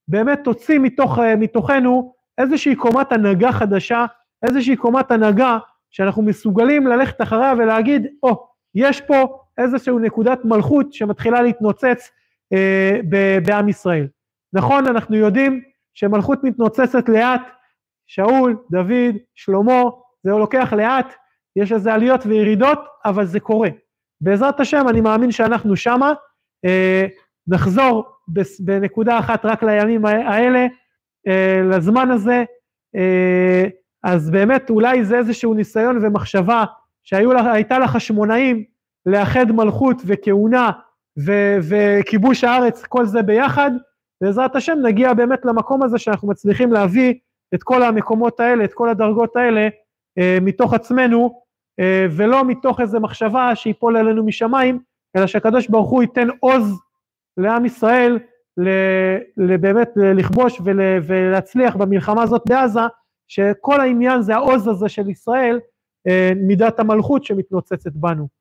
באמת 0.07 0.39
תוציא 0.43 0.80
מתוך, 0.80 1.20
אה, 1.20 1.36
מתוכנו 1.36 2.13
איזושהי 2.38 2.76
קומת 2.76 3.11
הנהגה 3.11 3.51
חדשה, 3.51 4.05
איזושהי 4.43 4.76
קומת 4.76 5.11
הנהגה 5.11 5.57
שאנחנו 5.92 6.22
מסוגלים 6.22 6.88
ללכת 6.88 7.22
אחריה 7.22 7.54
ולהגיד, 7.58 8.08
או, 8.24 8.30
oh, 8.30 8.36
יש 8.76 9.02
פה 9.02 9.40
איזושהי 9.58 9.94
נקודת 10.02 10.46
מלכות 10.46 10.94
שמתחילה 10.94 11.42
להתנוצץ 11.42 12.10
אה, 12.54 13.00
בעם 13.46 13.70
ישראל. 13.70 14.08
נכון, 14.54 14.88
אנחנו 14.88 15.16
יודעים 15.16 15.62
שמלכות 15.94 16.44
מתנוצצת 16.44 17.10
לאט, 17.10 17.42
שאול, 18.08 18.58
דוד, 18.72 19.16
שלמה, 19.36 19.82
זה 20.24 20.32
לוקח 20.32 20.74
לאט, 20.74 21.14
יש 21.56 21.72
לזה 21.72 21.94
עליות 21.94 22.26
וירידות, 22.26 22.80
אבל 23.06 23.26
זה 23.26 23.40
קורה. 23.40 23.70
בעזרת 24.22 24.60
השם, 24.60 24.86
אני 24.90 25.02
מאמין 25.02 25.32
שאנחנו 25.32 25.76
שמה, 25.76 26.14
אה, 26.66 27.06
נחזור 27.48 28.06
בנקודה 28.60 29.20
אחת 29.20 29.46
רק 29.46 29.64
לימים 29.64 30.06
האלה, 30.06 30.68
אה, 31.28 31.62
לזמן 31.64 32.12
הזה, 32.12 32.44
אה, 32.96 33.66
אז 34.04 34.30
באמת 34.30 34.70
אולי 34.70 35.06
זה 35.06 35.18
איזשהו 35.18 35.54
ניסיון 35.54 36.00
ומחשבה 36.02 36.66
שהייתה 37.04 37.80
לחשמונאים 37.80 38.64
לאחד 39.06 39.52
מלכות 39.52 40.02
וכהונה 40.06 40.72
ו- 41.26 41.58
וכיבוש 41.70 42.43
הארץ, 42.43 42.84
כל 42.84 43.06
זה 43.06 43.22
ביחד, 43.22 43.72
בעזרת 44.22 44.56
השם 44.56 44.78
נגיע 44.84 45.14
באמת 45.14 45.45
למקום 45.45 45.84
הזה 45.84 45.97
שאנחנו 45.97 46.28
מצליחים 46.28 46.74
להביא 46.74 47.14
את 47.56 47.64
כל 47.64 47.84
המקומות 47.84 48.39
האלה, 48.39 48.64
את 48.64 48.74
כל 48.74 48.89
הדרגות 48.89 49.36
האלה, 49.36 49.68
אה, 50.18 50.38
מתוך 50.41 50.74
עצמנו, 50.74 51.41
אה, 51.80 52.06
ולא 52.12 52.45
מתוך 52.45 52.80
איזו 52.80 53.00
מחשבה 53.00 53.56
שיפול 53.56 53.97
עלינו 53.97 54.26
משמיים, 54.26 54.80
אלא 55.16 55.28
שהקדוש 55.28 55.68
ברוך 55.68 55.89
הוא 55.89 56.02
ייתן 56.02 56.28
עוז 56.39 56.80
לעם 57.38 57.66
ישראל, 57.66 58.20
באמת 59.38 59.89
לכבוש 59.95 60.62
ולהצליח 61.04 61.76
במלחמה 61.76 62.24
הזאת 62.24 62.41
בעזה, 62.50 62.80
שכל 63.30 63.82
העניין 63.82 64.21
זה 64.21 64.36
העוז 64.36 64.67
הזה 64.67 64.89
של 64.89 65.09
ישראל, 65.09 65.59
מידת 66.36 66.80
המלכות 66.80 67.23
שמתנוצצת 67.23 67.91
בנו. 67.95 68.39